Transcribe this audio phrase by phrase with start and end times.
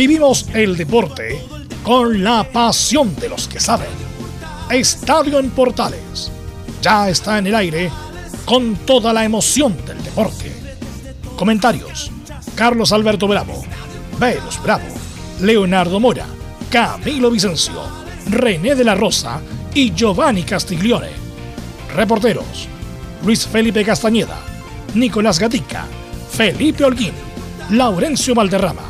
[0.00, 1.44] Vivimos el deporte
[1.82, 3.90] con la pasión de los que saben.
[4.70, 6.32] Estadio en Portales
[6.80, 7.90] ya está en el aire
[8.46, 10.54] con toda la emoción del deporte.
[11.36, 12.10] Comentarios:
[12.54, 13.62] Carlos Alberto Bravo,
[14.18, 14.86] Venus Bravo,
[15.42, 16.24] Leonardo Mora,
[16.70, 17.82] Camilo Vicencio,
[18.30, 19.42] René de la Rosa
[19.74, 21.10] y Giovanni Castiglione.
[21.94, 22.68] Reporteros:
[23.22, 24.38] Luis Felipe Castañeda,
[24.94, 25.84] Nicolás Gatica,
[26.32, 27.12] Felipe Holguín,
[27.68, 28.89] Laurencio Valderrama,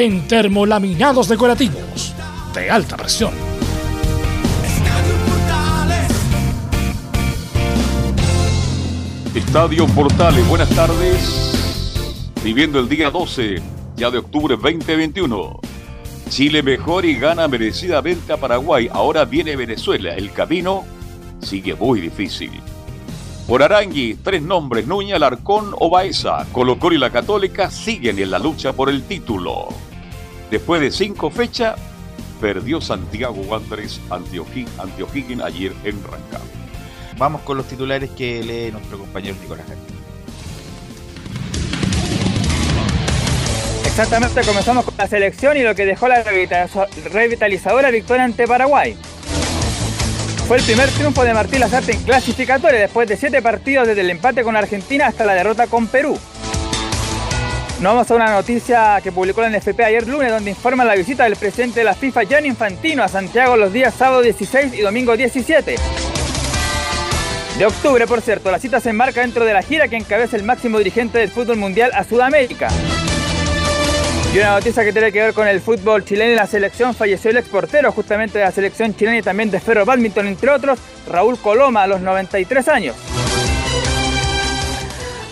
[0.00, 2.14] en termolaminados decorativos
[2.54, 3.32] de alta presión.
[9.34, 12.32] Estadio Portales, buenas tardes.
[12.42, 13.62] Viviendo el día 12
[13.96, 15.60] ya de octubre 2021.
[16.30, 18.88] Chile mejor y gana merecidamente a Paraguay.
[18.90, 20.14] Ahora viene Venezuela.
[20.14, 20.84] El camino
[21.42, 22.52] sigue muy difícil.
[23.46, 26.46] Por Arangui, tres nombres, Núñez, Alarcón o Baeza.
[26.52, 29.89] Colo Colo y la Católica siguen en la lucha por el título.
[30.50, 31.78] Después de cinco fechas,
[32.40, 36.46] perdió Santiago Wanderers ante O'Higgins ayer en Rancagua.
[37.18, 39.66] Vamos con los titulares que lee nuestro compañero Nicolás
[43.84, 48.96] Exactamente, comenzamos con la selección y lo que dejó la revitalizadora victoria ante Paraguay.
[50.48, 54.10] Fue el primer triunfo de Martín Lazarte en clasificatoria después de siete partidos desde el
[54.10, 56.18] empate con Argentina hasta la derrota con Perú.
[57.80, 61.24] Nos vamos a una noticia que publicó la NFP ayer lunes donde informa la visita
[61.24, 65.16] del presidente de la FIFA Gianni Infantino a Santiago los días sábado 16 y domingo
[65.16, 65.76] 17
[67.56, 68.50] de octubre, por cierto.
[68.50, 71.56] La cita se enmarca dentro de la gira que encabeza el máximo dirigente del fútbol
[71.56, 72.68] mundial a Sudamérica.
[74.34, 76.94] Y una noticia que tiene que ver con el fútbol chileno y la selección.
[76.94, 80.78] Falleció el exportero justamente de la selección chilena y también de Ferro Badminton, entre otros,
[81.08, 82.96] Raúl Coloma, a los 93 años.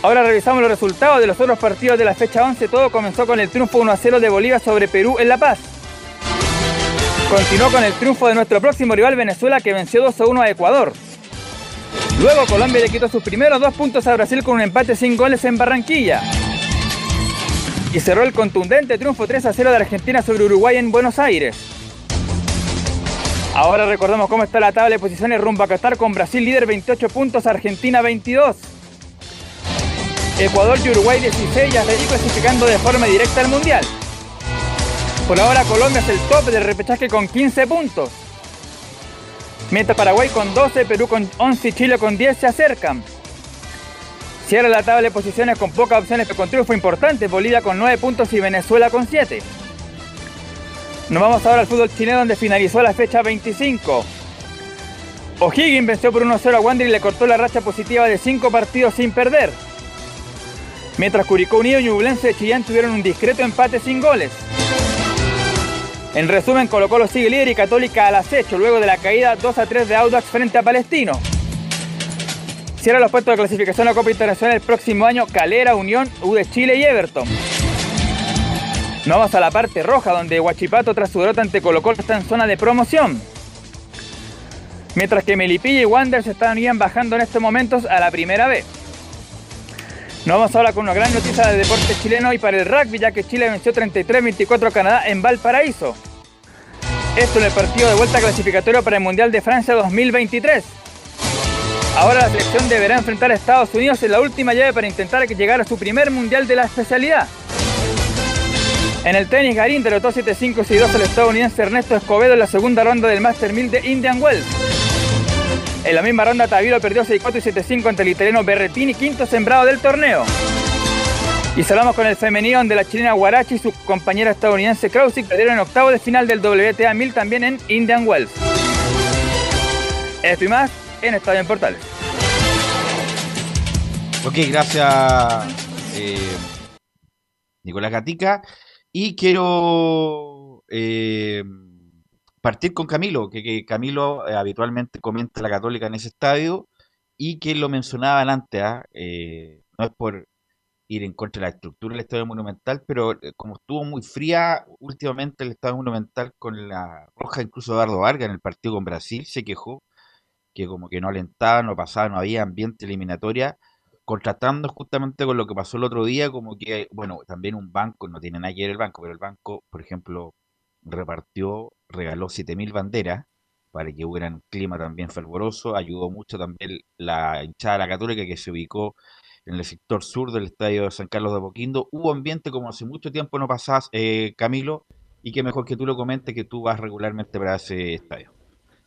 [0.00, 2.68] Ahora revisamos los resultados de los otros partidos de la fecha 11.
[2.68, 5.58] Todo comenzó con el triunfo 1 0 de Bolivia sobre Perú en La Paz.
[7.28, 10.92] Continuó con el triunfo de nuestro próximo rival Venezuela que venció 2 1 a Ecuador.
[12.20, 15.44] Luego Colombia le quitó sus primeros dos puntos a Brasil con un empate sin goles
[15.44, 16.22] en Barranquilla.
[17.92, 21.56] Y cerró el contundente triunfo 3 a 0 de Argentina sobre Uruguay en Buenos Aires.
[23.54, 27.08] Ahora recordamos cómo está la tabla de posiciones rumbo a Qatar con Brasil líder 28
[27.08, 28.77] puntos, Argentina 22.
[30.38, 33.84] Ecuador y Uruguay 16 ya ahí clasificando de forma directa al Mundial.
[35.26, 38.10] Por ahora Colombia es el top del repechaje con 15 puntos.
[39.72, 43.02] Mientras Paraguay con 12, Perú con 11 y Chile con 10 se acercan.
[44.46, 47.26] Cierra la tabla de posiciones con pocas opciones pero con triunfo importante.
[47.26, 49.42] Bolivia con 9 puntos y Venezuela con 7.
[51.10, 54.04] Nos vamos ahora al fútbol chileno donde finalizó la fecha 25.
[55.40, 58.94] O'Higgins venció por 1-0 a Wander y le cortó la racha positiva de 5 partidos
[58.94, 59.50] sin perder.
[60.98, 64.32] Mientras Curicó Unido y Ñublense de Chillán tuvieron un discreto empate sin goles.
[66.14, 69.58] En resumen, Colo Colo sigue líder y Católica al acecho luego de la caída 2
[69.58, 71.12] a 3 de Audax frente a Palestino.
[72.80, 76.34] Cierra los puestos de clasificación a la Copa Internacional el próximo año Calera, Unión, U
[76.34, 77.28] de Chile y Everton.
[79.06, 82.16] Nos vamos a la parte roja donde Huachipato tras su derrota ante Colo Colo está
[82.16, 83.20] en zona de promoción.
[84.96, 88.64] Mientras que Melipilla y Wander se están bajando en estos momentos a la primera vez.
[90.24, 93.12] Nos vamos ahora con una gran noticia del deporte chileno y para el rugby, ya
[93.12, 95.94] que Chile venció 33-24 a Canadá en Valparaíso.
[97.16, 100.64] Esto en el partido de vuelta clasificatorio para el Mundial de Francia 2023.
[101.96, 105.60] Ahora la selección deberá enfrentar a Estados Unidos en la última llave para intentar llegar
[105.60, 107.26] a su primer Mundial de la especialidad.
[109.04, 113.20] En el tenis, Garín derrotó 7-5-6-2 al estadounidense Ernesto Escobedo en la segunda ronda del
[113.20, 114.46] Master 1000 de Indian Wells.
[115.84, 119.64] En la misma ronda, Tavilo perdió 6-4 y 7-5 ante el italiano Berretini, quinto sembrado
[119.64, 120.24] del torneo.
[121.56, 125.54] Y salamos con el femenino donde la chilena Guarachi y su compañera estadounidense Krausik perdieron
[125.54, 128.30] en octavo de final del WTA 1000 también en Indian Wells.
[130.22, 130.70] Esto y más
[131.02, 131.80] en Estadio en Portales.
[134.24, 135.44] Ok, gracias
[135.96, 136.36] eh,
[137.64, 138.42] Nicolás Gatica.
[138.92, 141.42] Y quiero eh,
[142.48, 146.66] partir con Camilo, que, Camilo eh, habitualmente comenta la Católica en ese estadio
[147.18, 148.84] y que lo mencionaba antes, ¿ah?
[149.78, 150.26] no es por
[150.88, 154.64] ir en contra de la estructura del Estadio Monumental, pero eh, como estuvo muy fría
[154.80, 159.26] últimamente el Estadio Monumental con la roja, incluso Eduardo Vargas en el partido con Brasil
[159.26, 159.82] se quejó
[160.54, 163.58] que como que no alentaba, no pasaba, no había ambiente eliminatoria,
[164.04, 168.08] contrastando justamente con lo que pasó el otro día, como que, bueno, también un banco,
[168.08, 170.34] no tiene nada que ver el banco, pero el banco, por ejemplo,
[170.82, 173.24] repartió, regaló 7.000 banderas
[173.70, 178.36] para que hubiera un clima también fervoroso, ayudó mucho también la hinchada la católica que
[178.36, 178.94] se ubicó
[179.46, 181.88] en el sector sur del estadio de San Carlos de Boquindo.
[181.92, 184.86] Hubo ambiente como hace mucho tiempo no pasás, eh, Camilo,
[185.22, 188.37] y que mejor que tú lo comentes que tú vas regularmente para ese estadio.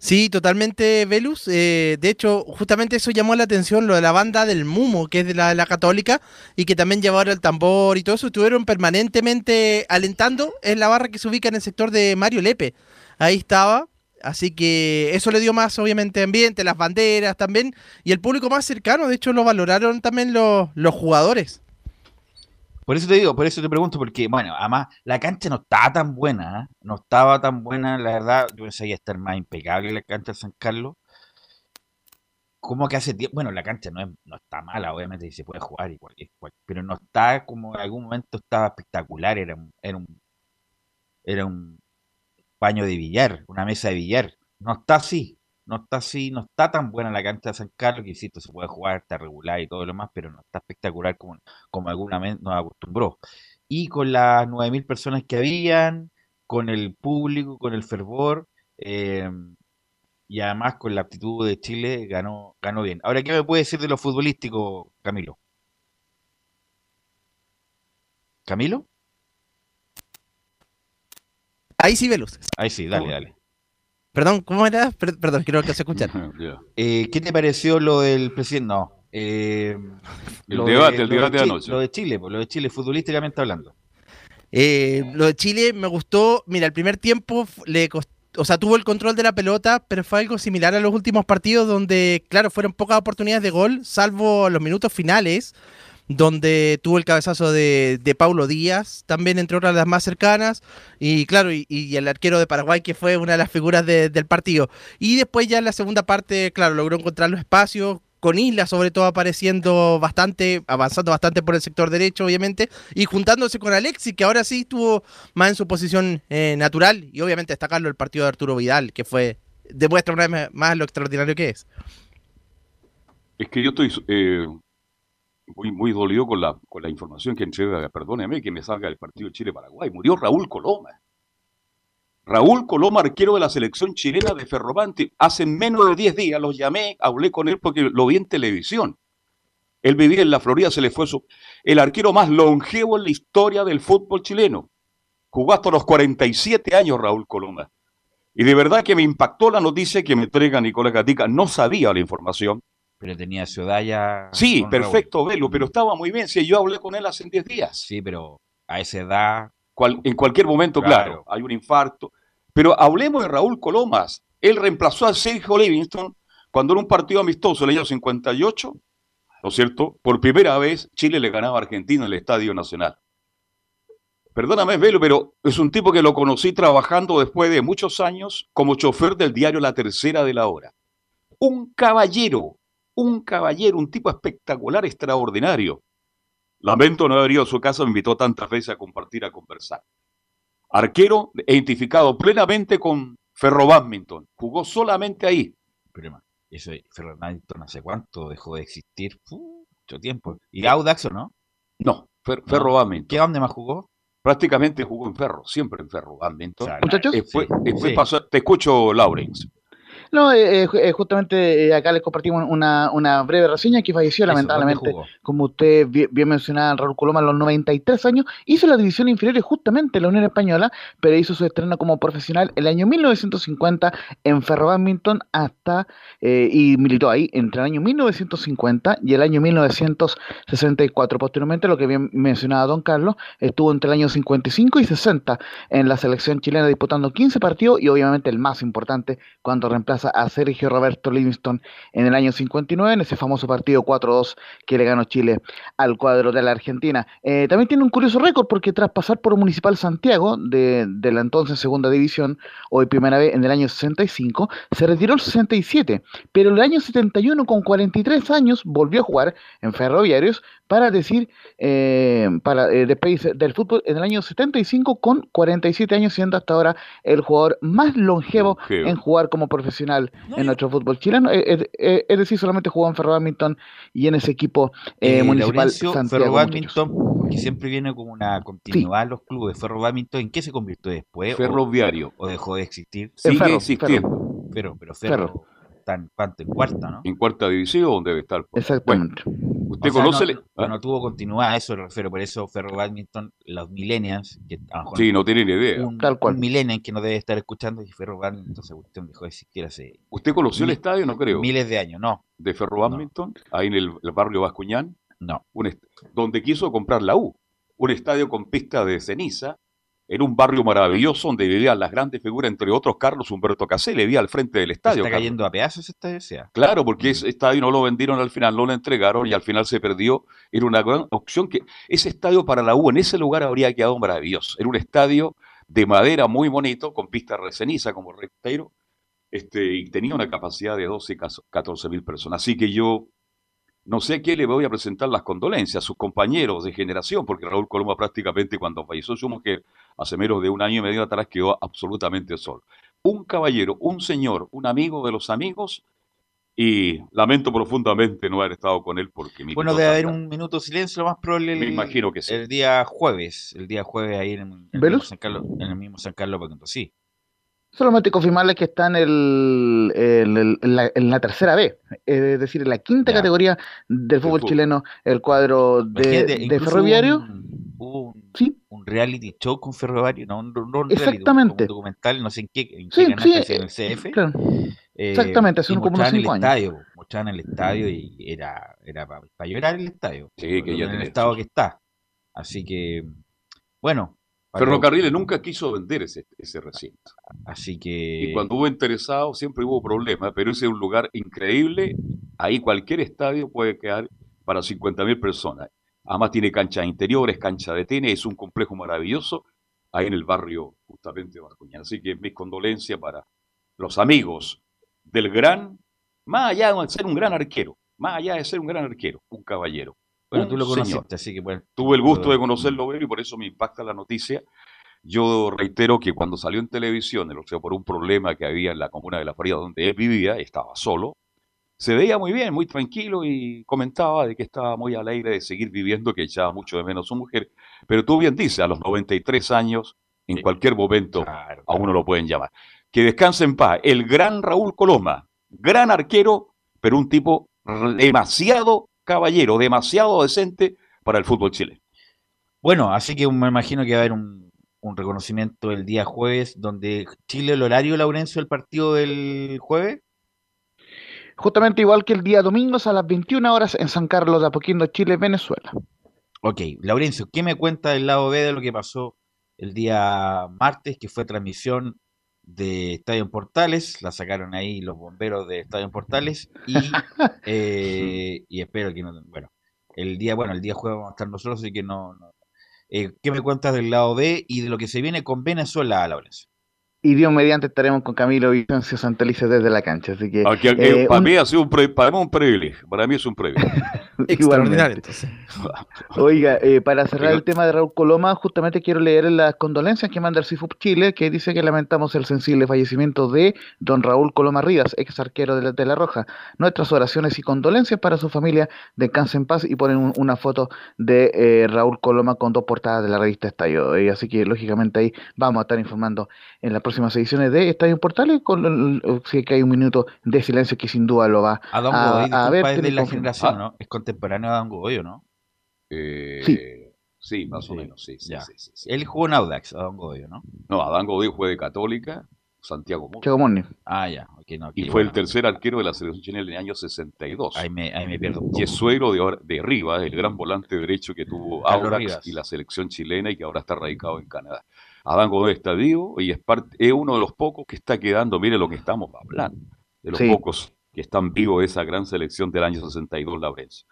[0.01, 1.47] Sí, totalmente, Velus.
[1.47, 5.19] Eh, de hecho, justamente eso llamó la atención, lo de la banda del Mumo, que
[5.19, 6.21] es de la, católica,
[6.55, 8.27] y que también llevaron el tambor y todo eso.
[8.27, 12.73] Estuvieron permanentemente alentando en la barra que se ubica en el sector de Mario Lepe.
[13.19, 13.87] Ahí estaba.
[14.23, 18.65] Así que eso le dio más, obviamente, ambiente, las banderas también, y el público más
[18.65, 19.07] cercano.
[19.07, 21.61] De hecho, lo valoraron también los, los jugadores.
[22.85, 25.93] Por eso te digo, por eso te pregunto, porque, bueno, además la cancha no estaba
[25.93, 26.75] tan buena, ¿eh?
[26.81, 30.37] no estaba tan buena, la verdad, yo pensé que estar más impecable la cancha de
[30.37, 30.95] San Carlos.
[32.59, 35.43] Como que hace tiempo, bueno, la cancha no, es, no está mala, obviamente, y se
[35.43, 36.13] puede jugar igual,
[36.65, 40.21] pero no está como en algún momento estaba espectacular, era era un,
[41.23, 41.79] era un
[42.59, 44.33] baño de billar, una mesa de billar.
[44.59, 45.39] No está así,
[45.71, 48.51] no está así, no está tan buena la cancha de San Carlos, que insisto, se
[48.51, 51.39] puede jugar, está regular y todo lo demás, pero no está espectacular como,
[51.69, 53.19] como alguna vez nos acostumbró.
[53.69, 56.11] Y con las 9.000 personas que habían,
[56.45, 59.55] con el público, con el fervor, em,
[60.27, 62.99] y además con la actitud de Chile, ganó, ganó bien.
[63.03, 65.39] Ahora, ¿qué me puede decir de lo futbolístico, Camilo?
[68.45, 68.87] ¿Camilo?
[71.77, 72.39] Ahí sí, Velus.
[72.57, 73.40] Ahí sí, dale, dale.
[74.13, 74.91] Perdón, ¿cómo era?
[74.91, 76.09] Perdón, quiero que se escuchar.
[76.75, 78.67] Eh, ¿Qué te pareció lo del presidente?
[78.67, 78.91] No.
[79.11, 79.77] Eh,
[80.47, 81.71] el debate, el debate de, anoche.
[81.71, 83.75] Lo de Chile, pues, lo de Chile, futbolísticamente hablando.
[84.51, 86.43] Eh, lo de Chile me gustó.
[86.47, 87.89] Mira, el primer tiempo le
[88.37, 91.25] o sea, tuvo el control de la pelota, pero fue algo similar a los últimos
[91.25, 95.53] partidos donde, claro, fueron pocas oportunidades de gol, salvo los minutos finales
[96.17, 100.61] donde tuvo el cabezazo de, Paulo Díaz, también entre otras las más cercanas,
[100.99, 101.65] y claro, y,
[101.95, 104.69] el arquero de Paraguay, que fue una de las figuras del partido.
[104.99, 108.91] Y después ya en la segunda parte, claro, logró encontrar los espacios, con Isla sobre
[108.91, 114.23] todo apareciendo bastante, avanzando bastante por el sector derecho, obviamente, y juntándose con Alexis, que
[114.23, 115.03] ahora sí estuvo
[115.33, 119.03] más en su posición eh, natural, y obviamente destacarlo el partido de Arturo Vidal, que
[119.03, 119.37] fue,
[119.67, 121.65] demuestra una vez más lo extraordinario que es.
[123.39, 124.45] Es que yo estoy eh,
[125.55, 128.97] muy, muy dolido con la, con la información que entrega, perdóneme que me salga del
[128.97, 129.89] partido Chile-Paraguay.
[129.89, 131.01] Murió Raúl Coloma.
[132.25, 135.13] Raúl Coloma, arquero de la selección chilena de Ferrobante.
[135.17, 138.97] Hace menos de 10 días los llamé, hablé con él porque lo vi en televisión.
[139.81, 141.25] Él vivía en la Florida, se le fue su,
[141.63, 144.69] el arquero más longevo en la historia del fútbol chileno.
[145.29, 147.71] Jugó hasta los 47 años Raúl Coloma.
[148.33, 151.27] Y de verdad que me impactó la noticia que me entrega Nicolás Gatica.
[151.27, 152.61] No sabía la información.
[153.01, 154.29] Pero tenía ciudad ya.
[154.31, 156.27] Sí, perfecto, Velo, pero estaba muy bien.
[156.27, 157.79] Si yo hablé con él hace 10 días.
[157.79, 159.49] Sí, pero a esa edad.
[160.03, 161.23] en cualquier momento, claro.
[161.27, 162.11] hay un infarto.
[162.53, 164.23] Pero hablemos de Raúl Colomas.
[164.39, 166.15] Él reemplazó a Sergio Livingston
[166.51, 168.71] cuando en un partido amistoso, el año 58,
[169.41, 169.97] ¿no es cierto?
[170.03, 172.99] Por primera vez Chile le ganaba a Argentina en el Estadio Nacional.
[174.35, 178.75] Perdóname, Velo, pero es un tipo que lo conocí trabajando después de muchos años como
[178.75, 180.71] chofer del diario La Tercera de la Hora.
[181.39, 182.57] Un caballero,
[182.95, 185.81] un caballero, un tipo espectacular, extraordinario.
[186.59, 189.81] Lamento no haber ido a su casa, me invitó tantas veces a compartir, a conversar.
[190.69, 194.27] Arquero identificado plenamente con Ferro Badminton.
[194.35, 195.53] Jugó solamente ahí.
[195.91, 196.19] Pero,
[196.49, 199.19] eso Ferro Badminton hace cuánto dejó de existir?
[199.29, 200.37] mucho tiempo.
[200.51, 201.31] ¿Y Audax o no?
[201.79, 203.07] No, Ferro Badminton.
[203.07, 203.89] ¿Qué dónde más jugó?
[204.23, 206.69] Prácticamente jugó en Ferro, siempre en Ferro Badminton.
[206.81, 207.15] Muchachos,
[208.29, 209.47] te escucho, Lawrence.
[210.11, 214.93] No, eh, eh, eh, justamente acá les compartimos una, una, breve reseña que falleció lamentablemente,
[215.21, 219.99] como usted bien, mencionaba, Raúl Coloma a los 93 años, hizo la división inferior justamente
[219.99, 223.93] en la Unión Española, pero hizo su estreno como profesional el año 1950
[224.25, 225.87] en Ferro Badminton hasta,
[226.19, 231.19] y militó ahí entre el año 1950 y el año 1964.
[231.19, 235.39] Posteriormente, lo que bien mencionaba Don Carlos, estuvo entre el año 55 y 60
[235.69, 240.29] en la selección chilena disputando 15 partidos y obviamente el más importante cuando reemplaza a
[240.29, 241.61] Sergio Roberto Livingston
[241.93, 245.39] en el año 59, en ese famoso partido 4-2 que le ganó Chile
[245.77, 247.07] al cuadro de la Argentina.
[247.23, 251.21] Eh, también tiene un curioso récord porque tras pasar por Municipal Santiago, de, de, la
[251.21, 252.37] entonces segunda división,
[252.69, 256.79] hoy primera vez en el año 65, se retiró el 67, pero en el año
[256.79, 260.41] 71 con 43 años volvió a jugar en Ferroviarios
[260.71, 261.27] para decir,
[261.57, 266.53] eh, para eh, despedirse del fútbol en el año 75 con 47 años, siendo hasta
[266.53, 271.31] ahora el jugador más longevo, en jugar como profesional en nuestro fútbol chileno.
[271.31, 273.57] Eh, eh, es decir, solamente jugó en Ferro Badminton
[273.93, 274.71] y en ese equipo
[275.01, 276.09] municipal Santiago.
[276.09, 279.59] Ferro Badminton, que siempre viene como una continuidad a los clubes.
[279.59, 281.35] Ferro Badminton, ¿en qué se convirtió después?
[281.35, 282.13] Ferroviario.
[282.17, 283.11] O, dejó de existir?
[283.15, 284.47] Sigue existiendo.
[284.53, 285.45] Pero, pero Ferro,
[285.95, 287.01] Está en, en, cuarta, ¿no?
[287.03, 288.45] En cuarta división debe estar.
[288.53, 289.23] Exactamente.
[289.25, 290.37] ¿Usted conoce?
[290.57, 292.09] No, no, tuvo continuidad, a eso me refiero.
[292.09, 295.85] Por eso Ferro Badminton, los millennials, que a lo sí, no tienen idea.
[295.85, 296.35] Un, Tal cual.
[296.35, 298.75] un millennial que no debe estar escuchando, y Ferro Badminton se
[299.07, 299.99] dejó de siquiera hace.
[300.09, 301.05] ¿Usted conoció el estadio?
[301.05, 301.39] No creo.
[301.39, 302.25] Miles de años, no.
[302.37, 303.33] ¿De Ferro Badminton?
[303.51, 304.97] Ahí en el, barrio Vascuñán.
[305.19, 305.45] No.
[306.13, 307.35] donde quiso comprar la U.
[307.77, 309.57] Un estadio con pista de ceniza
[310.11, 314.19] en un barrio maravilloso donde vivían las grandes figuras, entre otros Carlos Humberto Caselli, vivía
[314.19, 315.05] al frente del estadio.
[315.05, 316.19] ¿Está cayendo a pedazos estadio?
[316.51, 319.65] Claro, porque ese estadio no lo vendieron al final, no lo entregaron y al final
[319.65, 320.25] se perdió.
[320.51, 323.97] Era una gran opción que ese estadio para la U en ese lugar habría quedado
[323.99, 324.57] maravilloso.
[324.59, 325.37] Era un estadio
[325.69, 328.73] de madera muy bonito, con pista de ceniza como recteiro,
[329.31, 331.15] este, y tenía una capacidad de 12,
[331.49, 332.41] 14 mil personas.
[332.41, 333.07] Así que yo
[333.91, 337.25] no sé a quién le voy a presentar las condolencias, a sus compañeros de generación,
[337.25, 339.65] porque Raúl Coloma prácticamente cuando falleció su mujer,
[339.97, 342.63] hace menos de un año y medio atrás, quedó absolutamente solo.
[343.03, 345.83] Un caballero, un señor, un amigo de los amigos,
[346.55, 350.55] y lamento profundamente no haber estado con él porque mi Bueno, debe haber un minuto
[350.55, 351.57] de silencio, lo más probable.
[351.57, 352.33] Me imagino que sí.
[352.33, 356.13] El día jueves, el día jueves ahí en, el, San Carlos, en el mismo San
[356.13, 356.93] Carlos, sí.
[357.73, 363.13] Solamente confirmarles que está en, el, en, la, tercera B, es decir, en la quinta
[363.13, 367.25] categoría del fútbol, chileno, el cuadro de, Ferroviario.
[367.77, 368.61] Un, ¿Sí?
[368.69, 371.63] un reality show con Ferroviario, no, un, Exactamente.
[371.63, 374.05] un, documental, no sé en qué, en qué en el CF.
[374.93, 376.43] Eh, Exactamente, hace como unos cinco años.
[376.43, 380.29] Estadio, mostraban el estadio y era, era para, llorar el estadio.
[380.37, 381.79] Sí, que ya en el estado que está.
[382.33, 383.05] Así que,
[383.81, 384.17] bueno,
[384.53, 387.11] Ferrocarriles nunca quiso vender ese, ese recinto.
[387.45, 388.23] Así que.
[388.23, 391.95] Y cuando hubo interesado siempre hubo problemas, pero ese es un lugar increíble.
[392.37, 394.09] Ahí cualquier estadio puede quedar
[394.43, 395.69] para 50.000 personas.
[396.03, 399.45] Además tiene canchas interiores, cancha de tenis, es un complejo maravilloso
[399.91, 401.81] ahí en el barrio justamente de Barcuñán.
[401.81, 403.25] Así que mis condolencias para
[403.77, 404.61] los amigos
[405.03, 405.77] del gran,
[406.25, 409.43] más allá de ser un gran arquero, más allá de ser un gran arquero, un
[409.43, 409.95] caballero.
[410.31, 411.61] Bueno, tú lo conociste, así que bueno.
[411.75, 414.41] Tuve el gusto de conocerlo, y por eso me impacta la noticia.
[415.03, 418.79] Yo reitero que cuando salió en televisión, o sea, por un problema que había en
[418.79, 421.13] la comuna de La Florida donde él vivía, estaba solo,
[421.77, 425.69] se veía muy bien, muy tranquilo y comentaba de que estaba muy alegre de seguir
[425.69, 427.49] viviendo, que echaba mucho de menos a su mujer.
[427.87, 429.97] Pero tú bien dices, a los 93 años,
[430.27, 432.51] en cualquier momento, a uno lo pueden llamar.
[432.91, 433.79] Que descanse en paz.
[433.83, 437.47] El gran Raúl Coloma, gran arquero, pero un tipo
[437.97, 441.79] demasiado caballero, demasiado decente para el fútbol chileno.
[442.61, 444.51] Bueno, así que me imagino que va a haber un,
[444.95, 450.01] reconocimiento el día jueves, donde Chile, el horario, Laurencio, el partido del jueves.
[451.37, 454.85] Justamente igual que el día domingo a las 21 horas en San Carlos de Apoquindo,
[454.87, 455.71] Chile, Venezuela.
[456.41, 459.15] Ok, Laurencio, ¿qué me cuenta del lado B de lo que pasó
[459.57, 461.99] el día martes, que fue transmisión
[462.55, 466.75] de Estadio Portales, la sacaron ahí los bomberos de Estadio Portales y,
[467.45, 469.51] eh, y espero que no, bueno,
[469.95, 472.15] el día, bueno, el día jueves vamos a estar nosotros, así que no,
[472.89, 476.03] eh, ¿qué me cuentas del lado B y de lo que se viene con Venezuela
[476.03, 476.17] a la
[477.03, 480.11] y Dios mediante estaremos con Camilo Vicencio Santelice desde la cancha.
[480.11, 482.87] Así que, eh, para, mí ha sido un para mí un privilegio.
[482.87, 483.83] Para mí es un privilegio.
[484.27, 485.27] Extraordinario, entonces.
[486.15, 490.19] Oiga, eh, para cerrar el tema de Raúl Coloma, justamente quiero leer las condolencias que
[490.19, 494.61] manda el CIFUP Chile, que dice que lamentamos el sensible fallecimiento de don Raúl Coloma
[494.61, 496.27] Rivas, ex arquero de la, de la Roja.
[496.59, 501.31] Nuestras oraciones y condolencias para su familia, descanse en paz, y ponen una foto de
[501.33, 503.93] eh, Raúl Coloma con dos portadas de la revista Estadio.
[504.11, 506.29] así que, lógicamente, ahí vamos a estar informando
[506.61, 510.43] en la próxima próximas ediciones de Estadio Portales, con si que hay un minuto de
[510.43, 512.65] silencio que sin duda lo va a, Don a, a ver.
[512.65, 513.75] Es de la generación, ¿no?
[513.79, 515.25] Es contemporáneo de Don Godoy, ¿no?
[515.89, 516.59] Eh, sí.
[517.23, 520.41] Sí, más o menos, sí, sí, sí, Él jugó en Audax, Adán Godoy, ¿no?
[520.67, 522.27] No, Adán Godoy fue de Católica,
[522.61, 523.63] Santiago Moni.
[523.85, 524.27] Ah, ya.
[524.39, 527.57] Okay, no, y fue el tercer arquero de la selección chilena en el año 62.
[527.57, 528.41] Ahí me, ahí me pierdo.
[528.53, 532.43] Y es suegro de, de Rivas, el gran volante derecho que tuvo Audax y la
[532.43, 534.65] selección chilena y que ahora está radicado en Canadá.
[535.03, 538.39] Adán Godoy está vivo y es, parte, es uno de los pocos que está quedando,
[538.39, 539.57] mire lo que estamos hablando,
[540.01, 543.87] de los pocos que están vivos de esa gran selección del año 62, Laurencio.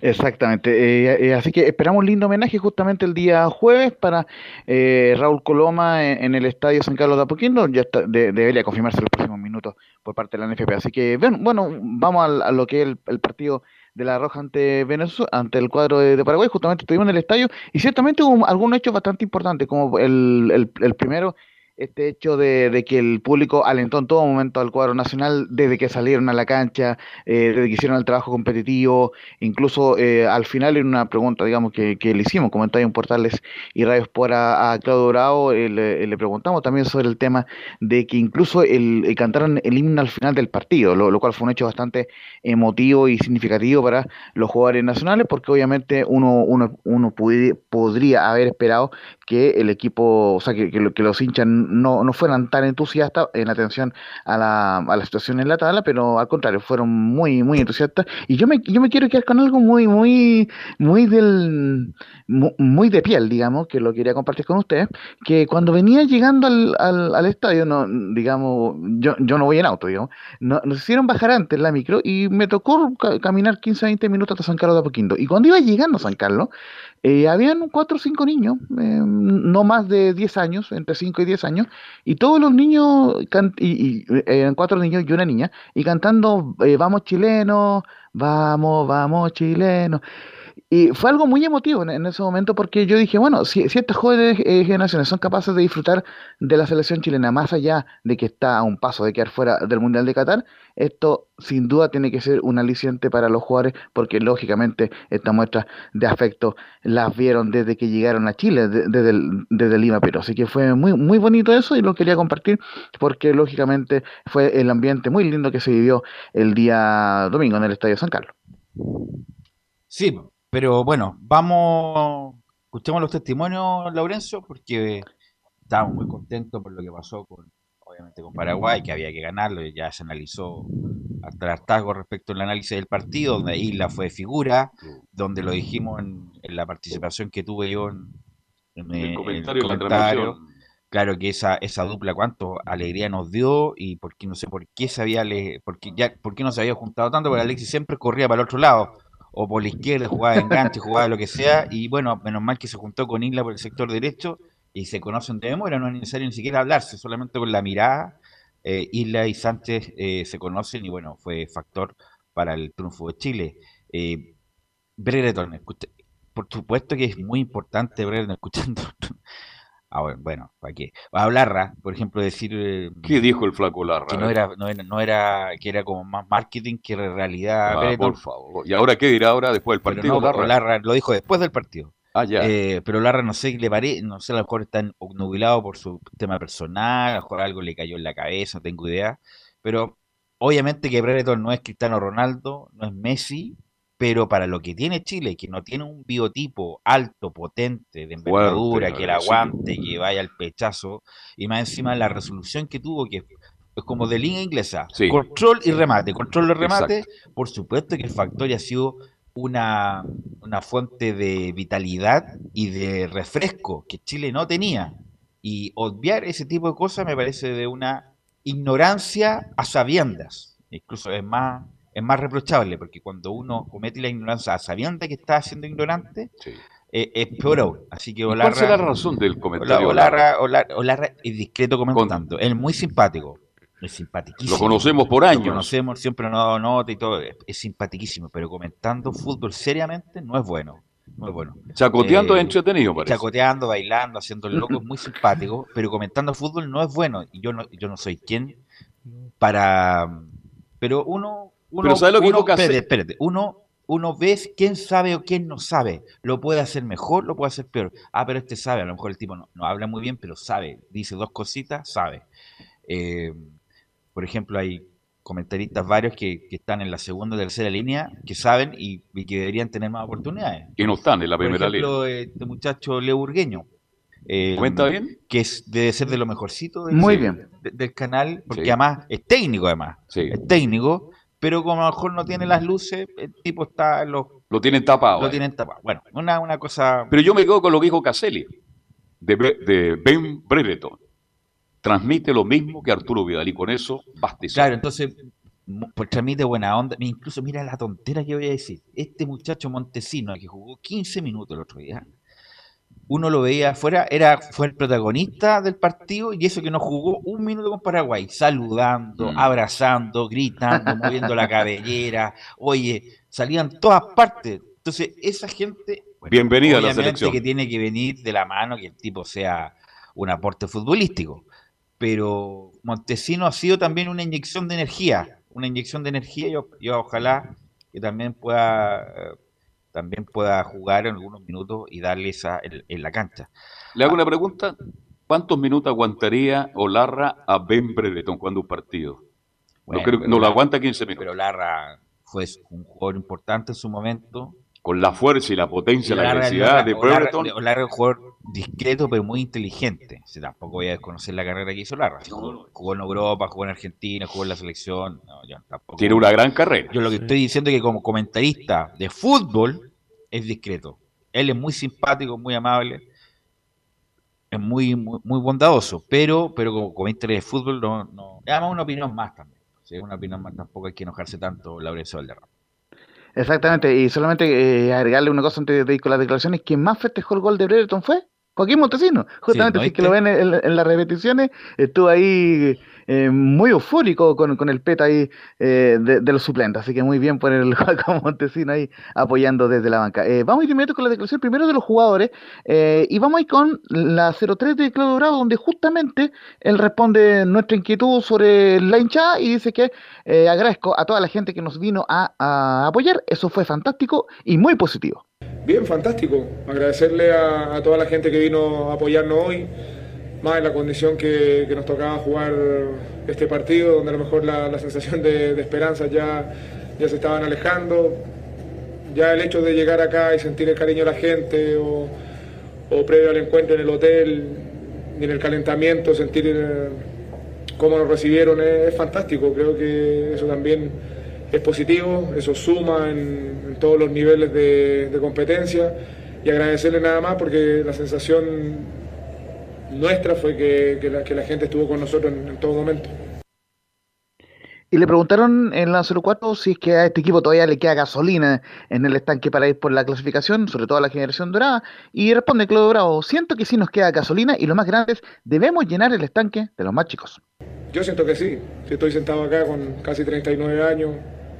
[0.00, 0.70] Exactamente.
[0.70, 4.26] Eh, eh, así que esperamos un lindo homenaje justamente el día jueves para
[4.66, 7.66] eh, Raúl Coloma en, el Estadio San Carlos de Apoquindo.
[7.68, 10.72] Ya está, debería confirmarse en los próximos minutos por parte de la NFP.
[10.74, 13.62] Así que, bueno, bueno vamos a, lo que es el, partido
[13.98, 16.48] de la Roja ante Venezuela, ante el cuadro de, Paraguay.
[16.48, 20.70] Justamente estuvimos en el estadio y ciertamente hubo algunos hechos bastante importantes, como el, el,
[20.80, 21.34] el primero
[21.78, 25.88] este hecho de, que el público alentó en todo momento al cuadro nacional desde que
[25.88, 30.76] salieron a la cancha, eh, desde que hicieron el trabajo competitivo, incluso eh, al final
[30.76, 33.40] en una pregunta, digamos, que, le hicimos, comentario en Portales
[33.74, 37.46] y Radios por a, Claudio Dorado, eh, le, preguntamos también sobre el tema
[37.80, 41.52] de que incluso el, cantaron el himno al final del partido, lo, cual fue un
[41.52, 42.08] hecho bastante
[42.42, 47.14] emotivo y significativo para los jugadores nacionales, porque obviamente uno, uno, uno
[47.70, 48.90] podría haber esperado
[49.28, 53.92] que el equipo, o sea, que, los hinchas no, no fueran tan entusiastas en atención
[54.24, 58.06] a la, a la situación en la tabla, pero al contrario, fueron muy, muy entusiastas.
[58.26, 61.92] Y yo me, yo me quiero quedar con algo muy, muy, muy del,
[62.26, 64.88] muy de piel, digamos, que lo quería compartir con ustedes,
[65.26, 69.88] que cuando venía llegando al, al, estadio, no, digamos, yo, yo no voy en auto,
[69.88, 70.08] digamos,
[70.40, 74.44] no, nos hicieron bajar antes la micro y me tocó caminar 15 20 minutos hasta
[74.44, 75.16] San Carlos de Apoquindo.
[75.18, 76.48] Y cuando iba llegando a San Carlos,
[77.02, 81.24] eh, habían cuatro o cinco niños, eh, no más de 10 años, entre 5 y
[81.24, 81.66] 10 años,
[82.04, 83.16] y todos los niños,
[83.58, 90.00] y, eran cuatro niños y una niña, y cantando eh, Vamos chilenos, vamos, vamos chilenos.
[90.70, 94.38] Y fue algo muy emotivo en, ese momento porque yo dije, bueno, si, estas jóvenes
[94.40, 96.04] eh, generaciones son capaces de disfrutar
[96.40, 99.58] de la selección chilena más allá de que está a un paso de quedar fuera
[99.66, 100.44] del Mundial de Qatar,
[100.76, 105.66] esto sin duda tiene que ser un aliciente para los jugadores porque lógicamente esta muestra
[105.92, 109.12] de afecto las vieron desde que llegaron a Chile, desde,
[109.50, 112.58] desde Lima, pero así que fue muy, muy bonito eso y lo quería compartir
[112.98, 117.72] porque lógicamente fue el ambiente muy lindo que se vivió el día domingo en el
[117.72, 118.34] Estadio San Carlos.
[119.88, 120.14] Sí,
[120.50, 125.02] pero bueno, vamos, escuchemos los testimonios, Laurencio, porque
[125.62, 127.50] estábamos muy contentos por lo que pasó con,
[127.84, 130.66] obviamente, con Paraguay, que había que ganarlo, y ya se analizó
[131.22, 134.72] hasta el hartazgo respecto al análisis del partido, donde Isla fue figura,
[135.12, 140.38] donde lo dijimos en, la participación que tuve yo en, el comentario,
[140.88, 144.88] claro que esa, esa dupla cuánto alegría nos dio y porque no sé por qué
[144.88, 145.24] se había
[145.64, 148.46] porque ya por qué no se había juntado tanto, porque Alexis siempre corría para el
[148.46, 148.92] otro lado
[149.40, 152.58] o por la izquierda, jugaba de enganche, jugaba lo que sea, y bueno, menos mal
[152.58, 154.40] que se juntó con Isla por el sector derecho
[154.72, 158.18] y se conocen de memoria, no es necesario ni siquiera hablarse, solamente con la mirada,
[158.64, 161.94] eh, Isla y Sánchez eh, se conocen y bueno, fue factor
[162.32, 163.58] para el triunfo de Chile.
[163.92, 164.34] Eh,
[166.34, 168.82] por supuesto que es muy importante Brereton escuchando
[169.90, 170.92] Ah, bueno, ¿para qué?
[171.12, 172.50] A Larra, por ejemplo, decir...
[172.54, 174.06] Eh, ¿Qué dijo el flaco Larra?
[174.06, 177.92] Que no era, no era, no era, que era como más marketing que realidad.
[177.92, 178.68] Ah, por favor.
[178.68, 180.20] ¿Y ahora qué dirá ahora después del partido?
[180.20, 180.78] No, Larra?
[180.78, 181.94] lo dijo después del partido.
[182.12, 182.40] Ah, ya.
[182.42, 184.82] Eh, pero Larra no sé qué le parece, no sé, a lo mejor está
[185.14, 188.62] nubilado por su tema personal, a lo mejor algo le cayó en la cabeza, no
[188.62, 189.18] tengo idea.
[189.62, 189.98] Pero
[190.38, 193.56] obviamente que Brereton no es Cristiano Ronaldo, no es Messi,
[193.98, 198.94] pero para lo que tiene Chile, que no tiene un biotipo alto, potente, de envergadura,
[198.94, 201.02] que la aguante, que vaya al pechazo,
[201.36, 203.24] y más encima la resolución que tuvo, que
[203.74, 208.10] es como de línea inglesa, control y remate, control y remate, por supuesto que el
[208.10, 208.96] Factory ha sido
[209.34, 210.04] una,
[210.40, 214.94] una fuente de vitalidad y de refresco que Chile no tenía.
[215.42, 220.56] Y obviar ese tipo de cosas me parece de una ignorancia a sabiendas.
[220.70, 221.64] Incluso es más
[221.98, 226.30] es más reprochable, porque cuando uno comete la ignorancia sabiendo que está siendo ignorante,
[226.92, 227.78] eh, es peor aún.
[227.90, 229.88] Así que Olarra, ¿Cuál es la razón del comentario?
[229.88, 232.38] Olarra, Olarra, es discreto comentando.
[232.38, 233.40] Es muy simpático.
[233.80, 234.56] Es simpaticísimo.
[234.56, 235.46] Lo conocemos por años.
[235.46, 237.20] Lo conocemos, siempre nos ha dado nota y todo.
[237.20, 240.84] Es, simpaticísimo, pero comentando fútbol seriamente no es bueno.
[241.16, 241.56] No es bueno.
[241.74, 243.14] Chacoteando es eh, entretenido, parece.
[243.14, 247.24] Chacoteando, bailando, haciendo el loco es muy simpático, pero comentando fútbol no es bueno.
[247.32, 248.56] Y yo no, yo no soy quien
[249.38, 250.22] para.
[250.78, 255.22] Pero uno uno, Pero lo que uno, espérate, espérate, uno, uno ve quién sabe o
[255.22, 256.02] quién no sabe.
[256.22, 257.92] Lo puede hacer mejor, lo puede hacer peor.
[258.12, 260.80] Ah, pero este sabe, a lo mejor el tipo no, habla muy bien, pero sabe.
[260.90, 262.22] Dice dos cositas, sabe.
[262.86, 263.32] Eh,
[264.12, 264.82] por ejemplo, hay
[265.22, 269.70] comentaristas varios que, están en la segunda o tercera línea, que saben y, que deberían
[269.70, 270.66] tener más oportunidades.
[270.76, 272.20] Que no están en la primera por ejemplo, línea.
[272.22, 273.66] Este muchacho Leo Burgueño.
[274.26, 275.18] Eh, ¿Cuenta bien?
[275.28, 277.48] Que es, debe ser de lo mejorcito del, Muy bien.
[277.62, 279.98] del canal, porque además es técnico, además.
[280.14, 284.12] Es técnico pero como a lo mejor no tiene las luces, el tipo está en
[284.12, 284.26] los...
[284.50, 285.20] Lo tienen tapado.
[285.20, 285.30] Lo eh.
[285.30, 285.80] tienen tapado.
[285.82, 287.06] Bueno, una, una cosa...
[287.10, 288.46] Pero yo me quedo con lo que dijo Caselli,
[289.20, 290.98] de, de Ben Brereton.
[291.80, 294.46] transmite lo mismo que Arturo Vidal y con eso basta.
[294.52, 295.14] Claro, entonces
[295.94, 296.96] pues transmite buena onda.
[296.98, 298.80] Incluso mira la tontera que voy a decir.
[298.94, 302.06] Este muchacho Montesino que jugó 15 minutos el otro día,
[303.08, 307.18] uno lo veía afuera, era, fue el protagonista del partido y eso que no jugó
[307.24, 309.38] un minuto con Paraguay, saludando, mm.
[309.38, 314.60] abrazando, gritando, moviendo la cabellera, oye, salían todas partes.
[314.76, 317.32] Entonces, esa gente, bienvenida a la selección.
[317.32, 319.74] que tiene que venir de la mano que el tipo sea
[320.14, 321.44] un aporte futbolístico.
[321.96, 327.00] Pero Montesino ha sido también una inyección de energía, una inyección de energía y, yo
[327.00, 327.56] ojalá
[327.90, 329.04] que también pueda
[329.98, 333.50] también pueda jugar en algunos minutos y darle esa en, la cancha.
[333.96, 334.76] Le hago una pregunta.
[335.26, 339.24] ¿Cuántos minutos aguantaría Olarra a Ben Brereton cuando un partido?
[339.86, 341.24] no, creo, no lo aguanta 15 minutos.
[341.24, 344.54] Pero Larra fue un jugador importante en su momento.
[344.80, 347.48] Con la fuerza y la potencia, la agresividad de Brereton.
[347.60, 350.22] Larra es un jugador discreto pero muy inteligente.
[350.40, 352.20] tampoco voy a desconocer la carrera que hizo Larra.
[352.72, 355.20] Jugó, en Europa, jugó en Argentina, jugó en la selección.
[355.96, 356.90] Tiene una gran carrera.
[356.92, 359.87] Yo lo que estoy diciendo es que como comentarista de fútbol
[360.30, 360.98] es discreto.
[361.32, 363.08] Él es muy simpático, muy amable,
[364.50, 368.42] es muy, muy, bondadoso, pero, pero como comentarista de fútbol no, no.
[368.46, 369.60] Además una opinión más también.
[369.82, 372.48] Si una opinión más tampoco hay que enojarse tanto Laurencio Valderrama.
[373.34, 376.98] Exactamente, y solamente eh, agregarle una cosa antes de ir con las declaraciones, quien más
[376.98, 378.22] festejó el gol de Brereton fue
[378.58, 384.34] Joaquín Montesino, justamente, si que lo ven en, las repeticiones, estuvo ahí eh, muy eufórico
[384.34, 388.20] con, el peta ahí eh, de, los suplentes, así que muy bien por el Joaquín
[388.20, 390.26] Montesino ahí apoyando desde la banca.
[390.26, 392.30] Eh, vamos a ir inmediato con la declaración primero de los jugadores
[392.66, 397.76] y vamos a ir con la 03 de Claudio Bravo, donde justamente él responde nuestra
[397.76, 399.92] inquietud sobre la hinchada y dice que
[400.48, 404.74] agradezco a toda la gente que nos vino a apoyar, eso fue fantástico y muy
[404.74, 405.27] positivo.
[405.68, 406.46] Bien, fantástico.
[406.66, 409.66] Agradecerle a, toda la gente que vino a apoyarnos hoy,
[410.40, 412.54] más en la condición que, nos tocaba jugar
[413.26, 416.54] este partido, donde a lo mejor la, sensación de, esperanza ya,
[416.98, 418.16] ya se estaban alejando.
[419.14, 422.08] Ya el hecho de llegar acá y sentir el cariño de la gente o,
[423.06, 424.44] previo al encuentro en el hotel
[425.20, 426.88] y en el calentamiento, sentir eh,
[427.76, 429.52] cómo nos recibieron es fantástico.
[429.52, 430.90] Creo que eso también
[431.52, 435.94] es positivo, eso suma en, todos los niveles de, competencia
[436.44, 438.76] y agradecerle nada más porque la sensación
[439.92, 443.08] nuestra fue que, la, gente estuvo con nosotros en, todo momento.
[444.90, 447.92] Y le preguntaron en la 04 si es que a este equipo todavía le queda
[447.92, 451.82] gasolina en el estanque para ir por la clasificación, sobre todo a la generación dorada.
[452.10, 455.22] Y responde Claudio Bravo, siento que sí nos queda gasolina y lo más grande es,
[455.44, 457.40] debemos llenar el estanque de los más chicos.
[457.92, 461.10] Yo siento que sí, si estoy sentado acá con casi 39 años,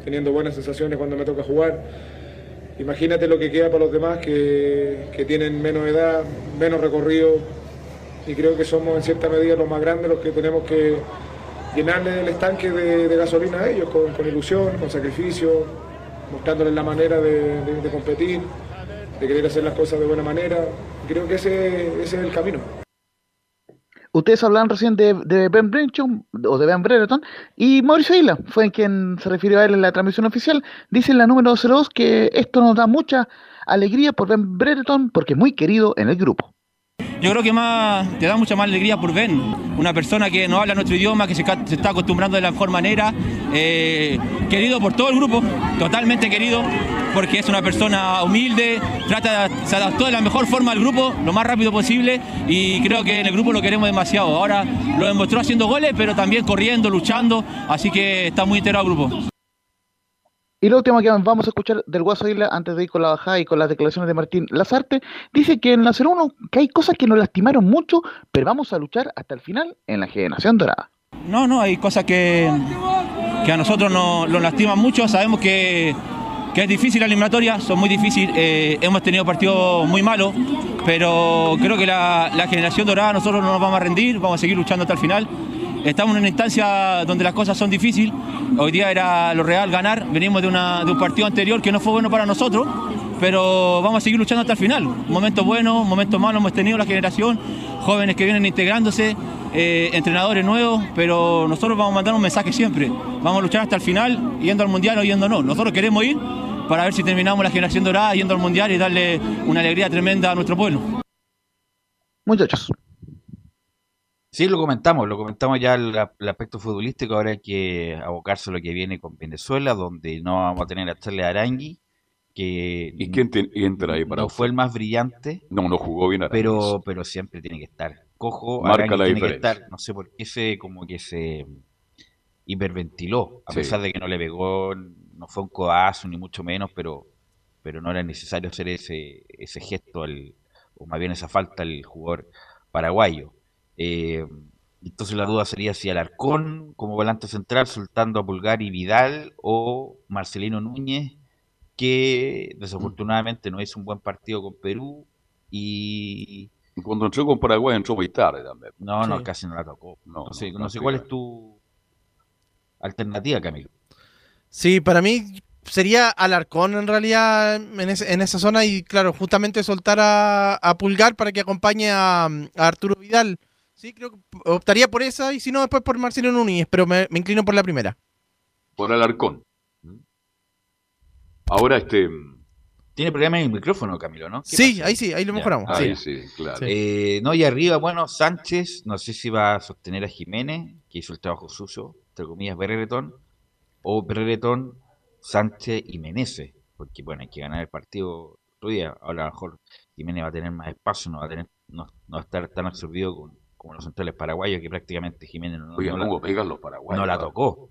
[0.09, 1.83] teniendo buenas sensaciones cuando me toca jugar.
[2.79, 6.23] Imagínate lo que queda para los demás que, que tienen menos edad,
[6.59, 7.37] menos recorrido
[8.27, 10.97] y creo que somos en cierta medida los más grandes los que tenemos que
[11.77, 15.66] llenarle el estanque de, gasolina a ellos con, ilusión, con sacrificio,
[16.33, 18.40] mostrándoles la manera de, de, competir,
[19.21, 20.57] de querer hacer las cosas de buena manera.
[21.07, 22.88] Creo que ese, ese es el camino.
[24.12, 25.12] Ustedes hablaban recién de,
[25.51, 27.23] Ben Brenton o de Ben Brereton
[27.57, 30.64] y Mauricio Isla fue en quien se refirió a él en la transmisión oficial.
[30.90, 33.29] Dice en la número 02 que esto nos da mucha
[33.66, 36.47] alegría por Ben Brereton porque es muy querido en el grupo.
[37.20, 39.40] Yo creo que más te da mucha más alegría por Ben,
[39.76, 43.12] una persona que no habla nuestro idioma, que se, está acostumbrando de la mejor manera,
[43.52, 45.42] eh, querido por todo el grupo,
[45.80, 46.62] totalmente querido,
[47.14, 51.32] porque es una persona humilde, trata, se adaptó de la mejor forma al grupo, lo
[51.32, 54.37] más rápido posible, y creo que en el grupo lo queremos demasiado.
[54.37, 58.94] Ahora lo demostró haciendo goles, pero también corriendo, luchando, así que está muy integrado el
[58.94, 59.28] grupo.
[60.61, 63.11] Y lo último que vamos a escuchar del Guaso Isla antes de ir con la
[63.11, 65.01] bajada y con las declaraciones de Martín Lazarte,
[65.33, 68.79] dice que en la 01 que hay cosas que nos lastimaron mucho, pero vamos a
[68.79, 70.90] luchar hasta el final en la generación dorada.
[71.29, 72.51] No, no, hay cosas que,
[73.47, 75.94] que a nosotros nos, lastiman mucho, sabemos que,
[76.55, 80.35] que, es difícil la eliminatoria, son muy difíciles, eh, hemos tenido partidos muy malos,
[80.85, 84.38] pero creo que la, la generación dorada nosotros no nos vamos a rendir, vamos a
[84.40, 85.29] seguir luchando hasta el final
[85.84, 88.12] Estamos en una instancia donde las cosas son difíciles.
[88.58, 90.06] Hoy día era lo real ganar.
[90.10, 92.66] Venimos de, un partido anterior que no fue bueno para nosotros,
[93.20, 94.84] pero vamos a seguir luchando hasta el final.
[94.84, 97.38] Momentos buenos, momentos malos hemos tenido la generación,
[97.82, 99.16] jóvenes que vienen integrándose,
[99.54, 102.88] eh, entrenadores nuevos, pero nosotros vamos a mandar un mensaje siempre.
[102.88, 105.42] Vamos a luchar hasta el final, yendo al mundial o yendo no.
[105.42, 106.18] Nosotros queremos ir
[106.68, 110.32] para ver si terminamos la generación dorada yendo al mundial y darle una alegría tremenda
[110.32, 110.80] a nuestro pueblo.
[112.26, 112.70] Muchachos.
[114.30, 118.60] Sí, lo comentamos, lo comentamos ya el, aspecto futbolístico, ahora hay que abocarse a lo
[118.60, 121.80] que viene con Venezuela, donde no vamos a tener a Charles Arangui,
[122.34, 125.42] que ¿Y quién entra ahí para no fue el más brillante.
[125.50, 128.04] No, no jugó bien Pero, pero siempre tiene que estar.
[128.16, 129.52] cojo Marca la tiene que diferencia.
[129.52, 131.46] estar, no sé por qué se como que se
[132.44, 133.60] hiperventiló, a Sí.
[133.60, 137.06] pesar de que no le pegó, no fue un codazo ni mucho menos, pero
[137.62, 140.34] pero no era necesario hacer ese ese gesto al,
[140.76, 142.28] o más bien esa falta al jugador
[142.70, 143.32] paraguayo.
[143.78, 144.26] Eh,
[144.84, 149.96] entonces la duda sería si Alarcón como volante central soltando a Pulgar y Vidal o
[150.08, 151.12] Marcelino Núñez
[151.76, 155.06] que desafortunadamente no hizo un buen partido con Perú
[155.50, 156.50] y
[156.82, 158.72] Cuando entró con Paraguay entró muy tarde también.
[158.78, 159.24] no, no, Sí.
[159.24, 159.98] casi no la tocó.
[160.04, 161.58] No, No, sé, no, no sé no cuál es tu
[162.80, 163.68] alternativa, Camilo.
[164.50, 169.62] Sí, para mí sería Alarcón en realidad en, ese- en esa zona y claro, justamente
[169.62, 173.38] soltar a, a Pulgar para que acompañe a, a Arturo Vidal.
[173.78, 177.06] Sí, creo que optaría por esa y si no después por Marcelo Núñez, pero me,
[177.10, 177.96] me inclino por la primera.
[178.74, 179.40] Por Alarcón.
[181.48, 182.08] Ahora este.
[182.94, 184.42] Tiene problema en el micrófono, Camilo, ¿no?
[184.42, 184.86] ¿Qué Sí, pasa?
[184.88, 185.70] ahí sí, ahí lo Ya, mejoramos.
[185.70, 186.20] Ahí sí.
[186.22, 186.58] sí, claro.
[186.58, 186.64] Sí.
[186.68, 190.98] Eh, no, y arriba, bueno, Sánchez, no sé si va a sostener a Jiménez, que
[190.98, 193.14] hizo el trabajo suyo, entre comillas, Berreretón,
[193.82, 194.76] o Berreretón,
[195.20, 198.96] Sánchez y Menezes, porque bueno, hay que ganar el partido otro día.
[199.00, 199.60] Ahora a lo mejor
[199.94, 202.48] Jiménez va a tener más espacio, no va a tener, no, no va a estar
[202.48, 203.38] tan absorbido con-
[203.68, 206.98] como los centrales paraguayos, que prácticamente Jiménez no, Oigan, no la- ¿cómo pegan los paraguayos?
[206.98, 207.68] no la tocó.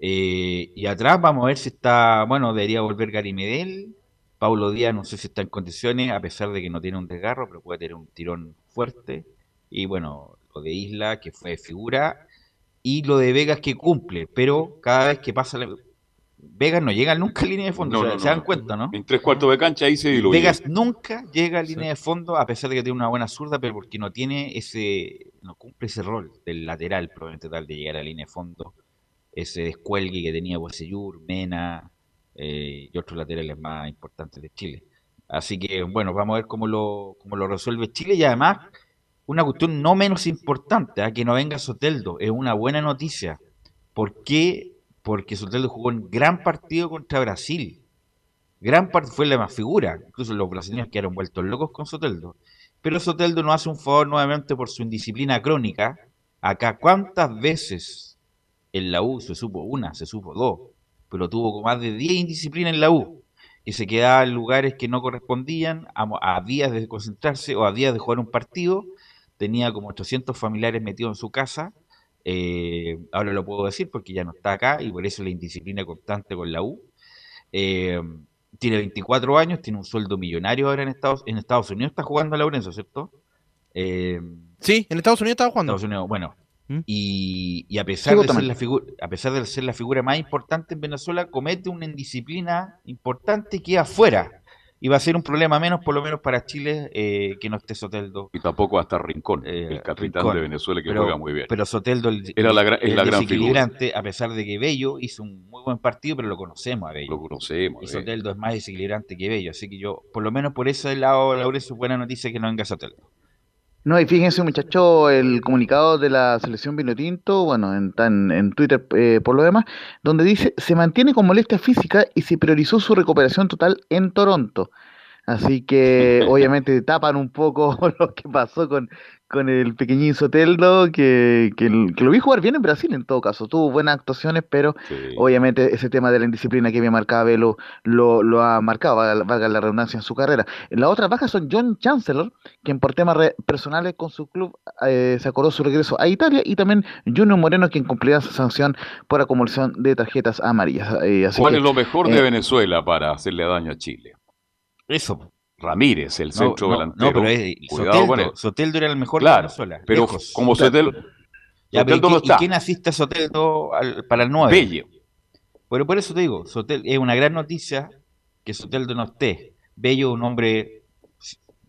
[0.00, 3.94] Eh, y atrás vamos a ver si está, bueno, debería volver Gary Medel.
[4.38, 7.08] Paulo Díaz no sé si está en condiciones, a pesar de que no tiene un
[7.08, 9.24] desgarro, pero puede tener un tirón fuerte.
[9.70, 12.26] Y bueno, lo de Isla, que fue figura,
[12.82, 15.68] y lo de Vegas que cumple, pero cada vez que pasa la...
[16.40, 18.30] Vegas no llega nunca a línea de fondo, No, se, no, se no.
[18.34, 18.90] dan cuenta, ¿no?
[18.92, 20.38] En tres cuartos de cancha ahí se diluye.
[20.38, 23.58] Vegas nunca llega a línea de fondo, a pesar de que tiene una buena zurda,
[23.58, 27.96] pero porque no tiene ese, no cumple ese rol del lateral, probablemente tal, de llegar
[27.96, 28.74] a línea de fondo.
[29.32, 31.90] Ese descuelgue que tenía Boisellur, Mena
[32.34, 34.84] eh, y otros laterales más importantes de Chile.
[35.28, 38.58] Así que, bueno, vamos a ver cómo lo, cómo lo resuelve Chile y además,
[39.26, 41.12] una cuestión no menos importante, ¿ah?
[41.12, 43.38] que no venga Soteldo, es una buena noticia.
[43.92, 44.72] ¿Por qué?
[45.08, 47.80] Porque Soteldo jugó un gran partido contra Brasil
[48.60, 49.98] gran parte fue la más figura.
[50.06, 52.36] Incluso los brasileños quedaron vueltos locos con Soteldo.
[52.82, 55.96] Pero Soteldo nos hace un favor nuevamente por su indisciplina crónica.
[56.42, 58.18] Acá, ¿cuántas veces
[58.74, 60.76] en la U se supo una, se supo dos?
[61.10, 63.24] Pero tuvo más de 10 indisciplinas en la U.
[63.64, 67.72] Que se quedaba en lugares que no correspondían, a, a días de concentrarse o a
[67.72, 68.84] días de jugar un partido.
[69.38, 71.72] Tenía como 800 familiares metidos en su casa.
[72.30, 75.86] Eh, ahora lo puedo decir porque ya no está acá y por eso la indisciplina
[75.86, 76.78] constante con la U.
[77.52, 77.98] Eh,
[78.58, 82.34] tiene 24 años, tiene un sueldo millonario ahora en Estados, en Estados Unidos, está jugando
[82.34, 83.10] a Laurenzo, ¿cierto?
[83.72, 84.20] Eh,
[84.60, 85.72] Sí, en Estados Unidos estaba jugando.
[85.72, 86.34] Estados Unidos, bueno.
[86.66, 86.80] ¿Mm?
[86.84, 90.02] Y, y a pesar Sí, de ser la figura, a pesar de ser la figura
[90.02, 94.42] más importante en Venezuela, comete una indisciplina importante y queda afuera.
[94.80, 97.56] Y va a ser un problema menos, por lo menos para Chile, eh, que no
[97.56, 98.30] esté Soteldo.
[98.32, 100.36] Y tampoco hasta Rincón, Eh, el capitán Rincón.
[100.36, 101.46] de Venezuela que Pero- juega muy bien.
[101.48, 104.98] Pero Soteldo el- Era la es el la gran desequilibrante, a pesar de que Bello
[105.00, 107.10] hizo un muy buen partido, pero lo conocemos a Bello.
[107.10, 107.82] Lo conocemos.
[107.82, 107.88] Y eh.
[107.88, 111.34] Soteldo es más desequilibrante que Bello, así que yo, por lo menos por ese lado,
[111.34, 113.10] Laurencio, buena noticia que no venga Soteldo.
[113.88, 118.86] No, y fíjense, muchachos, el comunicado de la selección Vinotinto, bueno, en, en, en Twitter
[118.94, 119.64] eh, por lo demás,
[120.02, 124.70] donde dice, se mantiene con molestia física y se priorizó su recuperación total en Toronto.
[125.24, 128.90] Así que obviamente tapan un poco lo que pasó con,
[129.28, 133.46] con el pequeñín Soteldo, que, que, lo vi jugar bien en Brasil en todo caso,
[133.46, 134.94] tuvo buenas actuaciones, pero Sí.
[135.18, 139.48] Obviamente ese tema de la indisciplina que bien marcaba Velo lo, lo ha marcado, valga,
[139.48, 140.46] la redundancia en su carrera.
[140.70, 145.18] Las otras bajas son John Chancellor, quien por temas re- personales con su club eh,
[145.20, 148.76] se acordó su regreso a Italia, y también Junior Moreno, quien cumplirá su sanción
[149.08, 151.02] por acumulación de tarjetas amarillas.
[151.02, 154.12] Eh, así ¿Cuál que, es lo mejor de eh, Venezuela para hacerle daño a Chile?
[154.86, 155.30] Eso.
[155.58, 157.06] Ramírez, el No, centro no, delantero.
[157.06, 158.24] no, pero es, Cuidado con él.
[158.26, 159.80] Soteldo, Soteldo era el mejor de Claro, Venezuela.
[159.86, 160.30] pero lejos.
[160.32, 160.92] como Soteldo,
[161.70, 162.36] Ya, pero ¿y Soteldo no qui- ¿Y está.
[162.38, 164.52] quién asiste a Soteldo al- para el 9?
[164.52, 164.86] Bello.
[165.68, 167.90] Pero por eso te digo, Sotel, es una gran noticia
[168.44, 169.52] que Soteldo no esté.
[169.76, 170.82] Bello, un hombre,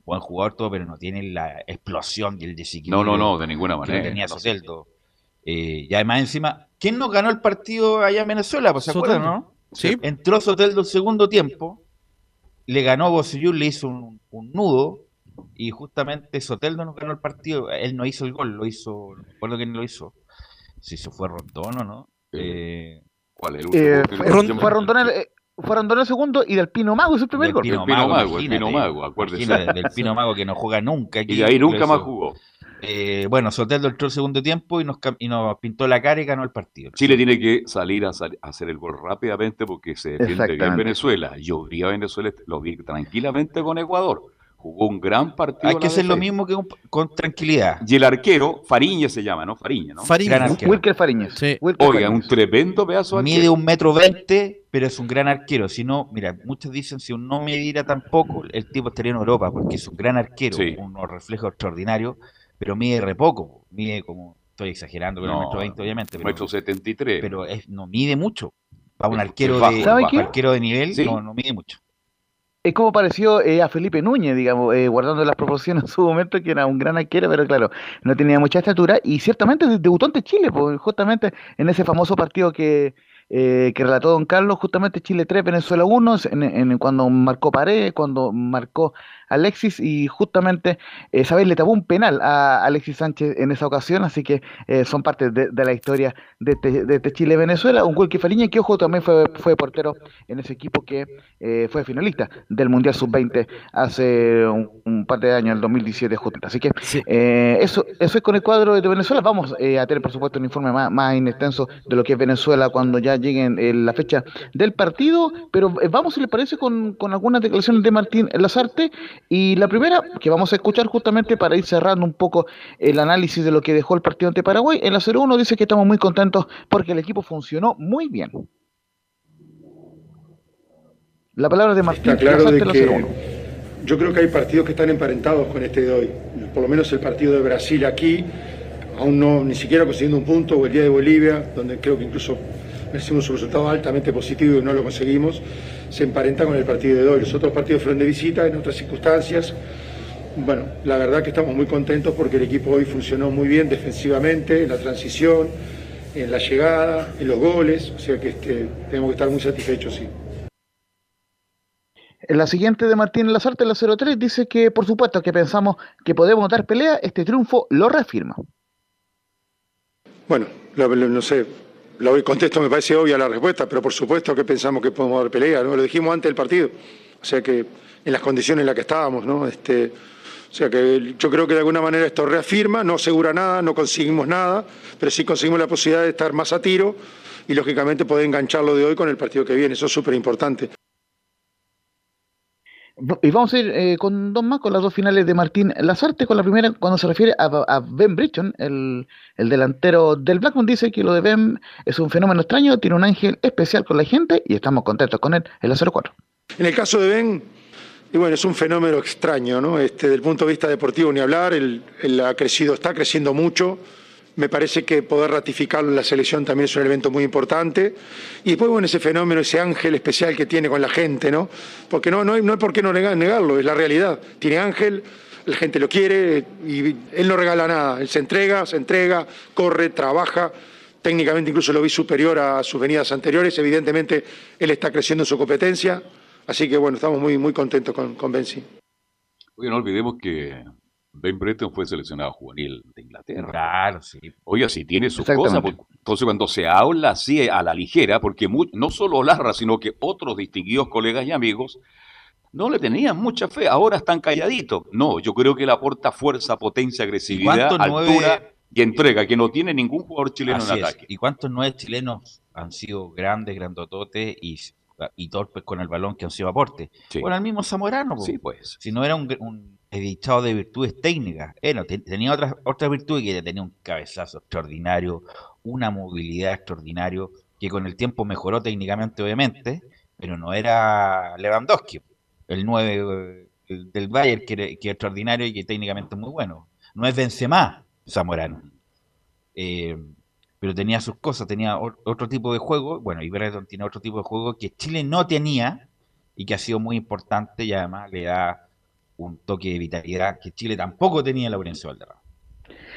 [0.05, 3.47] buen jugador todo, pero no tiene la explosión y el No, desequilibrio no, no, de
[3.47, 3.97] ninguna que manera.
[3.99, 4.29] lo tenía no.
[4.37, 4.87] Soteldo.
[5.45, 8.71] Eh, y además encima, ¿quién nos ganó el partido allá en Venezuela?
[8.71, 9.39] Pues se acuerdan, Soteldo.
[9.39, 9.53] ¿no?
[9.73, 9.97] Sí.
[10.01, 11.81] Entró Soteldo el segundo tiempo,
[12.71, 14.99] le ganó a Bocellur, le hizo un, un nudo,
[15.55, 17.71] y justamente Soteldo nos ganó el partido.
[17.71, 20.13] Él no hizo el gol, lo hizo, no recuerdo quién lo hizo.
[20.79, 22.09] Si se fue Rondón o no.
[22.31, 23.01] Eh,
[23.33, 24.17] ¿Cuál es el eh, último?
[24.17, 25.27] fue, El- Ron- fue Rondón el, eh,
[25.57, 27.63] fue Rondón el segundo y del Pino Mago es el primer del gol.
[27.63, 29.45] Pino Mago, el imagínate, Pino Mago, acuérdese.
[29.73, 31.21] del Pino Mago que no juega nunca.
[31.21, 32.35] aquí, Y de ahí nunca más jugó.
[32.81, 36.25] Eh, bueno, Soteldo entró el segundo tiempo y nos, y nos pintó la cara y
[36.25, 36.91] ganó el partido.
[36.95, 40.75] Chile tiene que salir a, sal- a hacer el gol rápidamente porque se defiende bien.
[40.75, 41.35] Venezuela.
[41.39, 44.23] Yo vi a Venezuela, lo vi tranquilamente con Ecuador.
[44.61, 45.69] Jugó un gran partido.
[45.69, 46.53] Hay que hacer lo mismo que
[46.89, 47.79] con, tranquilidad.
[47.87, 49.55] Y el arquero, Fariña se llama, ¿no?
[49.55, 50.03] Fariña, ¿no?
[50.03, 50.47] Fariña.
[50.67, 51.33] Wilker Fariñas.
[51.35, 51.57] Sí.
[51.61, 55.69] Oiga, un tremendo pedazo Mide un metro veinte, pero es un gran arquero.
[55.69, 59.75] Si no, mira, muchos dicen si no midiera tampoco, el tipo estaría en Europa, porque
[59.77, 62.17] es un gran arquero, unos reflejos extraordinarios,
[62.59, 63.65] pero mide re poco.
[63.71, 66.17] Mide como, estoy exagerando, pero un metro veinte, obviamente.
[66.17, 67.21] Pero, metro setenta y tres.
[67.21, 68.53] Pero es, no mide mucho.
[68.97, 69.83] Para un arquero de,
[70.19, 71.79] arquero de nivel, no, no mide mucho
[72.63, 76.41] es como pareció eh, a Felipe Núñez, digamos, eh, guardando las proporciones en su momento,
[76.41, 77.69] que era un gran arquero, pero claro,
[78.03, 82.51] no tenía mucha estatura, y ciertamente debutó ante Chile, pues, justamente en ese famoso partido
[82.51, 82.95] que,
[83.29, 88.31] eh, que relató don Carlos, justamente Chile 3, Venezuela 1, en, cuando marcó Paredes, cuando
[88.31, 88.93] marcó
[89.29, 90.77] Alexis y justamente
[91.11, 95.03] eh, le tapó un penal a Alexis Sánchez en esa ocasión, así que eh, son
[95.03, 97.85] parte de, la historia de este, de este Chile-Venezuela.
[97.85, 99.95] Un gol que Fariña, que ojo, también fue, fue portero
[100.27, 101.05] en ese equipo que
[101.39, 106.47] eh, fue finalista del Mundial Sub-20 hace un, par de años, en el 2017 justamente.
[106.47, 106.71] Así que
[107.05, 109.21] eh, eso, eso es con el cuadro de Venezuela.
[109.21, 112.69] Vamos a tener, por supuesto, un informe más, más extenso de lo que es Venezuela
[112.69, 117.41] cuando ya lleguen la fecha del partido, pero vamos, si le parece, con, con algunas
[117.41, 118.91] declaraciones de Martín Lazarte
[119.27, 122.45] y la primera, que vamos a escuchar justamente para ir cerrando un poco
[122.77, 125.63] el análisis de lo que dejó el partido ante Paraguay, en la 0-1 dice que
[125.65, 128.31] estamos muy contentos porque el equipo funcionó muy bien.
[131.35, 132.11] La palabra de Martín.
[132.11, 133.05] Está claro de que
[133.85, 136.09] yo creo que hay partidos que están emparentados con este de hoy.
[136.53, 138.25] Por lo menos el partido de Brasil aquí,
[138.97, 142.03] aún no ni siquiera consiguiendo un punto, o el día de Bolivia, donde creo que
[142.03, 142.37] incluso
[142.91, 145.41] merecimos un resultado altamente positivo y no lo conseguimos
[145.89, 147.19] se emparenta con el partido de hoy.
[147.21, 149.53] Los otros partidos fueron de visita en otras circunstancias.
[150.35, 154.63] Bueno, la verdad que estamos muy contentos porque el equipo hoy funcionó muy bien defensivamente,
[154.63, 155.49] en la transición,
[156.15, 159.95] en la llegada, en los goles, o sea que este, tenemos que estar muy satisfechos,
[159.95, 160.07] sí.
[162.21, 166.13] En la siguiente de Martín Lazarte, la 03, dice que por supuesto que pensamos que
[166.13, 168.35] podemos dar pelea, este triunfo lo reafirma.
[170.27, 170.45] Bueno,
[170.77, 171.47] no sé,
[171.99, 175.31] lo contesto me parece obvia la respuesta, pero por supuesto que pensamos que podemos dar
[175.31, 175.75] pelea, ¿no?
[175.75, 176.69] Lo dijimos antes del partido.
[177.21, 177.65] O sea que
[178.05, 179.45] en las condiciones en las que estábamos, ¿no?
[179.45, 179.91] Este,
[180.49, 183.75] o sea que yo creo que de alguna manera esto reafirma, no asegura nada, no
[183.75, 184.65] conseguimos nada,
[184.97, 186.95] pero sí conseguimos la posibilidad de estar más a tiro
[187.47, 189.73] y lógicamente poder engancharlo de hoy con el partido que viene.
[189.73, 190.69] Eso es súper importante.
[193.21, 196.25] Y vamos a ir eh, con dos más, con las dos finales de Martín Lazarte.
[196.25, 199.07] Con la primera, cuando se refiere a, Ben Bridgeton, el,
[199.37, 203.39] delantero del Blackburn, dice que lo de Ben es un fenómeno extraño, tiene un ángel
[203.41, 206.13] especial con la gente y estamos contentos con él en la 04.
[206.57, 207.43] En el caso de Ben,
[208.11, 209.79] y bueno, es un fenómeno extraño, ¿no?
[209.79, 211.83] Este, desde el punto de vista deportivo, ni hablar, él
[212.25, 213.79] ha crecido, está creciendo mucho
[214.35, 217.93] me parece que poder ratificarlo en la selección también es un evento muy importante.
[218.43, 221.49] Y después, bueno, ese fenómeno, ese ángel especial que tiene con la gente, ¿no?
[221.89, 224.19] Porque no, no, hay, no hay por qué no negarlo, es la realidad.
[224.39, 225.03] Tiene ángel,
[225.45, 228.01] la gente lo quiere y él no regala nada.
[228.01, 230.51] Él se entrega, se entrega, corre, trabaja.
[231.01, 233.57] Técnicamente incluso lo vi superior a sus venidas anteriores.
[233.57, 234.23] Evidentemente,
[234.57, 236.01] él está creciendo en su competencia.
[236.47, 238.33] Así que, bueno, estamos muy, muy contentos con, con.
[238.35, 238.63] Oye,
[239.69, 240.63] no olvidemos que
[241.11, 243.49] Ben Breton fue seleccionado juvenil de Inglaterra.
[243.49, 244.19] Claro, sí.
[244.43, 245.63] Oye, si tiene sus cosas.
[245.65, 250.37] Entonces, cuando se habla así a la ligera, porque no solo Larra, sino que otros
[250.37, 251.79] distinguidos colegas y amigos
[252.51, 253.67] no le tenían mucha fe.
[253.67, 254.83] Ahora están calladitos.
[254.91, 259.73] No, yo creo que le aporta fuerza, potencia, agresividad, altura y entrega, que no tiene
[259.73, 261.05] ningún jugador chileno en ataque.
[261.07, 264.57] ¿Y cuántos nueve chilenos han sido grandes, grandototes y,
[265.15, 266.91] y torpes con el balón que han sido aporte?
[267.21, 268.17] Bueno, el mismo Zamorano.
[268.19, 268.77] Sí, pues.
[268.79, 271.55] Si no era un editado de virtudes técnicas.
[272.05, 275.23] tenía otras, otras virtudes que tenía un cabezazo extraordinario,
[275.63, 277.21] una movilidad extraordinaria,
[277.59, 279.81] que con el tiempo mejoró técnicamente, obviamente,
[280.17, 282.01] pero no era Lewandowski,
[282.47, 286.67] el 9 del Bayern, que, que es extraordinario y que técnicamente es muy bueno.
[286.93, 288.61] No es Benzema, Zamorano.
[289.55, 289.97] Eh,
[290.59, 294.17] pero tenía sus cosas, tenía otro tipo de juego, bueno, y Breton tiene otro tipo
[294.17, 295.87] de juego que Chile no tenía
[296.35, 298.67] y que ha sido muy importante y además le da
[299.17, 302.18] un toque de vitalidad que Chile tampoco tenía en Laurencio Valderrama.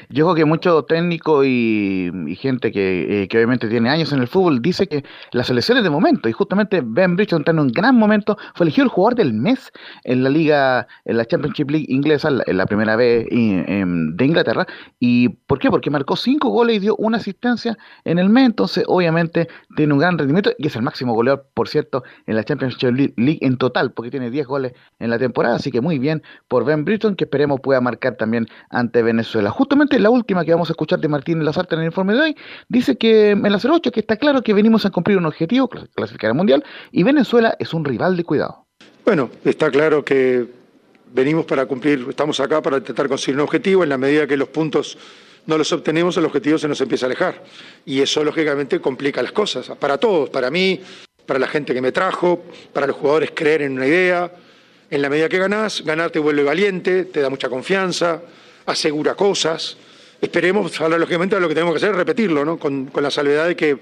[0.09, 4.61] Yo creo que mucho técnico y, gente eh, que, obviamente tiene años en el fútbol
[4.61, 8.37] dice que las selecciones de momento, y justamente Ben Bridgton está en un gran momento,
[8.55, 9.71] fue elegido el jugador del mes
[10.03, 14.65] en la liga, en la Championship League inglesa, en la primera vez em, de Inglaterra.
[14.99, 15.69] ¿Y por qué?
[15.69, 19.99] Porque marcó cinco goles y dio una asistencia en el mes, entonces obviamente tiene un
[19.99, 23.91] gran rendimiento y es el máximo goleador, por cierto, en la Championship League en total,
[23.93, 27.25] porque tiene 10 goles en la temporada, así que muy bien por Ben Bridgton, que
[27.25, 29.49] esperemos pueda marcar también ante Venezuela.
[29.49, 32.35] Justamente la última que vamos a escuchar de Martín Lazarte en el informe de hoy,
[32.69, 36.31] dice que en la 08 que está claro que venimos a cumplir un objetivo, clasificar
[36.31, 38.65] al Mundial, y Venezuela es un rival de cuidado.
[39.05, 40.47] Bueno, está claro que
[41.13, 43.83] venimos para cumplir, estamos acá para intentar conseguir un objetivo.
[43.83, 44.97] En la medida que los puntos
[45.45, 47.43] no los obtenemos, el objetivo se nos empieza a alejar.
[47.85, 49.69] Y eso, lógicamente, complica las cosas.
[49.77, 50.79] Para todos, para mí,
[51.25, 54.31] para la gente que me trajo, para los jugadores creer en una idea.
[54.89, 58.21] En la medida que ganás, ganar te vuelve valiente, te da mucha confianza,
[58.65, 59.77] asegura cosas.
[60.21, 62.57] Esperemos, ahora lógicamente lo que tenemos que hacer es repetirlo, ¿no?
[62.57, 63.77] con, con la salvedad de que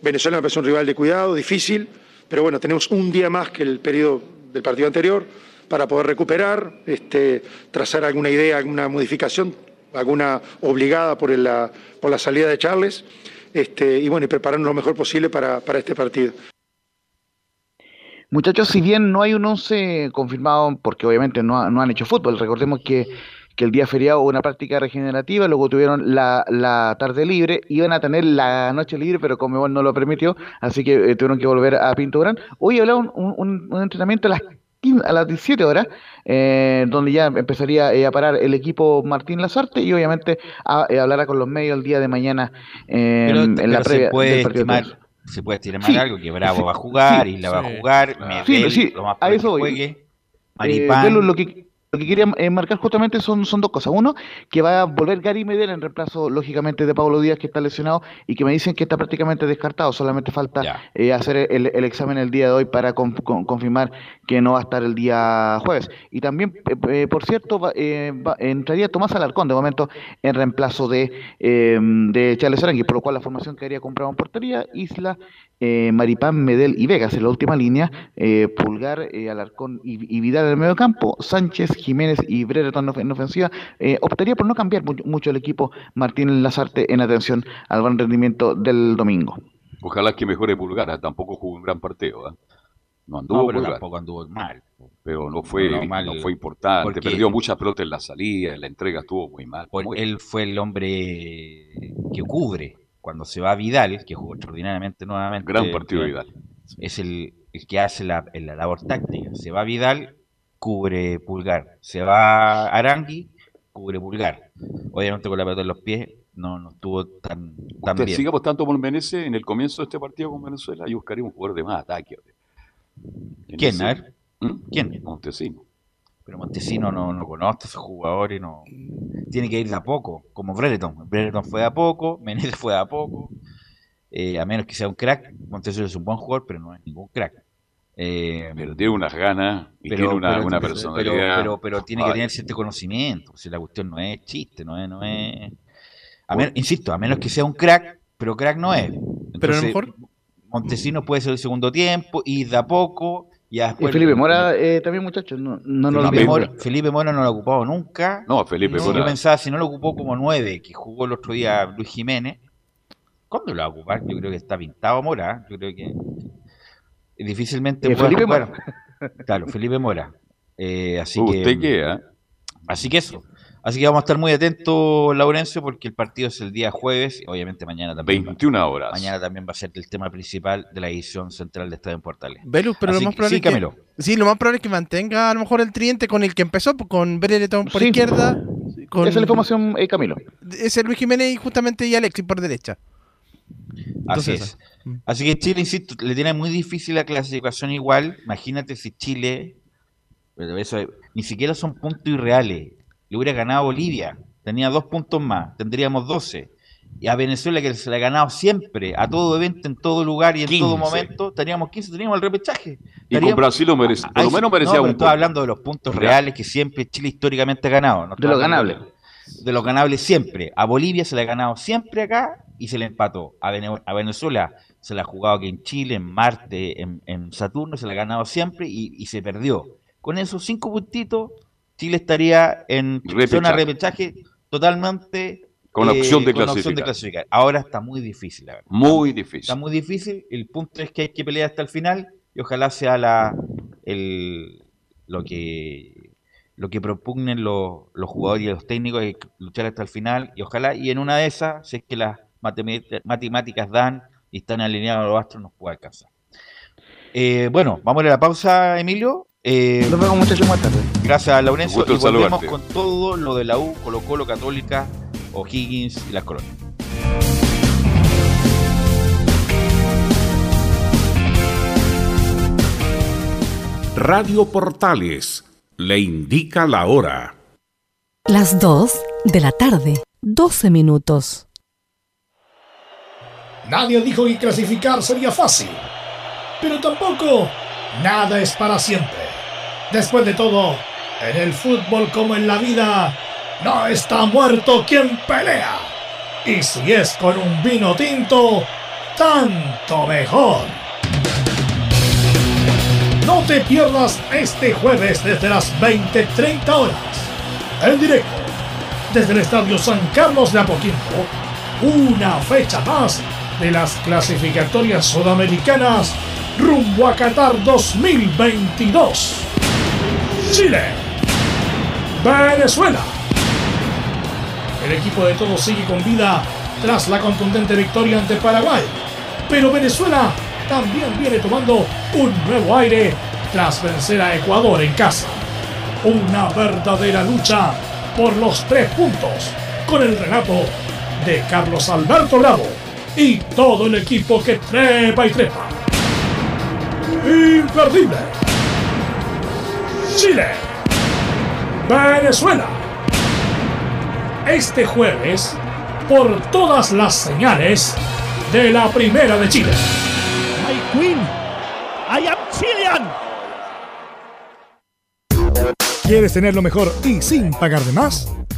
[0.00, 1.88] Venezuela me parece un rival de cuidado, difícil,
[2.28, 4.22] pero bueno, tenemos un día más que el periodo
[4.52, 5.24] del partido anterior
[5.68, 9.54] para poder recuperar, este, trazar alguna idea, alguna modificación,
[9.94, 11.70] alguna obligada por la,
[12.00, 13.04] por la salida de Charles,
[13.54, 16.32] este, y bueno, y prepararnos lo mejor posible para, para este partido.
[18.30, 22.38] Muchachos, si bien no hay un 11 confirmado, porque obviamente no, no han hecho fútbol,
[22.38, 23.06] recordemos que
[23.56, 27.92] que el día feriado hubo una práctica regenerativa, luego tuvieron la, la tarde libre, iban
[27.92, 31.46] a tener la noche libre, pero como no lo permitió, así que eh, tuvieron que
[31.46, 32.38] volver a Pinto Gran.
[32.58, 34.42] Hoy hablaron un, un, un entrenamiento a las
[35.04, 35.86] a las 17 horas,
[36.24, 40.98] eh, donde ya empezaría eh, a parar el equipo Martín Lazarte y obviamente a, eh,
[40.98, 42.50] hablará con los medios el día de mañana
[42.88, 44.84] eh, Pero, en pero la previa se puede del estimar,
[45.24, 45.96] se puede estimar Sí.
[45.96, 47.34] algo, que Bravo va a jugar, Sí.
[47.34, 49.60] y la va a jugar, Sí, Medel, sí, lo más a eso que voy.
[49.60, 50.04] juegue,
[50.56, 53.92] Maripán, lo que lo que quería eh, marcar justamente son, son dos cosas.
[53.94, 54.14] Uno,
[54.48, 58.00] que va a volver Gary Medel en reemplazo, lógicamente, de Pablo Díaz, que está lesionado
[58.26, 59.92] y que me dicen que está prácticamente descartado.
[59.92, 60.62] Solamente falta
[60.94, 63.92] eh, hacer el, el examen el día de hoy para con- con- confirmar
[64.26, 65.90] que no va a estar el día jueves.
[66.10, 69.90] Y también, eh, eh, por cierto, va- eh, va- entraría Tomás Alarcón de momento
[70.22, 74.16] en reemplazo de, eh, de Charles Arangui, por lo cual la formación quedaría comprada en
[74.16, 75.18] portería, Isla,
[75.64, 80.20] eh, Maripán, Medel y Vegas en la última línea, eh, Pulgar, eh, Alarcón y, y
[80.20, 83.50] Vidal en el medio campo, Sánchez, Jiménez y Brereton en of- en ofensiva.
[83.78, 87.96] Eh, optaría por no cambiar mu- mucho el equipo Martín Lazarte en atención al buen
[87.96, 89.36] rendimiento del domingo.
[89.82, 92.28] Ojalá que mejore Pulgar, tampoco jugó un gran partido.
[92.28, 92.34] ¿eh?
[93.06, 94.62] No anduvo no, pero Pulgar, tampoco anduvo mal.
[95.04, 96.84] pero no fue, No, no, mal, fue importante.
[96.84, 99.68] porque- Perdió mucha pelota en la salida, en la entrega estuvo muy mal.
[99.72, 101.68] Muy- él fue el hombre
[102.12, 102.76] que cubre.
[103.02, 105.52] Cuando se va Vidal, que jugó extraordinariamente nuevamente.
[105.52, 106.32] gran partido Vidal.
[106.78, 109.34] Es el, el que hace la, la labor táctica.
[109.34, 110.16] Se va Vidal,
[110.58, 111.76] cubre Pulgar.
[111.80, 113.28] Se va Arangui,
[113.72, 114.50] cubre Pulgar.
[114.92, 118.16] Obviamente con la pelota en los pies no, no estuvo tan, tan Usted bien.
[118.16, 121.32] sigue apostando por Menezes en el comienzo de este partido con Venezuela y buscaría un
[121.32, 122.16] jugador de más ataque.
[123.58, 123.82] ¿Quién?
[123.82, 124.54] A ver, ¿Mm?
[124.70, 125.00] ¿quién?
[125.02, 125.64] Montesino.
[126.24, 128.62] Pero Montesino no, no conoce a esos jugadores, no.
[129.30, 131.08] Tiene que ir de a poco, como Brereton.
[131.08, 133.28] Brereton fue de a poco, Menezes fue de a poco.
[134.10, 135.32] eh, a menos que sea un crack.
[135.48, 137.32] Montesino es un buen jugador, pero no es ningún crack.
[137.96, 141.12] Eh, Pero tiene unas ganas y pero, tiene una, pero- una personalidad.
[141.12, 143.36] pero, pero, pero tiene que tener cierto conocimiento.
[143.36, 144.88] Si la cuestión no es chiste, no es.
[144.88, 145.52] No es
[146.28, 148.90] a insisto, a menos que sea un crack, pero crack no es.
[148.90, 149.94] Pero a Entonces, lo mejor
[150.48, 153.28] Montesino puede ser el segundo tiempo, y de a poco.
[153.52, 156.40] Y ya Y Felipe Mora eh, también, muchachos, no, no nos Felipe, olvidemos.
[156.48, 158.24] Mora, Felipe Mora no lo ha ocupado nunca.
[158.26, 158.98] No, Felipe Sí, Mora.
[159.00, 162.38] Yo pensaba, si no lo ocupó como nueve, que jugó el otro día Luis Jiménez,
[163.28, 164.00] ¿cuándo lo va a ocupar?
[164.06, 165.42] Yo creo que está pintado Mora.
[165.42, 165.46] ¿eh?
[165.50, 165.92] Yo creo que
[167.22, 168.52] difícilmente Eh, Felipe jugar.
[169.26, 170.12] Claro, Felipe Mora.
[170.56, 171.98] Eh, así Usted que, qué, ¿eh?
[172.68, 173.22] así que eso.
[173.64, 177.20] Así que vamos a estar muy atentos, Laurencio, porque el partido es el día jueves.
[177.20, 178.22] y Obviamente mañana también.
[178.22, 178.90] va- 21 horas.
[178.92, 182.02] Mañana también va a ser el tema principal de la edición central de Estadio en
[182.02, 182.42] Portales.
[182.44, 183.76] Velus, pero Así lo más que- probable sí, es que, Camilo.
[183.98, 186.42] sí, lo más probable es que mantenga a lo mejor el tridente con el que
[186.42, 187.86] empezó, pues, con Brereton por Sí.
[187.88, 188.42] izquierda,
[188.90, 190.16] con Esa es la información, eh, Camilo.
[190.58, 192.78] ese Luis Jiménez y justamente y Alexis por derecha.
[194.08, 194.58] Así es.
[194.84, 194.94] Mm.
[195.06, 198.16] Así que Chile, insisto, le tiene muy difícil la clasificación igual.
[198.24, 199.56] Imagínate si Chile,
[200.34, 200.78] pero eso,
[201.14, 202.72] ni siquiera son puntos irreales.
[203.12, 206.50] Le hubiera ganado a Bolivia, tenía dos puntos más, tendríamos 12.
[206.98, 210.34] Y a Venezuela, que se le ha ganado siempre, a todo evento, en todo lugar
[210.38, 210.78] y en todo 15.
[210.78, 212.78] momento, teníamos 15, teníamos el repechaje.
[213.10, 215.46] Y con Brasil lo merece, por lo menos no, merecía pero un estoy hablando de
[215.46, 216.08] los puntos Real.
[216.08, 218.06] reales que siempre Chile históricamente ha ganado.
[218.06, 218.92] no De lo estoy hablando ganable.
[219.42, 220.50] De lo ganable siempre.
[220.56, 223.34] A Bolivia se le ha ganado siempre acá y se le empató.
[223.42, 227.30] A, Vene- a Venezuela se le ha jugado aquí en Chile, en Marte, en, en
[227.34, 229.64] Saturno, se le ha ganado siempre y, y se perdió.
[230.00, 231.30] Con esos cinco puntitos,
[231.82, 234.14] Chile estaría en zona repechaje
[234.48, 237.26] totalmente Con la eh, opción de con la opción de clasificar.
[237.28, 238.70] Ahora está muy difícil, la verdad.
[238.70, 239.40] Muy difícil.
[239.40, 240.24] Está muy difícil.
[240.30, 242.06] El punto es que hay que pelear hasta el final
[242.36, 243.34] y ojalá sea la
[243.82, 244.62] el,
[245.08, 246.12] lo que
[246.54, 250.42] lo que propugnen los, los jugadores y los técnicos que luchar hasta el final y
[250.42, 252.20] ojalá y en una de esas, si es que las
[253.02, 256.10] matemáticas dan y están alineados los astros, nos pueda alcanzar.
[257.12, 259.26] Eh, bueno, vamos a ir a la pausa, Emilio.
[259.44, 260.78] Eh, Nos vemos, muchachos, más tarde.
[261.02, 262.46] gracias a Laurencio Gusto y volvemos saludarte.
[262.46, 264.86] con todo lo de la U, Colo Colo, Católica,
[265.32, 266.54] O'Higgins y las colonias.
[273.96, 275.44] Radio Portales,
[275.76, 277.34] le indica la hora.
[278.26, 278.92] Las 2
[279.26, 281.46] de la tarde, 12 minutos.
[283.68, 285.68] Nadie dijo que clasificar sería fácil,
[286.60, 287.48] pero tampoco
[288.02, 289.18] nada es para siempre.
[289.90, 290.76] Después de todo,
[291.20, 293.14] en el fútbol como en la vida,
[293.62, 295.78] no está muerto quien pelea.
[296.44, 298.64] Y si es con un vino tinto,
[299.16, 300.62] tanto mejor.
[303.26, 306.96] No te pierdas este jueves desde las 20:30 horas.
[307.82, 308.42] En directo,
[309.12, 310.96] desde el Estadio San Carlos de Apoquindo,
[311.82, 313.20] una fecha más
[313.60, 316.14] de las clasificatorias sudamericanas
[316.58, 319.34] rumbo a Qatar 2022.
[320.52, 320.82] Chile.
[322.24, 323.00] Venezuela.
[324.84, 326.42] El equipo de todos sigue con vida
[326.82, 328.82] tras la contundente victoria ante Paraguay.
[329.48, 330.30] Pero Venezuela
[330.68, 333.14] también viene tomando un nuevo aire
[333.52, 335.26] tras vencer a Ecuador en casa.
[336.04, 337.72] Una verdadera lucha
[338.16, 339.50] por los tres puntos
[339.86, 340.64] con el relato
[341.24, 342.81] de Carlos Alberto Bravo
[343.16, 345.68] y todo el equipo que trepa y trepa.
[347.24, 348.16] Imperdible.
[350.16, 350.46] Chile.
[351.88, 352.66] Venezuela.
[354.46, 355.56] Este jueves,
[356.08, 357.94] por todas las señales
[358.52, 359.72] de la Primera de Chile.
[359.72, 361.18] I Queen.
[362.08, 363.12] I am Chilean.
[366.02, 368.28] ¿Quieres tener lo mejor y sin pagar de más?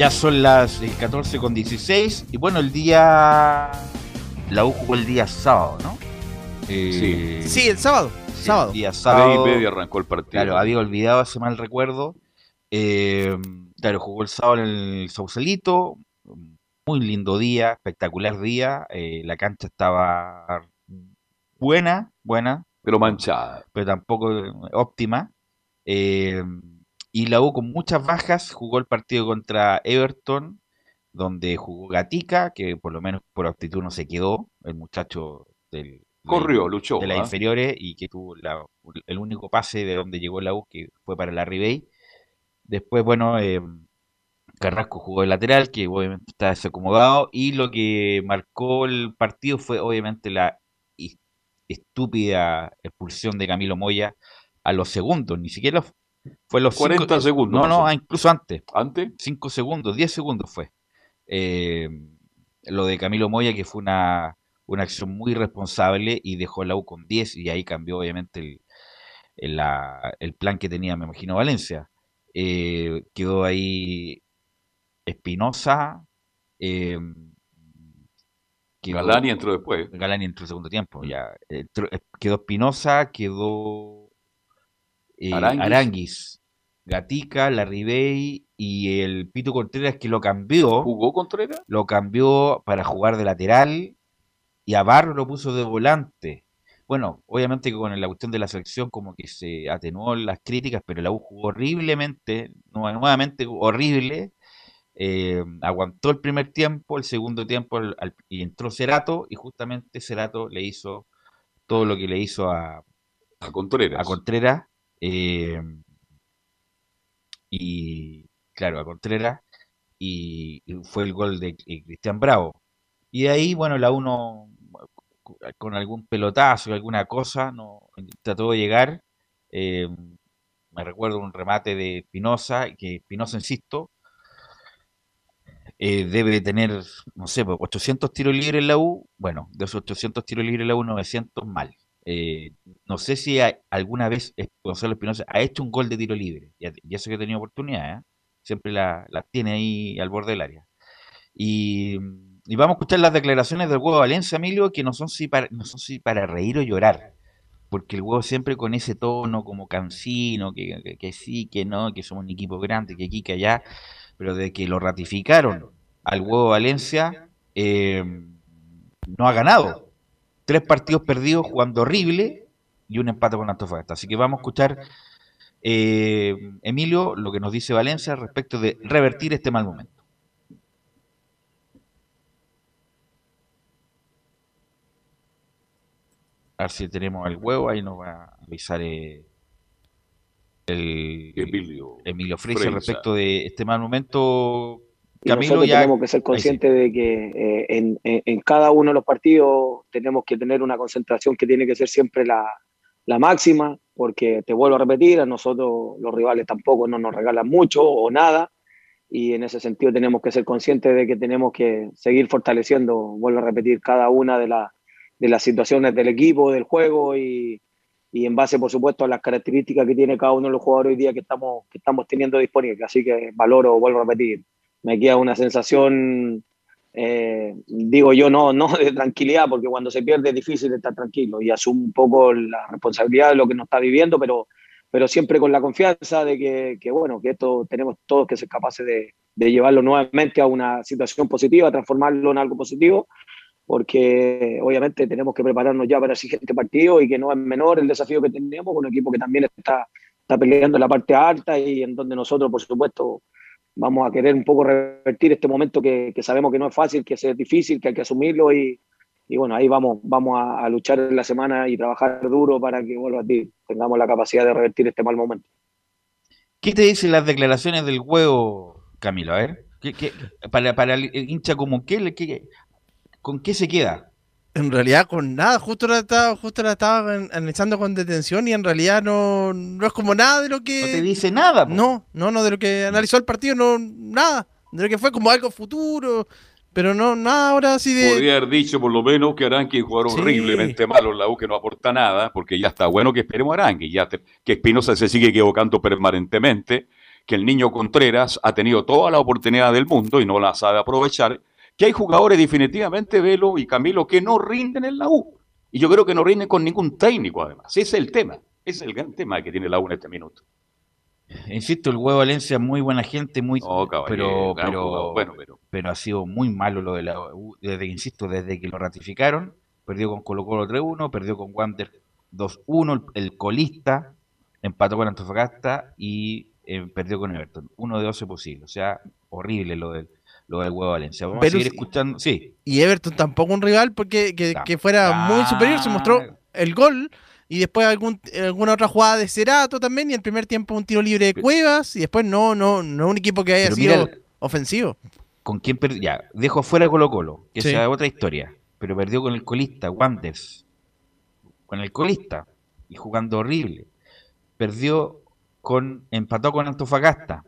[0.00, 3.70] Ya son las eh, 14 con 16 y bueno, el día...
[4.48, 5.98] La U jugó el día sábado, ¿no?
[6.70, 8.10] Eh, Sí, el sábado.
[8.34, 8.68] sí, sábado.
[8.68, 9.44] El día Tres y sábado.
[9.44, 10.30] media arrancó el partido.
[10.30, 12.14] Claro, había olvidado ese mal recuerdo.
[12.70, 13.36] Eh,
[13.78, 14.64] claro, jugó el sábado en
[15.02, 15.98] el Sausalito.
[16.86, 18.86] Muy lindo día, espectacular día.
[18.88, 20.66] eh, la cancha estaba
[21.58, 23.66] buena, buena, Pero manchada.
[23.74, 25.30] pero tampoco eh, óptima.
[25.84, 26.42] Eh,
[27.12, 30.60] y la U con muchas bajas jugó el partido contra Everton,
[31.12, 36.02] donde jugó Gatica, que por lo menos por actitud no se quedó, el muchacho del,
[36.24, 36.98] Corrió, de- luchó.
[37.00, 37.22] de las ¿ah?
[37.22, 38.64] inferiores y que tuvo la-
[39.06, 41.88] el único pase de donde llegó la U, que fue para la Ribey.
[42.64, 43.60] Después, bueno, eh,
[44.60, 49.80] Carrasco jugó de lateral, que obviamente está desacomodado, y lo que marcó el partido fue
[49.80, 50.58] obviamente la
[51.68, 54.14] estúpida expulsión de Camilo Moya
[54.64, 55.84] a los segundos, ni siquiera
[56.50, 57.94] fue los 40 cinco- segundos No, no, pasó.
[57.94, 59.12] incluso antes, ¿Antes?
[59.18, 60.70] 5 segundos, 10 segundos fue.
[61.26, 61.88] Eh,
[62.64, 64.36] lo de Camilo Moya, que fue una,
[64.66, 68.60] una acción muy responsable y dejó la U con 10 y ahí cambió obviamente el,
[69.36, 71.88] el, la- el plan que tenía, me imagino, Valencia.
[72.34, 74.20] Eh, quedó ahí
[75.06, 76.04] Espinosa,
[76.58, 76.98] eh,
[78.82, 79.90] Galani entró después.
[79.90, 81.28] Galani entró el segundo tiempo, ya.
[81.48, 84.10] Entró- eh, quedó Espinosa, quedó
[85.18, 85.60] eh, Aranguis.
[85.66, 86.39] Aranguis,
[86.84, 90.82] Gatica, Larribey y el Pito Contreras que lo cambió.
[90.82, 91.62] ¿Jugó Contreras?
[91.66, 93.96] Lo cambió para jugar de lateral
[94.64, 96.44] y a Barro lo puso de volante.
[96.86, 100.82] Bueno, obviamente que con la cuestión de la selección como que se atenuó las críticas,
[100.84, 104.32] pero la U jugó horriblemente, nu- nuevamente horrible.
[104.94, 110.00] eh, aguantó el primer tiempo, el segundo tiempo al- al- y entró Cerato y justamente
[110.00, 111.06] Cerato le hizo
[111.66, 112.84] todo lo que le hizo a,
[113.40, 114.00] A Contreras.
[114.00, 114.64] a Contreras.
[115.00, 115.60] eh,
[117.50, 119.40] y claro, a Contreras.
[119.98, 122.62] Y, fue el gol de Cristian Bravo.
[123.10, 124.48] Y de ahí, bueno, la uno
[125.58, 127.80] con algún pelotazo, alguna cosa, no
[128.22, 129.02] trató de llegar.
[129.52, 129.88] eh,
[130.72, 133.90] me recuerdo un remate de Espinosa, que Espinosa, insisto,
[135.78, 136.70] eh, debe tener,
[137.14, 139.06] no sé, pues, 800 tiros libres en la U.
[139.16, 141.74] Bueno, de esos 800 tiros libres en la U, 900 mal.
[142.04, 142.52] Eh,
[142.86, 144.34] no sé si hay- alguna vez
[144.64, 146.50] Gonzalo Espinosa ha hecho un gol de tiro libre.
[146.58, 148.02] Y, y eso que ha tenido oportunidad, ¿eh?
[148.42, 150.66] Siempre la, la tiene ahí al borde del área.
[151.34, 155.48] Y, vamos a escuchar las declaraciones del huevo Valencia, Emilio, que no son, si para,
[155.50, 157.14] no son si para reír o llorar.
[157.68, 162.24] Porque el huevo siempre con ese tono como cansino, que sí, que no, que somos
[162.24, 163.62] un equipo grande, que aquí, que allá.
[164.18, 165.70] Pero de que lo ratificaron
[166.04, 168.04] al huevo Valencia, eh,
[169.18, 169.89] no ha ganado.
[170.50, 172.48] Tres partidos perdidos jugando horrible
[172.88, 173.94] y un empate con Antofagasta.
[173.94, 174.78] Así que vamos a escuchar,
[175.62, 180.02] eh, Emilio, lo que nos dice Valencia respecto de revertir este mal momento.
[186.56, 189.24] A ver si tenemos el huevo, ahí nos va a avisar eh,
[190.66, 192.74] el Emilio, Emilio Freise Freisa.
[192.74, 194.82] respecto de este mal momento.
[195.22, 196.24] Y Camilo nosotros ya tenemos que ser ahí sí.
[196.24, 200.62] conscientes de que eh, en, en- en cada uno de los partidos tenemos que tener
[200.62, 202.46] una concentración que tiene que ser siempre la,
[203.06, 207.48] la máxima, porque te vuelvo a repetir, a nosotros los rivales tampoco no nos regalan
[207.48, 208.50] mucho o nada,
[209.10, 213.40] y en ese sentido tenemos que ser conscientes de que tenemos que seguir fortaleciendo, vuelvo
[213.40, 214.72] a repetir, cada una de, la-
[215.18, 217.60] de las situaciones del equipo, del juego y,
[218.12, 220.90] y en base, por supuesto, a las características que tiene cada uno de los jugadores
[220.92, 222.82] hoy día que estamos, que estamos teniendo disponibles.
[222.82, 224.44] Así que valoro, vuelvo a repetir,
[224.82, 226.44] me queda una sensación,
[226.92, 231.40] eh, digo yo, no, no de tranquilidad, porque cuando se pierde es difícil estar tranquilo
[231.40, 234.48] y asumo un poco la responsabilidad de lo que nos está viviendo, pero,
[234.90, 238.48] pero siempre con la confianza de que, que, bueno, que esto tenemos todos que ser
[238.48, 243.08] capaces de, de llevarlo nuevamente a una situación positiva, transformarlo en algo positivo,
[243.66, 247.78] porque obviamente tenemos que prepararnos ya para el siguiente partido y que no es menor
[247.78, 249.86] el desafío que tenemos con un equipo que también está,
[250.20, 253.22] está peleando en la parte alta y en donde nosotros, por supuesto,
[253.80, 257.04] vamos a querer un poco revertir este momento que, que sabemos que no es fácil,
[257.04, 258.78] que es difícil, que hay que asumirlo y,
[259.26, 262.96] y bueno, ahí vamos, vamos a, luchar en la semana y trabajar duro para que
[262.96, 265.48] vuelva a ti, tengamos la capacidad de revertir este mal momento.
[266.60, 269.32] ¿Qué te dicen las declaraciones del huevo, Camilo?
[269.32, 270.12] A ver, ¿qué- qué-
[270.50, 272.42] para, para el hincha común, ¿qué, le- qué-
[273.22, 274.09] ¿con qué se queda?
[274.54, 278.52] En realidad con nada, justo la estaba, justo la estaba an- analizando con detención y
[278.52, 280.80] en realidad no, no es como nada de lo que...
[280.80, 281.66] No te dice nada.
[281.68, 281.72] po.
[281.74, 284.48] No, no, no, de lo que analizó el partido, no, nada.
[284.72, 286.26] De lo que fue como algo futuro,
[286.72, 288.10] pero no, nada ahora así de...
[288.10, 290.20] Podría haber dicho por lo menos que Aranqui jugaron Sí.
[290.20, 293.56] horriblemente malo en la U, que no aporta nada, porque ya está bueno que esperemos
[293.56, 296.88] a Aranqui, ya te- que Espinosa se sigue equivocando permanentemente,
[297.26, 300.78] que el niño Contreras ha tenido toda la oportunidad del mundo y no la sabe
[300.80, 301.40] aprovechar,
[301.80, 305.38] que hay jugadores definitivamente, Velo y Camilo, que no rinden en la U.
[305.70, 307.74] Y yo creo que no rinden con ningún técnico, además.
[307.74, 308.34] Ese es el tema.
[308.66, 310.42] Ese es el gran tema que tiene la U en este minuto.
[311.48, 313.60] Insisto, el huevo Valencia es muy buena gente, muy...
[313.60, 317.56] No, pero, pero, jugador, bueno, pero- pero ha sido muy malo lo de la U,
[317.62, 319.54] desde, insisto, desde que lo ratificaron,
[319.86, 321.92] perdió con Colo Colo 3-1, perdió con Wander
[322.34, 324.12] 2-1, el, el colista,
[324.60, 329.00] empató con Antofagasta y eh, perdió con Everton, uno de 12 posible, o sea,
[329.30, 330.10] horrible lo del,
[330.50, 331.28] lo del huevo Valencia.
[331.28, 335.44] Vamos a seguir escuchando, sí, Y Everton tampoco un rival porque que, que fuera muy
[335.46, 337.08] superior, se mostró el gol
[337.48, 341.02] y después algún, alguna otra jugada de Cerato también y el primer tiempo un tiro
[341.02, 344.96] libre de Cuevas y después no, no, no un equipo que haya sido el- ofensivo.
[345.44, 346.02] ¿Con quién perdió?
[346.02, 347.70] Ya, dejo fuera Colo Colo, que Sí.
[347.70, 348.52] sea otra historia.
[348.78, 350.66] Pero perdió con el colista, Wanders.
[351.66, 352.46] Con el colista.
[352.88, 353.86] Y jugando horrible.
[354.56, 355.20] Perdió
[355.60, 356.06] con.
[356.10, 357.44] Empató con Antofagasta.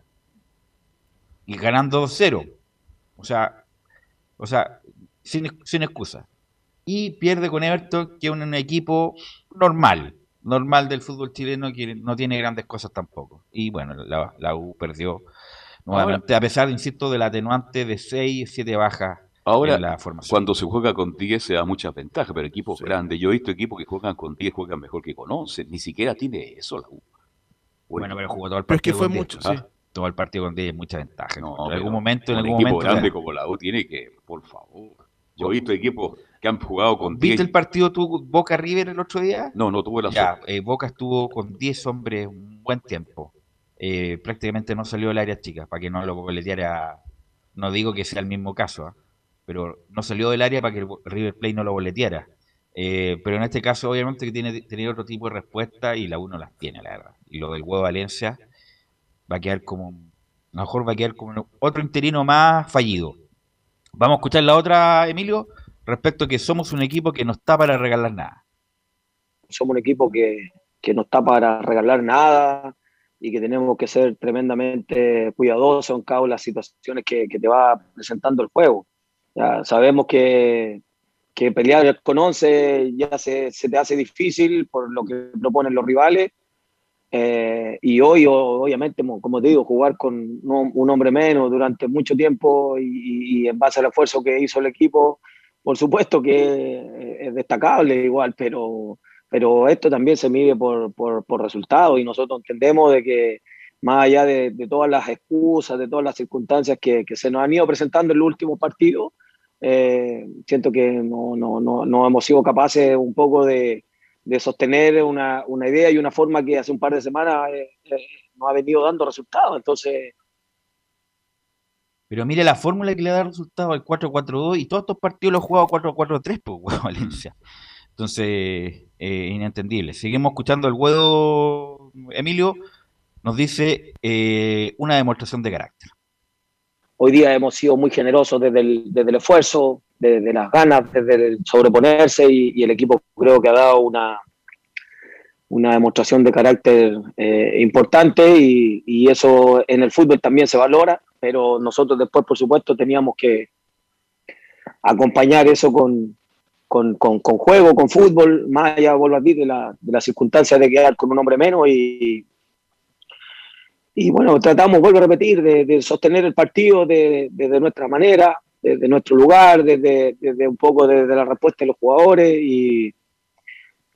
[1.46, 2.48] Y ganando 2-0.
[3.22, 3.64] O sea.
[4.36, 4.80] O sea,
[5.22, 6.28] sin, sin excusa.
[6.84, 9.14] Y pierde con Everton, que es un, equipo
[9.54, 13.44] normal, normal del fútbol chileno, que no tiene grandes cosas tampoco.
[13.52, 15.22] Y bueno, la, U perdió
[15.84, 19.98] nuevamente, a pesar, insisto, del atenuante de 6, 7 bajas Ahora, la
[20.28, 23.50] cuando se juega con 10 se da muchas ventajas, pero equipos grandes, yo he visto
[23.50, 26.88] equipos que juegan con 10, juegan mejor que con 11, ni siquiera tiene eso la
[26.88, 27.02] U.
[27.88, 28.66] Bueno, pero jugó todo el partido.
[28.66, 29.48] Pero es que fue mucho, sí.
[29.50, 31.40] Ah, todo el partido con 10 mucha ventaja.
[31.40, 32.92] No, en algún momento, en algún equipo momento.
[32.92, 35.08] grande como la U tiene que, por favor.
[35.36, 37.20] Yo he visto equipos que han jugado con 10.
[37.20, 39.50] ¿Viste el partido tu Boca River el otro día?
[39.54, 43.32] No, no tuve la ya, eh, Boca estuvo con 10 hombres un buen tiempo.
[43.78, 47.00] Eh, prácticamente no salió del área chica, para que no lo boleteara.
[47.54, 48.92] No digo que sea el mismo caso, ¿eh?
[49.44, 52.28] pero no salió del área para que el River Plate no lo boleteara.
[52.74, 56.18] Eh, pero en este caso, obviamente, que tiene tener otro tipo de respuesta y la
[56.18, 57.12] uno las tiene, la verdad.
[57.26, 58.38] Y lo del huevo Valencia
[59.32, 59.94] va a quedar como,
[60.52, 63.16] mejor va a quedar como otro interino más fallido.
[63.94, 65.48] Vamos a escuchar la otra, Emilio,
[65.86, 68.44] respecto a que somos un equipo que no está para regalar nada.
[69.48, 72.76] Somos un equipo que, que no está para regalar nada
[73.20, 77.38] y que tenemos que ser tremendamente cuidadosos en cada una de las situaciones que, que
[77.38, 78.86] te va presentando el juego.
[79.34, 80.82] Ya sabemos que,
[81.34, 85.86] que pelear con 11 ya se, se, te hace difícil por lo que proponen los
[85.86, 86.32] rivales.
[87.14, 92.78] Eh, y hoy, obviamente, como te digo, jugar con un hombre menos durante mucho tiempo
[92.78, 95.20] y, en base al esfuerzo que hizo el equipo,
[95.62, 98.98] por supuesto que es destacable igual, pero,
[99.28, 103.42] pero esto también se mide por, por, por resultados y nosotros entendemos de que
[103.82, 107.42] más allá de, de, todas las excusas, de todas las circunstancias que, que se nos
[107.42, 109.12] han ido presentando en el último partido,
[109.60, 113.84] eh, siento que no, no, no, no, hemos sido capaces un poco de,
[114.24, 117.70] de sostener una, una, idea y una forma que hace un par de semanas eh,
[117.84, 118.06] eh,
[118.36, 119.56] nos ha venido dando resultados.
[119.56, 120.14] Entonces.
[122.08, 125.44] Pero mire la fórmula que le da resultado al 4-4-2 y todos estos partidos los
[125.44, 127.34] jugado 4-4-3, pues, Valencia.
[127.90, 129.92] Entonces, inentendible.
[129.92, 132.54] Seguimos escuchando el huevo, Emilio.
[133.22, 133.92] Nos dice
[134.78, 135.90] una demostración de carácter.
[136.96, 141.14] Hoy día hemos sido muy generosos desde el, desde el esfuerzo, desde las ganas, desde
[141.14, 144.20] el sobreponerse y, el equipo creo que ha dado una,
[145.48, 151.58] una demostración de carácter eh, importante y, eso en el fútbol también se valora, pero
[151.60, 153.50] nosotros después, por supuesto, teníamos que
[154.82, 156.16] acompañar eso con,
[156.66, 160.58] con, con, juego, con fútbol, más allá, vuelvo a decir, de la, de la circunstancia
[160.58, 162.26] de quedar con un hombre menos y,
[163.94, 168.88] y bueno, tratamos, vuelvo a repetir, de, sostener el partido desde de, nuestra manera, desde
[168.88, 170.16] nuestro lugar, desde,
[170.48, 172.94] un poco desde la respuesta de los jugadores y,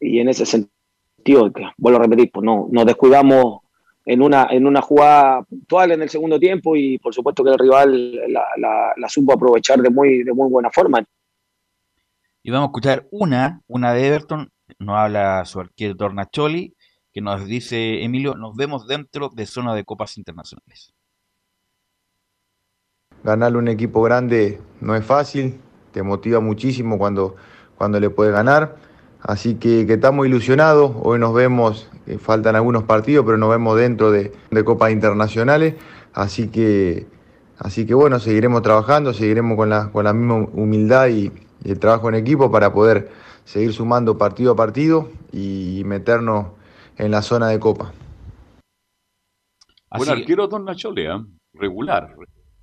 [0.00, 3.60] en ese sentido, vuelvo a repetir, pues no, nos descuidamos
[4.04, 7.58] en una, en una jugada puntual en el segundo tiempo y por supuesto que el
[7.58, 11.04] rival la, la, la supo aprovechar de muy, de muy buena forma.
[12.42, 16.74] Y vamos a escuchar una, una de Everton, nos habla su arquero Tornacholi,
[17.12, 20.95] que nos dice Emilio, nos vemos dentro de zona de copas internacionales.
[23.24, 25.58] Ganarle un equipo grande no es fácil,
[25.92, 27.36] te motiva muchísimo cuando,
[27.76, 28.76] cuando le puedes ganar.
[29.20, 30.92] Así que, estamos ilusionados.
[31.02, 34.32] Hoy nos vemos, eh, faltan algunos partidos, pero nos vemos dentro de,
[34.64, 35.74] copas internacionales.
[36.12, 37.06] Así que,
[37.58, 41.32] así que bueno, seguiremos trabajando, seguiremos con la, con la misma humildad y,
[41.64, 43.10] el trabajo en equipo para poder
[43.44, 46.48] seguir sumando partido a partido y meternos
[46.96, 47.92] en la zona de Copa.
[49.96, 51.24] Buen arquero Don Nachole, ¿eh?
[51.54, 52.14] regular.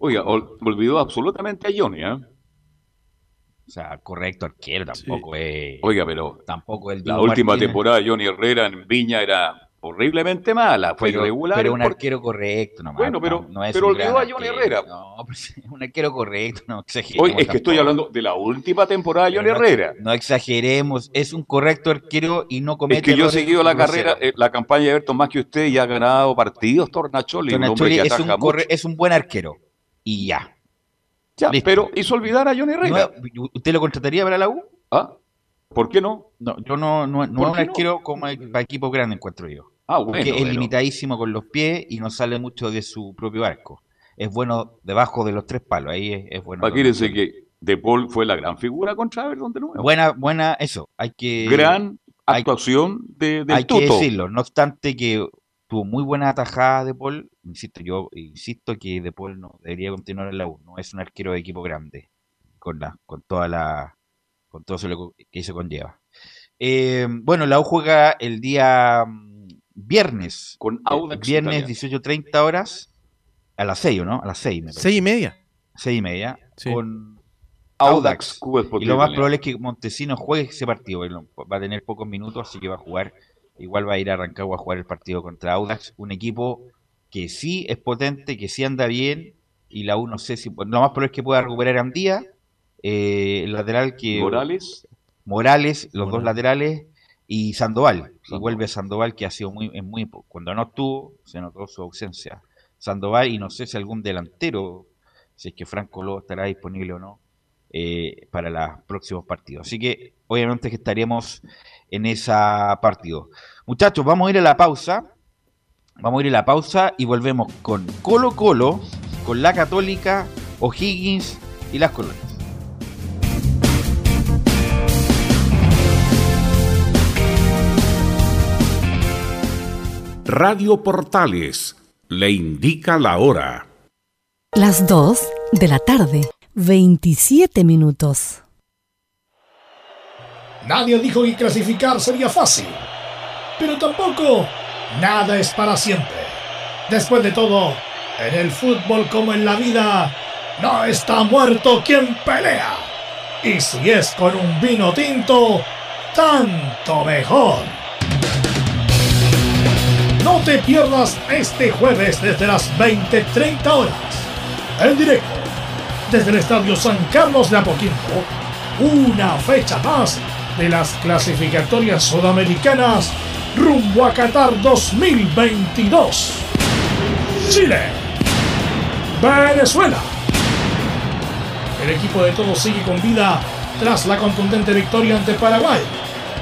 [0.05, 2.11] Oiga, olvidó absolutamente a Johnny, ¿eh?
[2.11, 5.79] O sea, correcto arquero tampoco es.
[5.81, 11.07] Oiga, pero tampoco el la última temporada Johnny Herrera en Viña era horriblemente mala, fue
[11.07, 11.57] pero, irregular.
[11.57, 12.97] Pero un arquero correcto nomás.
[12.97, 14.83] Bueno, pero, no, pero olvidó a Johnny Herrera.
[14.85, 17.29] No, pues, un arquero correcto, no exageremos.
[17.29, 19.93] Oye, es que estoy hablando de la última temporada de Johnny Herrera.
[20.01, 23.73] No exageremos, es un correcto arquero y no comete Es que yo he seguido la
[23.73, 28.01] carrera, eh, la campaña de Everton más que usted y ha ganado partidos Tornacholi, Tornacholi
[28.01, 28.35] un es, un
[28.67, 29.62] es un buen arquero
[30.03, 30.55] y ya.
[31.37, 33.09] Ya, pero hizo olvidar a Johnny Herrera.
[33.53, 34.63] ¿Usted lo contrataría para la U?
[34.91, 35.17] ¿Ah?
[35.69, 36.27] ¿Por qué no?
[36.39, 39.71] No, yo no, no, no un arquero como para equipo grande encuentro yo.
[39.87, 43.81] Ah, porque es limitadísimo con los pies y no sale mucho de su propio arco.
[44.15, 46.65] Es bueno debajo de los tres palos, ahí es, bueno.
[46.67, 49.81] Imagínense que De Paul fue la gran figura contra Everton de nuevo.
[49.81, 50.89] Buena, buena, eso.
[50.97, 51.47] Hay que.
[51.49, 55.27] Gran actuación de, Hay que decirlo, no obstante que
[55.73, 57.31] tuvo muy buena atajada De Paul.
[57.43, 60.59] Insisto, yo insisto que De Paul no debería continuar en la U.
[60.63, 62.11] No es un arquero de equipo grande
[62.59, 63.97] con la, con toda la,
[64.49, 65.99] con todo eso que eso conlleva.
[66.59, 69.03] Eh, bueno, la U juega el día
[69.73, 70.57] viernes.
[70.59, 72.91] Con Audax Viernes 18.30 horas.
[73.57, 74.21] A las 6, ¿no?
[74.21, 75.43] A las 6, 6 y media.
[75.75, 76.37] 6 y media.
[76.71, 77.19] Con
[77.79, 78.39] Audax.
[78.79, 81.01] y lo más probable es que Montesino juegue ese partido.
[81.01, 83.11] Va a tener pocos minutos, así que va a jugar.
[83.57, 85.93] Igual va a ir a Rancagua a jugar el partido contra Audax.
[85.97, 86.63] Un equipo
[87.09, 89.33] que sí es potente, que sí anda bien.
[89.69, 90.49] Y la U no sé si.
[90.49, 92.23] Lo más probable es que pueda recuperar a Andía.
[92.81, 94.19] Eh, el lateral que.
[94.19, 94.87] Morales.
[95.25, 96.85] Morales, los dos laterales.
[97.27, 98.13] Y Sandoval.
[98.27, 100.09] Y vuelve Sandoval, que ha sido muy, muy.
[100.27, 102.41] Cuando no estuvo, se notó su ausencia.
[102.77, 104.87] Sandoval y no sé si algún delantero,
[105.35, 107.19] si es que Franco Lobo estará disponible o no
[107.71, 109.65] eh, para los próximos partidos.
[109.65, 111.41] Así que obviamente que estaremos
[111.89, 112.31] en ese
[112.81, 113.29] partido.
[113.65, 115.05] Muchachos, vamos a ir a la pausa.
[116.01, 118.81] Vamos a ir a la pausa y volvemos con Colo Colo,
[119.25, 120.25] con la Católica,
[120.59, 121.37] O'Higgins
[121.71, 122.19] y las colonias.
[130.25, 131.75] Radio Portales
[132.07, 133.67] le indica la hora.
[134.55, 135.19] Las 2
[135.51, 136.21] de la tarde.
[136.55, 138.42] 27 minutos.
[140.65, 142.67] Nadie dijo que clasificar sería fácil,
[143.59, 144.47] pero tampoco
[145.01, 146.23] nada es para siempre.
[146.89, 147.73] Después de todo,
[148.17, 150.09] en el fútbol como en la vida,
[150.61, 152.77] no está muerto quien pelea.
[153.43, 155.61] Y si es con un vino tinto,
[156.15, 157.59] tanto mejor.
[160.23, 163.93] No te pierdas este jueves desde las 20:30 horas,
[164.79, 165.27] en directo
[166.09, 168.23] desde el Estadio San Carlos de Apoquindo,
[168.79, 170.17] una fecha más
[170.57, 173.11] de las clasificatorias sudamericanas
[173.55, 176.33] rumbo a Qatar 2022.
[177.49, 177.79] Chile.
[179.21, 179.97] Venezuela.
[181.83, 183.39] El equipo de todos sigue con vida
[183.79, 185.81] tras la contundente victoria ante Paraguay.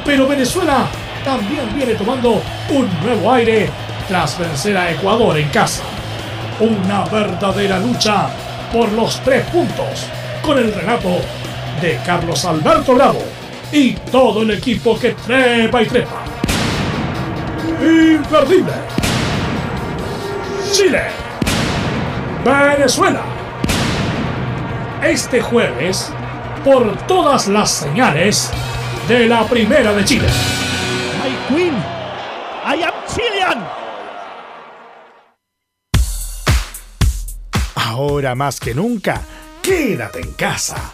[0.06, 0.88] Pero Venezuela
[1.24, 3.70] también viene tomando un nuevo aire
[4.08, 5.84] tras vencer a Ecuador en casa.
[6.60, 8.30] Una verdadera lucha
[8.74, 10.06] por los tres puntos
[10.42, 11.22] con el relato
[11.82, 13.41] de Carlos Alberto Bravo
[13.72, 16.24] y todo el equipo que trepa y trepa.
[17.82, 18.74] Imperdible.
[20.72, 21.04] Chile.
[22.44, 23.24] Venezuela.
[25.04, 26.12] Este jueves,
[26.64, 28.52] por todas las señales
[29.08, 30.28] de la Primera de Chile.
[31.24, 31.74] My Queen,
[32.66, 33.68] I am Chilean.
[37.76, 39.22] Ahora más que nunca,
[39.62, 40.94] quédate en casa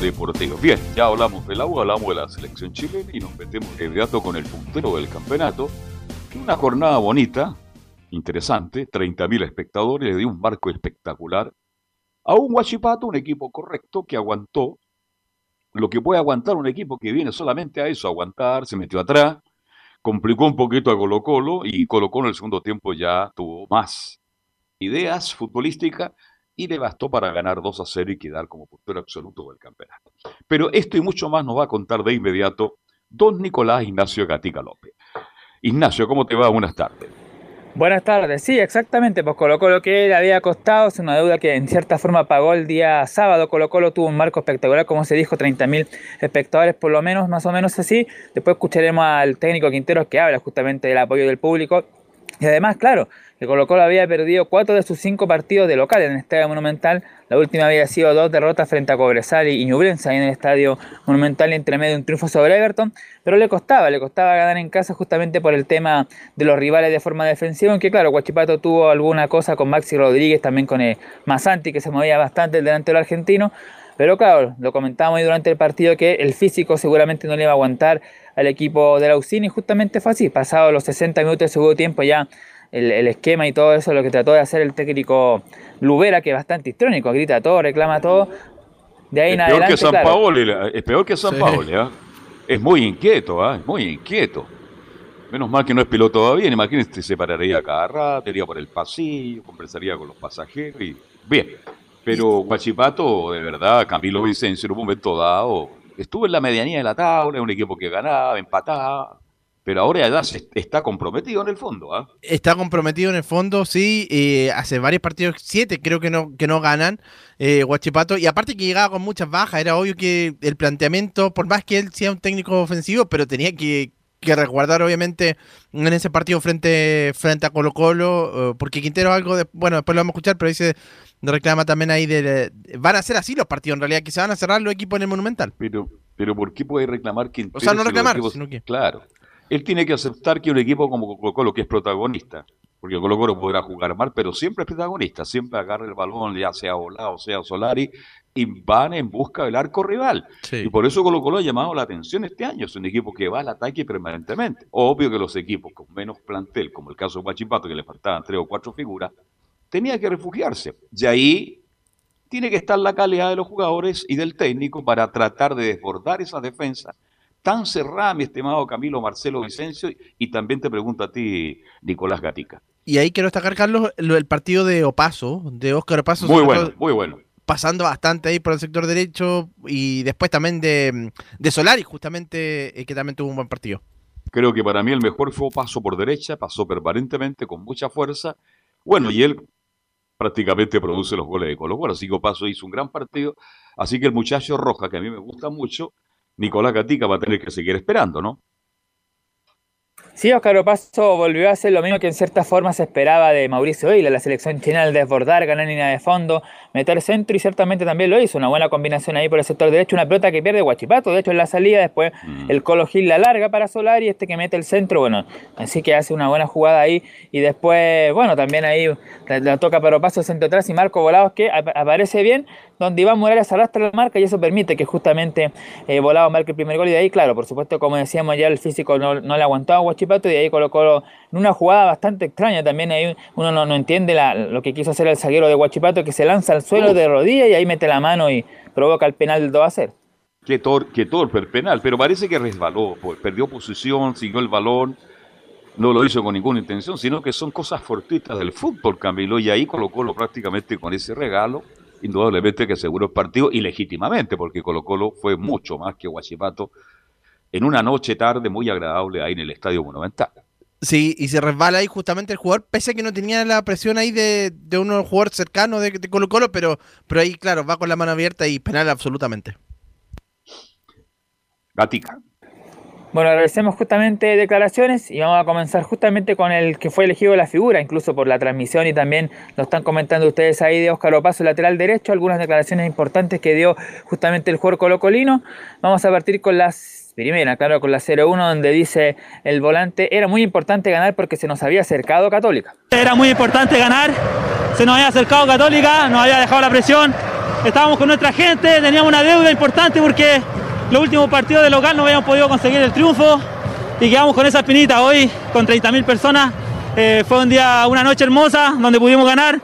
[0.00, 0.56] deportivo.
[0.58, 4.22] Bien, ya hablamos del agua, hablamos de la selección chilena y nos metemos de inmediato
[4.22, 5.68] con el puntero del campeonato.
[6.40, 7.56] Una jornada bonita,
[8.10, 11.52] interesante, 30.000 espectadores, le dio un marco espectacular
[12.24, 14.78] a un Huachipato, un equipo correcto que aguantó
[15.76, 19.38] lo que puede aguantar un equipo que viene solamente a eso, aguantar, se metió atrás,
[20.00, 23.66] complicó un poquito a Colo Colo y Colo Colo en el segundo tiempo ya tuvo
[23.68, 24.20] más
[24.78, 26.12] ideas futbolísticas
[26.56, 30.10] y le bastó para ganar 2 a 0 y quedar como puntero absoluto del campeonato.
[30.48, 32.78] Pero esto y mucho más nos va a contar de inmediato
[33.08, 34.94] don Nicolás Ignacio Gatica López.
[35.62, 36.48] Ignacio, ¿cómo te va?
[36.48, 37.10] Buenas tardes.
[37.76, 41.56] Buenas tardes, sí, exactamente, pues Colo Colo que le había costado, es una deuda que
[41.56, 45.14] en cierta forma pagó el día sábado, Colo Colo tuvo un marco espectacular, como se
[45.14, 45.86] dijo, 30.000
[46.22, 50.38] espectadores por lo menos, más o menos así, después escucharemos al técnico Quinteros que habla
[50.38, 51.84] justamente del apoyo del público,
[52.40, 53.08] y además, claro,
[53.38, 56.48] que Colo Colo había perdido cuatro de sus cinco partidos de local en el Estadio
[56.48, 57.04] Monumental.
[57.28, 61.52] La última había sido dos derrotas frente a Cobresal y Ñublense en el Estadio Monumental
[61.52, 62.94] entre medio de un triunfo sobre Everton.
[63.24, 66.90] Pero le costaba, le costaba ganar en casa justamente por el tema de los rivales
[66.90, 67.72] de forma defensiva.
[67.72, 71.90] Aunque claro, Guachipato tuvo alguna cosa con Maxi Rodríguez, también con el Masanti que se
[71.90, 73.52] movía bastante el delantero argentino.
[73.96, 77.52] Pero claro, lo comentábamos ahí durante el partido que el físico seguramente no le iba
[77.52, 78.02] a aguantar
[78.34, 80.28] al equipo de la y justamente fue así.
[80.28, 82.28] Pasado los 60 minutos de segundo tiempo ya
[82.70, 85.42] el, esquema y todo eso, lo que trató de hacer el técnico
[85.80, 88.28] Lubera, que es bastante histrónico, grita todo, reclama todo.
[89.10, 90.08] De ahí es en peor adelante, que San claro.
[90.08, 91.90] Paoli, es peor que San Paoli, ¿ah?
[92.46, 93.56] Es muy inquieto, ¿ah?
[93.56, 94.46] Es muy inquieto.
[95.32, 98.68] Menos mal que no es piloto todavía, imagínate, se pararía cada rato, iría por el
[98.68, 101.56] pasillo, conversaría con los pasajeros y bien.
[102.06, 106.84] Pero Guachipato, de verdad, Camilo Vicencio en un momento dado estuvo en la medianía de
[106.84, 109.18] la tabla, un equipo que ganaba, empataba,
[109.64, 111.92] pero ahora ya se está comprometido en el fondo.
[111.92, 112.08] ¿ah?
[112.22, 114.06] Está comprometido en el fondo, sí.
[114.08, 117.00] eh, hace varios partidos, siete creo que no, que no ganan
[117.40, 118.16] eh, Guachipato.
[118.18, 121.80] Y aparte que llegaba con muchas bajas, era obvio que el planteamiento, por más que
[121.80, 123.90] él sea un técnico ofensivo, pero tenía que,
[124.26, 125.36] que resguardar obviamente
[125.72, 129.94] en ese partido frente, frente a Colo Colo, eh, porque Quintero algo, de, bueno, después
[129.94, 130.74] lo vamos a escuchar, pero dice,
[131.22, 134.30] reclama también ahí de, van a ser así los partidos en realidad, que se van
[134.30, 135.52] a cerrar los equipos en el Monumental.
[135.56, 137.56] Pero, pero ¿por qué puede reclamar Quintero?
[137.58, 139.02] O sea, no si reclamar, equipos- sino que- Claro.
[139.48, 142.44] Él tiene que aceptar que un equipo como Colo Colo, que es protagonista,
[142.80, 146.52] porque Colo Colo podrá jugar mal, pero siempre es protagonista, siempre agarra el balón, ya
[146.52, 147.88] sea Volado, sea Solari,
[148.36, 150.26] y van en busca del arco rival.
[150.66, 152.66] Y por eso Colo Colo ha llamado la atención este año.
[152.66, 154.66] Es un equipo que va al ataque permanentemente.
[154.70, 158.22] Obvio que los equipos con menos plantel, como el caso de Guachipato, que le faltaban
[158.24, 159.10] tres o cuatro figuras,
[159.68, 160.74] tenía que refugiarse.
[160.96, 161.60] Y ahí
[162.28, 166.20] tiene que estar la calidad de los jugadores y del técnico para tratar de desbordar
[166.20, 166.94] esa defensa
[167.42, 172.60] tan cerrada, mi estimado Camilo Marcelo Vicencio, y también te pregunto a ti, Nicolás Gatica.
[172.84, 176.26] Y ahí quiero destacar, Carlos, lo- el partido de Opaso, de Óscar Opaso.
[176.26, 177.18] Muy bueno, muy bueno.
[177.46, 182.84] Pasando bastante ahí por el sector derecho y después también de, de Solari, justamente, eh,
[182.84, 183.80] que también tuvo un buen partido.
[184.30, 188.36] Creo que para mí el mejor fue paso por derecha, pasó permanentemente con mucha fuerza.
[188.84, 189.36] Bueno, y él
[190.16, 193.34] prácticamente produce los goles de Colo Colo, así que Paso hizo un gran partido.
[193.76, 195.92] Así que el muchacho Roja, que a mí me gusta mucho,
[196.36, 198.40] Nicolás Gatica va a tener que seguir esperando, ¿no?
[200.16, 203.50] Sí, Oscar Opaso volvió a hacer lo mismo que en cierta forma se esperaba de
[203.50, 206.42] Mauricio Isla, la selección chilena al desbordar, ganar línea de fondo,
[206.72, 208.38] meter centro y ciertamente también lo hizo.
[208.38, 211.32] Una buena combinación ahí por el sector derecho, una pelota que pierde Guachipato, de hecho
[211.32, 212.12] en la salida, después
[212.48, 215.82] el Colo Gil la larga para Solar y este que mete el centro, bueno, así
[215.82, 217.02] que hace una buena jugada ahí.
[217.30, 218.86] Y después, bueno, también ahí
[219.28, 222.46] la, la toca para Opaso centro atrás y Marco Volados que ap- aparece bien,
[222.78, 225.52] donde Iván Morales arrastra la marca y eso permite que justamente
[225.86, 228.48] eh, Volado marque el primer gol y de ahí, claro, por supuesto, como decíamos ya,
[228.48, 231.86] el físico no, no le aguantó a Guachipato y de ahí colocó en una jugada
[231.86, 234.16] bastante extraña también ahí uno no, no entiende
[234.50, 237.48] lo que quiso hacer el zaguero de Guachipato que se lanza al suelo de rodillas
[237.48, 239.92] y ahí mete la mano y provoca el penal del 2 a 0.
[240.44, 244.96] Qué, tor qué torpe el penal, pero parece que resbaló, perdió posición, siguió el balón,
[245.76, 249.50] no lo hizo con ninguna intención, sino que son cosas fortuitas del fútbol, Camilo, y
[249.50, 251.62] ahí Colo Colo prácticamente con ese regalo,
[252.02, 256.70] indudablemente que aseguró el partido y legítimamente, porque Colo Colo fue mucho más que Guachipato
[257.52, 260.30] en una noche tarde muy agradable ahí en el Estadio Monumental.
[260.82, 263.96] Sí, y se resbala ahí justamente el jugador, pese a que no tenía la presión
[263.96, 267.78] ahí de, de un jugador cercano de, de Colo Colo, pero, pero ahí, claro, va
[267.78, 269.56] con la mano abierta y penal absolutamente.
[271.74, 272.20] Gatica.
[273.16, 277.46] Bueno, agradecemos justamente declaraciones y vamos a comenzar justamente con el que fue elegido la
[277.46, 281.42] figura, incluso por la transmisión y también lo están comentando ustedes ahí de Óscar Opaso,
[281.42, 285.42] lateral derecho, algunas declaraciones importantes que dio justamente el jugador colocolino.
[285.80, 290.28] Vamos a partir con las primeras, claro, con la 0-1 donde dice el volante, era
[290.28, 292.74] muy importante ganar porque se nos había acercado Católica.
[292.90, 294.10] Era muy importante ganar,
[294.74, 297.14] se nos había acercado Católica, nos había dejado la presión,
[297.64, 300.42] estábamos con nuestra gente, teníamos una deuda importante porque
[300.90, 303.40] los últimos partidos de local no habíamos podido conseguir el triunfo
[304.00, 305.02] y quedamos con esa espinita.
[305.02, 306.52] Hoy, con 30.000 personas,
[306.96, 309.56] eh, fue un día, una noche hermosa donde pudimos ganar.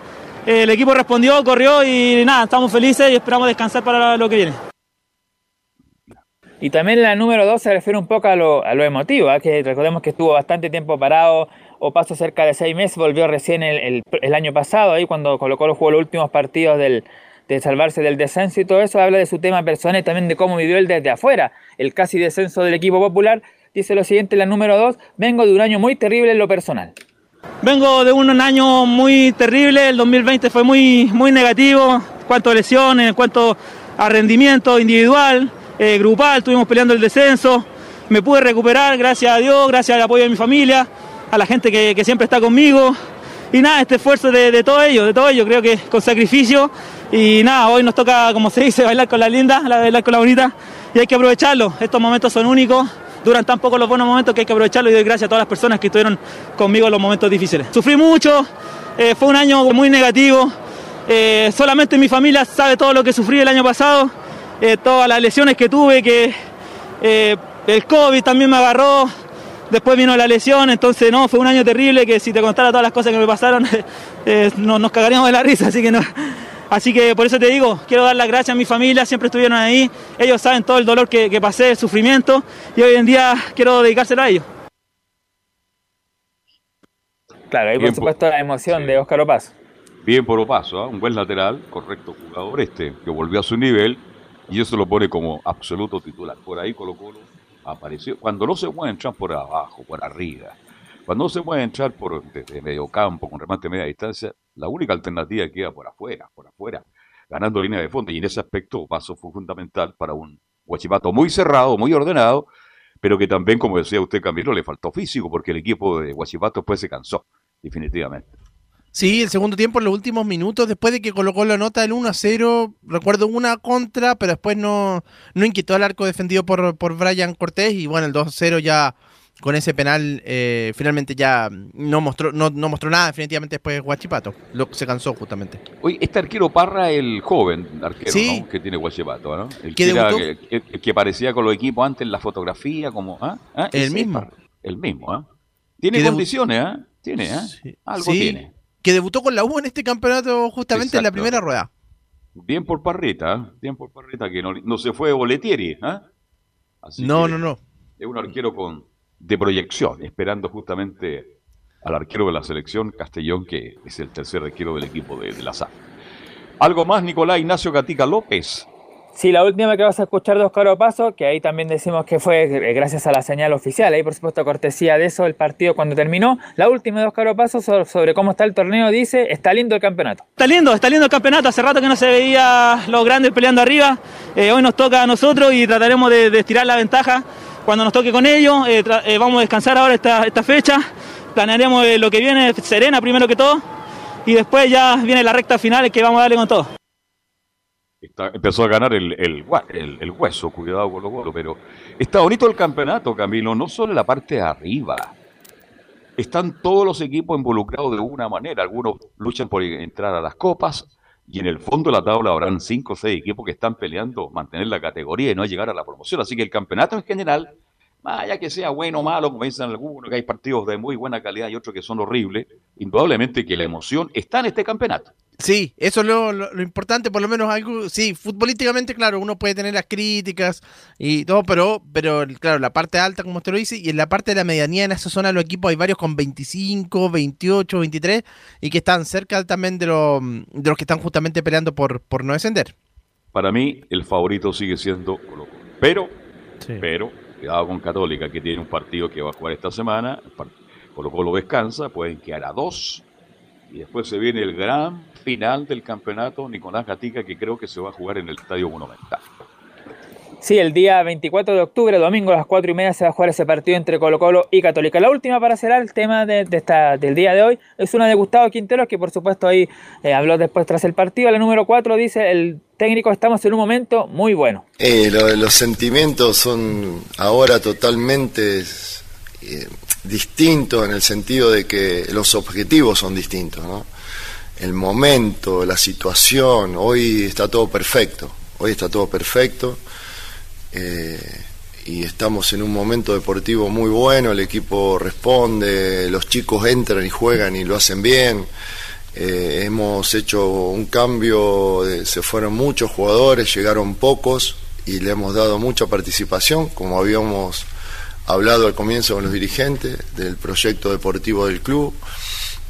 [0.46, 4.36] Eh, el equipo respondió, corrió y nada, estamos felices y esperamos descansar para lo que
[4.36, 4.52] viene.
[6.60, 9.40] Y también la número 2 se refiere un poco a lo, emotivo, ¿eh?
[9.40, 11.48] que recordemos que estuvo bastante tiempo parado
[11.80, 14.02] o pasó cerca de seis meses, volvió recién el,
[14.32, 17.02] año pasado, ahí cuando colocó los juegos los últimos partidos del,
[17.48, 20.36] de salvarse del descenso y todo eso, habla de su tema personal y también de
[20.36, 23.42] cómo vivió él desde afuera, el casi descenso del equipo popular.
[23.74, 26.92] Dice lo siguiente, la número 2, vengo de un año muy terrible en lo personal.
[27.62, 32.54] Vengo de un año muy terrible, el 2020 fue muy, muy negativo, en cuanto a
[32.54, 33.56] lesiones, en cuanto
[33.96, 37.64] a rendimiento individual, eh, grupal, estuvimos peleando el descenso,
[38.08, 40.86] me pude recuperar, gracias a Dios, gracias al apoyo de mi familia,
[41.30, 42.94] a la gente que, siempre está conmigo.
[43.52, 46.70] Y nada, este esfuerzo de, todo ello, de todo ello, creo que con sacrificio.
[47.12, 50.18] Y nada, hoy nos toca, como se dice, bailar con la linda, bailar con la
[50.18, 50.52] bonita,
[50.94, 51.74] y hay que aprovecharlo.
[51.78, 52.88] Estos momentos son únicos,
[53.22, 54.88] duran tan poco los buenos momentos que hay que aprovecharlo.
[54.88, 56.18] Y doy gracias a todas las personas que estuvieron
[56.56, 57.66] conmigo en los momentos difíciles.
[57.72, 58.46] Sufrí mucho,
[58.96, 60.50] eh, fue un año muy negativo,
[61.06, 64.10] eh, solamente mi familia sabe todo lo que sufrí el año pasado.
[64.62, 66.34] Eh, todas las lesiones que tuve, que
[67.66, 69.10] el COVID también me agarró,
[69.72, 72.82] después vino la lesión, entonces no, fue un año terrible que si te contara todas
[72.82, 73.66] las cosas que me pasaron,
[74.26, 76.00] eh, nos cagaríamos de la risa, así que no.
[76.70, 79.58] Así que por eso te digo, quiero dar las gracias a mi familia, siempre estuvieron
[79.58, 82.44] ahí, ellos saben todo el dolor que, pasé, el sufrimiento,
[82.76, 84.44] y hoy en día quiero dedicárselo a ellos.
[87.50, 89.52] Claro, y por supuesto la emoción de Óscar Opaso.
[90.04, 93.98] Bien por Opaso, un buen lateral, correcto jugador este, que volvió a su nivel
[94.48, 96.36] y eso lo pone como absoluto titular.
[96.42, 97.18] Por ahí Colo Colo
[97.64, 98.18] apareció.
[98.18, 100.54] Cuando no se puede entrar por abajo, por arriba,
[101.04, 104.92] cuando no se puede entrar por desde medio campo, con remate media distancia, la única
[104.92, 106.84] alternativa queda por afuera, por afuera,
[107.28, 108.12] ganando línea de fondo.
[108.12, 112.46] Y en ese aspecto Paso fue fundamental para un Guachipato muy cerrado, muy ordenado,
[113.00, 116.60] pero que también, como decía usted, Camilo, le faltó físico, porque el equipo de Guachipato
[116.60, 117.26] después se cansó,
[117.60, 118.28] definitivamente.
[118.92, 121.94] Sí, el segundo tiempo, en los últimos minutos, después de que colocó la nota del
[121.94, 126.76] 1 a 0, recuerdo una contra, pero después no, no inquietó al arco defendido por,
[126.76, 128.94] por Brian Cortés y bueno, el 2 a 0 ya
[129.40, 134.34] con ese penal eh, finalmente ya no mostró no, no, mostró nada definitivamente después Guachipato,
[134.52, 135.58] lo, se cansó justamente.
[135.80, 139.48] Oye, este arquero Parra, el joven arquero que tiene Guachipato, ¿no?
[139.62, 143.16] El que, que, parecía con los equipos antes en la fotografía, como...
[143.22, 143.38] ¿ah?
[143.56, 143.70] ¿Ah?
[143.72, 144.28] El mismo.
[144.62, 145.26] el mismo, ¿ah?
[145.80, 146.78] Tiene condiciones, ¿ah?
[147.00, 147.46] Tiene, ¿ah?
[147.86, 148.52] Algo tiene
[148.82, 151.70] que debutó con la U en este campeonato justamente en la primera rueda.
[152.34, 153.58] Bien por Parrita, ¿eh?
[153.60, 155.72] bien por Parrita, que no, se fue Boletieri.
[155.72, 156.00] ¿eh?
[156.98, 157.58] no, no, no.
[157.98, 158.84] Es un arquero con
[159.18, 161.40] de proyección, esperando justamente
[161.84, 165.42] al arquero de la selección, Castellón, que es el tercer arquero del equipo de, de
[165.42, 165.70] la SAF.
[166.58, 168.66] ¿Algo más, Nicolás Ignacio Gatica López?
[169.14, 170.66] Sí, la última que vas a escuchar de Oscar
[171.14, 174.42] que ahí también decimos que fue eh, gracias a la señal oficial, ahí por supuesto
[174.44, 176.38] cortesía de eso el partido cuando terminó.
[176.56, 180.24] La última de Oscar Opaso sobre, cómo está el torneo dice, está lindo el campeonato.
[180.30, 183.60] Está lindo, está lindo el campeonato, hace rato que no se veía los grandes peleando
[183.60, 183.98] arriba,
[184.34, 187.22] eh, hoy nos toca a nosotros y trataremos de, estirar la ventaja.
[187.66, 188.82] Cuando nos toque con ellos, eh,
[189.18, 190.80] vamos a descansar ahora esta, esta fecha,
[191.34, 193.60] planearemos lo que viene, serena primero que todo,
[194.26, 196.81] y después ya viene la recta final que vamos a darle con todo
[198.02, 201.56] empezó a ganar el, el, hueso, cuidado con los golos, pero
[201.98, 204.96] está bonito el campeonato, Camilo, no solo en la parte de arriba.
[206.16, 208.62] Están todos los equipos involucrados de alguna manera.
[208.62, 210.86] Algunos luchan por entrar a las copas
[211.26, 214.28] y en el fondo de la tabla habrán cinco o seis equipos que están peleando
[214.30, 216.20] mantener la categoría y no llegar a la promoción.
[216.20, 217.54] Así que el campeonato en general,
[218.02, 221.22] más que sea bueno o malo, como dicen algunos, que hay partidos de muy buena
[221.22, 222.46] calidad y otros que son horribles,
[222.76, 225.12] indudablemente que la emoción está en este campeonato.
[225.42, 229.74] Sí, eso es lo, importante, por lo menos algo, sí, futbolísticamente, claro, uno puede tener
[229.74, 230.62] las críticas
[231.00, 234.08] y todo, pero, pero claro, la parte alta, como usted lo dice, y en la
[234.08, 238.22] parte de la medianía, en esa zona, los equipos hay varios con 25, 28, 23,
[238.60, 242.34] y que están cerca también de, de los que están justamente peleando por, por no
[242.34, 242.76] descender.
[243.32, 246.08] Para mí, el favorito sigue siendo Colo Colo, pero,
[246.80, 247.10] pero,
[247.40, 250.22] cuidado con Católica, que tiene un partido que va a jugar esta semana,
[250.94, 253.02] Colo Colo descansa, pueden quedar a dos,
[253.72, 257.80] y después se viene el gran final del campeonato Nicolás Gatica, que creo que se
[257.80, 259.20] va a jugar en el Estadio Monumental.
[260.40, 263.12] Sí, el día 24 de octubre, domingo a las 4 y media, se va a
[263.12, 264.98] jugar ese partido entre Colo Colo y Católica.
[264.98, 268.14] La última para cerrar el tema de, esta, del día de hoy es una de
[268.14, 269.68] Gustavo Quinteros, que por supuesto ahí
[270.02, 271.30] eh, habló después tras el partido.
[271.30, 274.64] La número 4 dice, el técnico, estamos en un momento muy bueno.
[274.80, 278.62] Eh, los sentimientos son ahora totalmente
[279.42, 279.68] eh,
[280.04, 283.86] distintos en el sentido de que los objetivos son distintos, ¿no?
[284.62, 289.78] el momento, la situación, hoy está todo perfecto, hoy está todo perfecto.
[290.72, 291.42] Eh,
[291.84, 297.10] y estamos en un momento deportivo muy bueno, el equipo responde, los chicos entran y
[297.10, 298.46] juegan y lo hacen bien.
[299.14, 304.54] Eh, hemos hecho un cambio, se fueron muchos jugadores, llegaron pocos
[304.86, 307.64] y le hemos dado mucha participación, como habíamos
[308.26, 311.94] hablado al comienzo con los dirigentes del proyecto deportivo del club.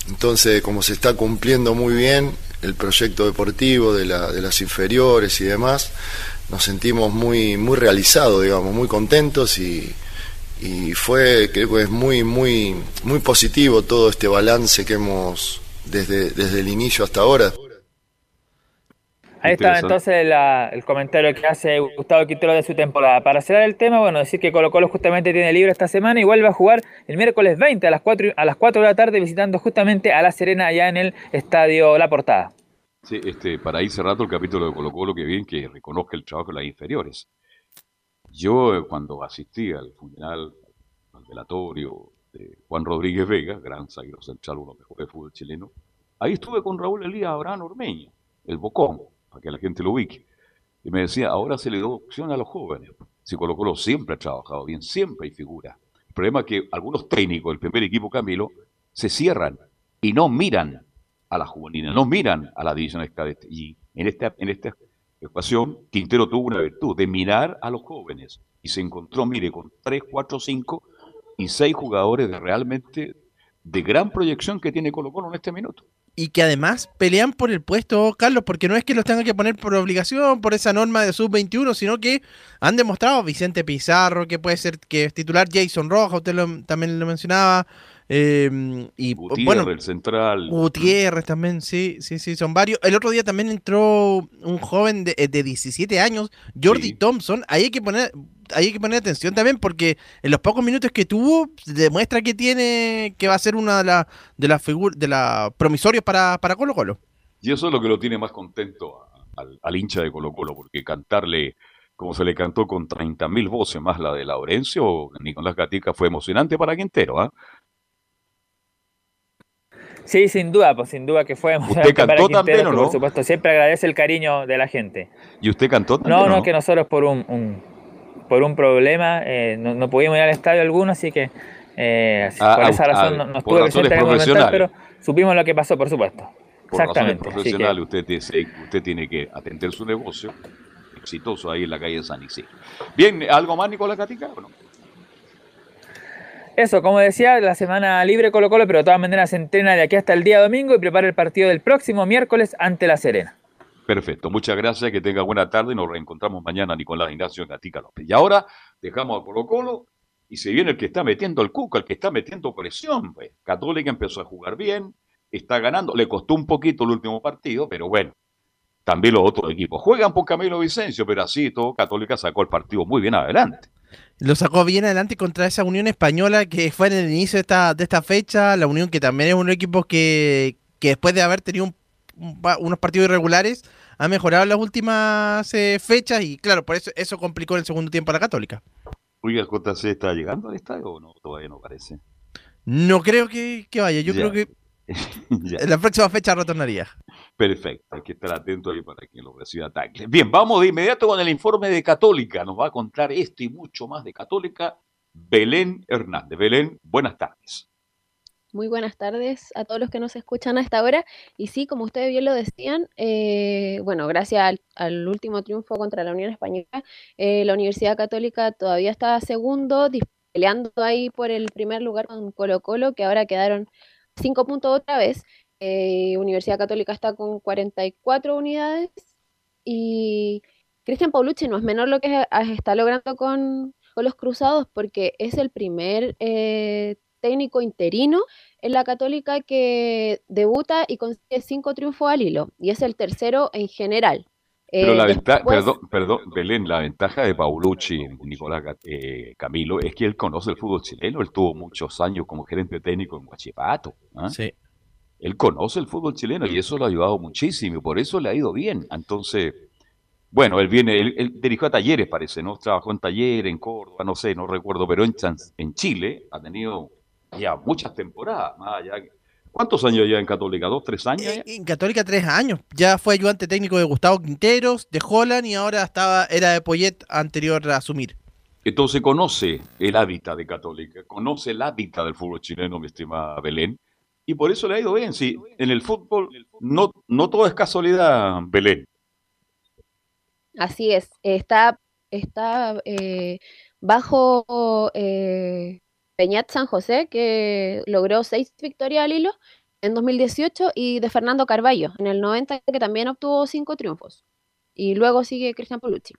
[0.09, 5.41] Entonces, como se está cumpliendo muy bien el proyecto deportivo de, la, de las inferiores
[5.41, 5.91] y demás,
[6.49, 9.95] nos sentimos muy, muy realizados, digamos, muy contentos y,
[10.61, 16.31] y fue, creo que es muy, muy, muy positivo todo este balance que hemos desde,
[16.31, 17.53] desde el inicio hasta ahora.
[19.43, 20.25] Ahí está entonces
[20.73, 23.23] el comentario que hace Gustavo Quintero de su temporada.
[23.23, 26.25] Para cerrar el tema, bueno, decir que Colo Colo justamente tiene libre esta semana y
[26.25, 29.19] vuelve a jugar el miércoles 20 a las 4, a las 4 de la tarde
[29.19, 32.53] visitando justamente a La Serena allá en el Estadio La Portada.
[33.03, 36.25] Sí, este, para ir cerrando el capítulo de Colo Colo, que bien que reconozca el
[36.25, 37.29] trabajo de las inferiores.
[38.31, 40.55] Yo eh, cuando asistí al funeral,
[41.13, 45.73] al velatorio de Juan Rodríguez Vega, gran zaguero central, uno de fútbol chileno,
[46.21, 48.13] ahí estuve con Raúl Elías Abraham Ormeño,
[48.45, 49.01] el Bocón,
[49.33, 50.27] para que la gente lo ubique.
[50.85, 52.91] Y me decía, ahora se le da opción a los jóvenes.
[53.23, 55.79] Si Colo Colo siempre ha trabajado bien, siempre hay figura.
[56.09, 58.51] El problema es que algunos técnicos del primer equipo Camilo
[58.93, 59.59] se cierran
[60.01, 60.85] y no miran
[61.31, 63.47] a la juvenil, no miran a la división cadete.
[63.49, 64.77] Y en esta, en esta
[65.21, 69.73] ecuación, Quintero tuvo una virtud de mirar a los jóvenes y se encontró, mire, con
[69.83, 70.83] 3, 4, 5
[71.39, 73.17] y 6 jugadores de realmente
[73.65, 75.85] de gran proyección que tiene Colo Colo en este minuto.
[76.15, 79.35] Y que además pelean por el puesto, Carlos, porque no es que los tengan que
[79.35, 82.23] poner por obligación, por esa norma de sub-21, sino que
[82.61, 86.37] han demostrado Vicente Pizarro, que puede ser que es titular, Jason Roja, usted
[86.67, 87.67] también lo mencionaba,
[88.15, 90.51] eh, y Gutiérrez, bueno, el central.
[90.51, 92.79] Gutiérrez también, sí, sí, sí, son varios.
[92.83, 96.31] El otro día también entró un joven de, de 17 años,
[96.63, 97.43] Jordi Thompson.
[97.49, 98.13] Ahí hay que poner,
[98.55, 103.15] hay que poner atención también porque en los pocos minutos que tuvo demuestra que tiene,
[103.17, 104.07] que va a ser una de las
[104.37, 107.01] de las figuras, de las promisorios para, para Colo Colo.
[107.41, 109.07] Y eso es lo que lo tiene más contento
[109.39, 111.57] al, al hincha de Colo Colo, porque cantarle
[111.97, 116.59] como se le cantó con 30.000 voces más la de Laurencio, Nicolás Gatica fue emocionante
[116.59, 117.31] para Quintero, ¿ah?
[120.05, 122.83] Sí, sin duda, pues sin duda que fue ¿Usted cantó también o no?
[122.85, 125.09] Por supuesto, siempre agradece el cariño de la gente.
[125.41, 126.19] ¿Y usted cantó también?
[126.19, 127.63] No, no, que nosotros por un,
[128.29, 131.31] por un problema eh, no, pudimos ir al estadio alguno, así que
[131.77, 134.71] eh, Ah, por esa ah, razón ah, no, no estuve razones presente en el pero
[135.01, 136.29] supimos lo que pasó, por supuesto.
[136.69, 137.23] Por razones Exactamente.
[137.25, 140.33] que- profesionales, usted, tiene- usted tiene que atender su negocio
[140.97, 142.51] exitoso ahí en la calle de San Isidro.
[142.97, 144.31] Bien, ¿algo más, Nicolás Gatica?
[144.35, 144.51] o no?
[146.57, 149.83] Eso, como decía, la semana libre Colo Colo, pero de todas maneras se entrena de
[149.83, 153.39] aquí hasta el día domingo y prepara el partido del próximo miércoles ante La Serena.
[153.87, 158.07] Perfecto, muchas gracias, que tenga buena tarde y nos reencontramos mañana, Nicolás Ignacio Gatica López.
[158.07, 158.45] Y ahora
[158.83, 159.87] dejamos a Colo Colo
[160.29, 163.15] y se viene el que está metiendo el cuco, el que está metiendo presión.
[163.15, 163.31] Pues.
[163.43, 164.95] Católica empezó a jugar bien,
[165.31, 168.13] está ganando, le costó un poquito el último partido, pero bueno,
[168.85, 172.85] también los otros equipos juegan por Camilo Vicencio, pero así todo Católica sacó el partido
[172.85, 173.69] muy bien adelante.
[174.19, 177.75] Lo sacó bien adelante contra esa Unión Española que fue en el inicio de esta,
[177.75, 178.57] de esta fecha.
[178.57, 181.75] La Unión que también es un equipo que, que después de haber tenido un-
[182.17, 183.63] un pa- unos partidos irregulares
[183.99, 187.91] ha mejorado en las últimas eh, fechas y claro, por eso eso complicó el segundo
[187.91, 188.63] tiempo a la Católica.
[189.23, 191.15] Oiga, ¿el JC está llegando al estadio o no?
[191.23, 191.99] Todavía no parece.
[192.65, 194.21] No creo que, que vaya, yo Ya.
[194.29, 194.49] creo que
[195.31, 196.89] en la próxima fecha retornaría.
[197.37, 200.07] Perfecto, hay que estar atento ahí para que lo reciba Tagle.
[200.07, 202.45] Bien, vamos de inmediato con el informe de Católica.
[202.45, 204.79] Nos va a contar esto y mucho más de Católica
[205.13, 206.39] Belén Hernández.
[206.39, 207.69] Belén, buenas tardes.
[208.53, 211.07] Muy buenas tardes a todos los que nos escuchan a esta hora.
[211.39, 216.13] Y sí, como ustedes bien lo decían, eh, bueno, gracias al, último triunfo contra la
[216.13, 216.85] Unión Española,
[217.17, 219.89] eh, la Universidad Católica todavía está segundo,
[220.33, 223.69] peleando ahí por el primer lugar con Colo Colo, que ahora quedaron
[224.17, 225.25] cinco puntos otra vez.
[225.65, 228.91] Eh, Universidad Católica está con 44 unidades
[229.65, 230.43] y
[230.83, 235.35] Cristian Paulucci no es menor lo que está logrando con, con los Cruzados porque es
[235.39, 238.25] el primer eh, técnico interino
[238.61, 243.51] en la Católica que debuta y consigue cinco triunfos al hilo y es el tercero
[243.53, 244.27] en general.
[244.69, 249.95] Pero Eh, la ventaja, perdón, perdón, Belén, la ventaja de Paulucci, Nicolás eh, Camilo, es
[249.95, 251.21] que él conoce el fútbol chileno.
[251.21, 253.95] Él tuvo muchos años como gerente técnico en Huachipato.
[254.17, 254.29] ¿ah?
[255.23, 258.29] Él conoce el fútbol chileno y eso lo ha ayudado muchísimo y por eso le
[258.29, 258.87] ha ido bien.
[258.91, 259.55] Entonces,
[260.31, 262.57] bueno, él viene, él, él dirigió a Talleres, parece, ¿no?
[262.57, 265.15] Trabajó en Talleres, en Córdoba, no sé, no recuerdo, pero en,
[265.57, 266.91] en Chile ha tenido
[267.39, 269.11] ya muchas temporadas, más allá que-
[269.53, 270.67] ¿Cuántos años ya en Católica?
[270.67, 271.27] ¿Dos, tres años?
[271.27, 272.61] En, en, Católica tres años.
[272.75, 277.05] Ya fue ayudante técnico de Gustavo Quinteros, de Holland y ahora estaba era de Poyet
[277.11, 278.17] anterior a asumir.
[278.65, 283.77] Entonces conoce el hábitat de Católica, conoce el hábitat del fútbol chileno, mi estimada Belén,
[284.27, 285.13] y por eso le ha ido bien.
[285.13, 286.29] Sí, en el fútbol
[286.61, 288.85] no, no todo es casualidad, Belén.
[290.59, 291.81] Así es, está,
[292.11, 293.39] está eh,
[293.81, 295.81] bajo eh,
[296.17, 299.31] Peñat San José, que logró seis victorias al hilo
[299.81, 304.25] en 2018, y de Fernando Carballo en el 90, que también obtuvo cinco triunfos.
[304.75, 306.15] Y luego sigue Cristian Polucci.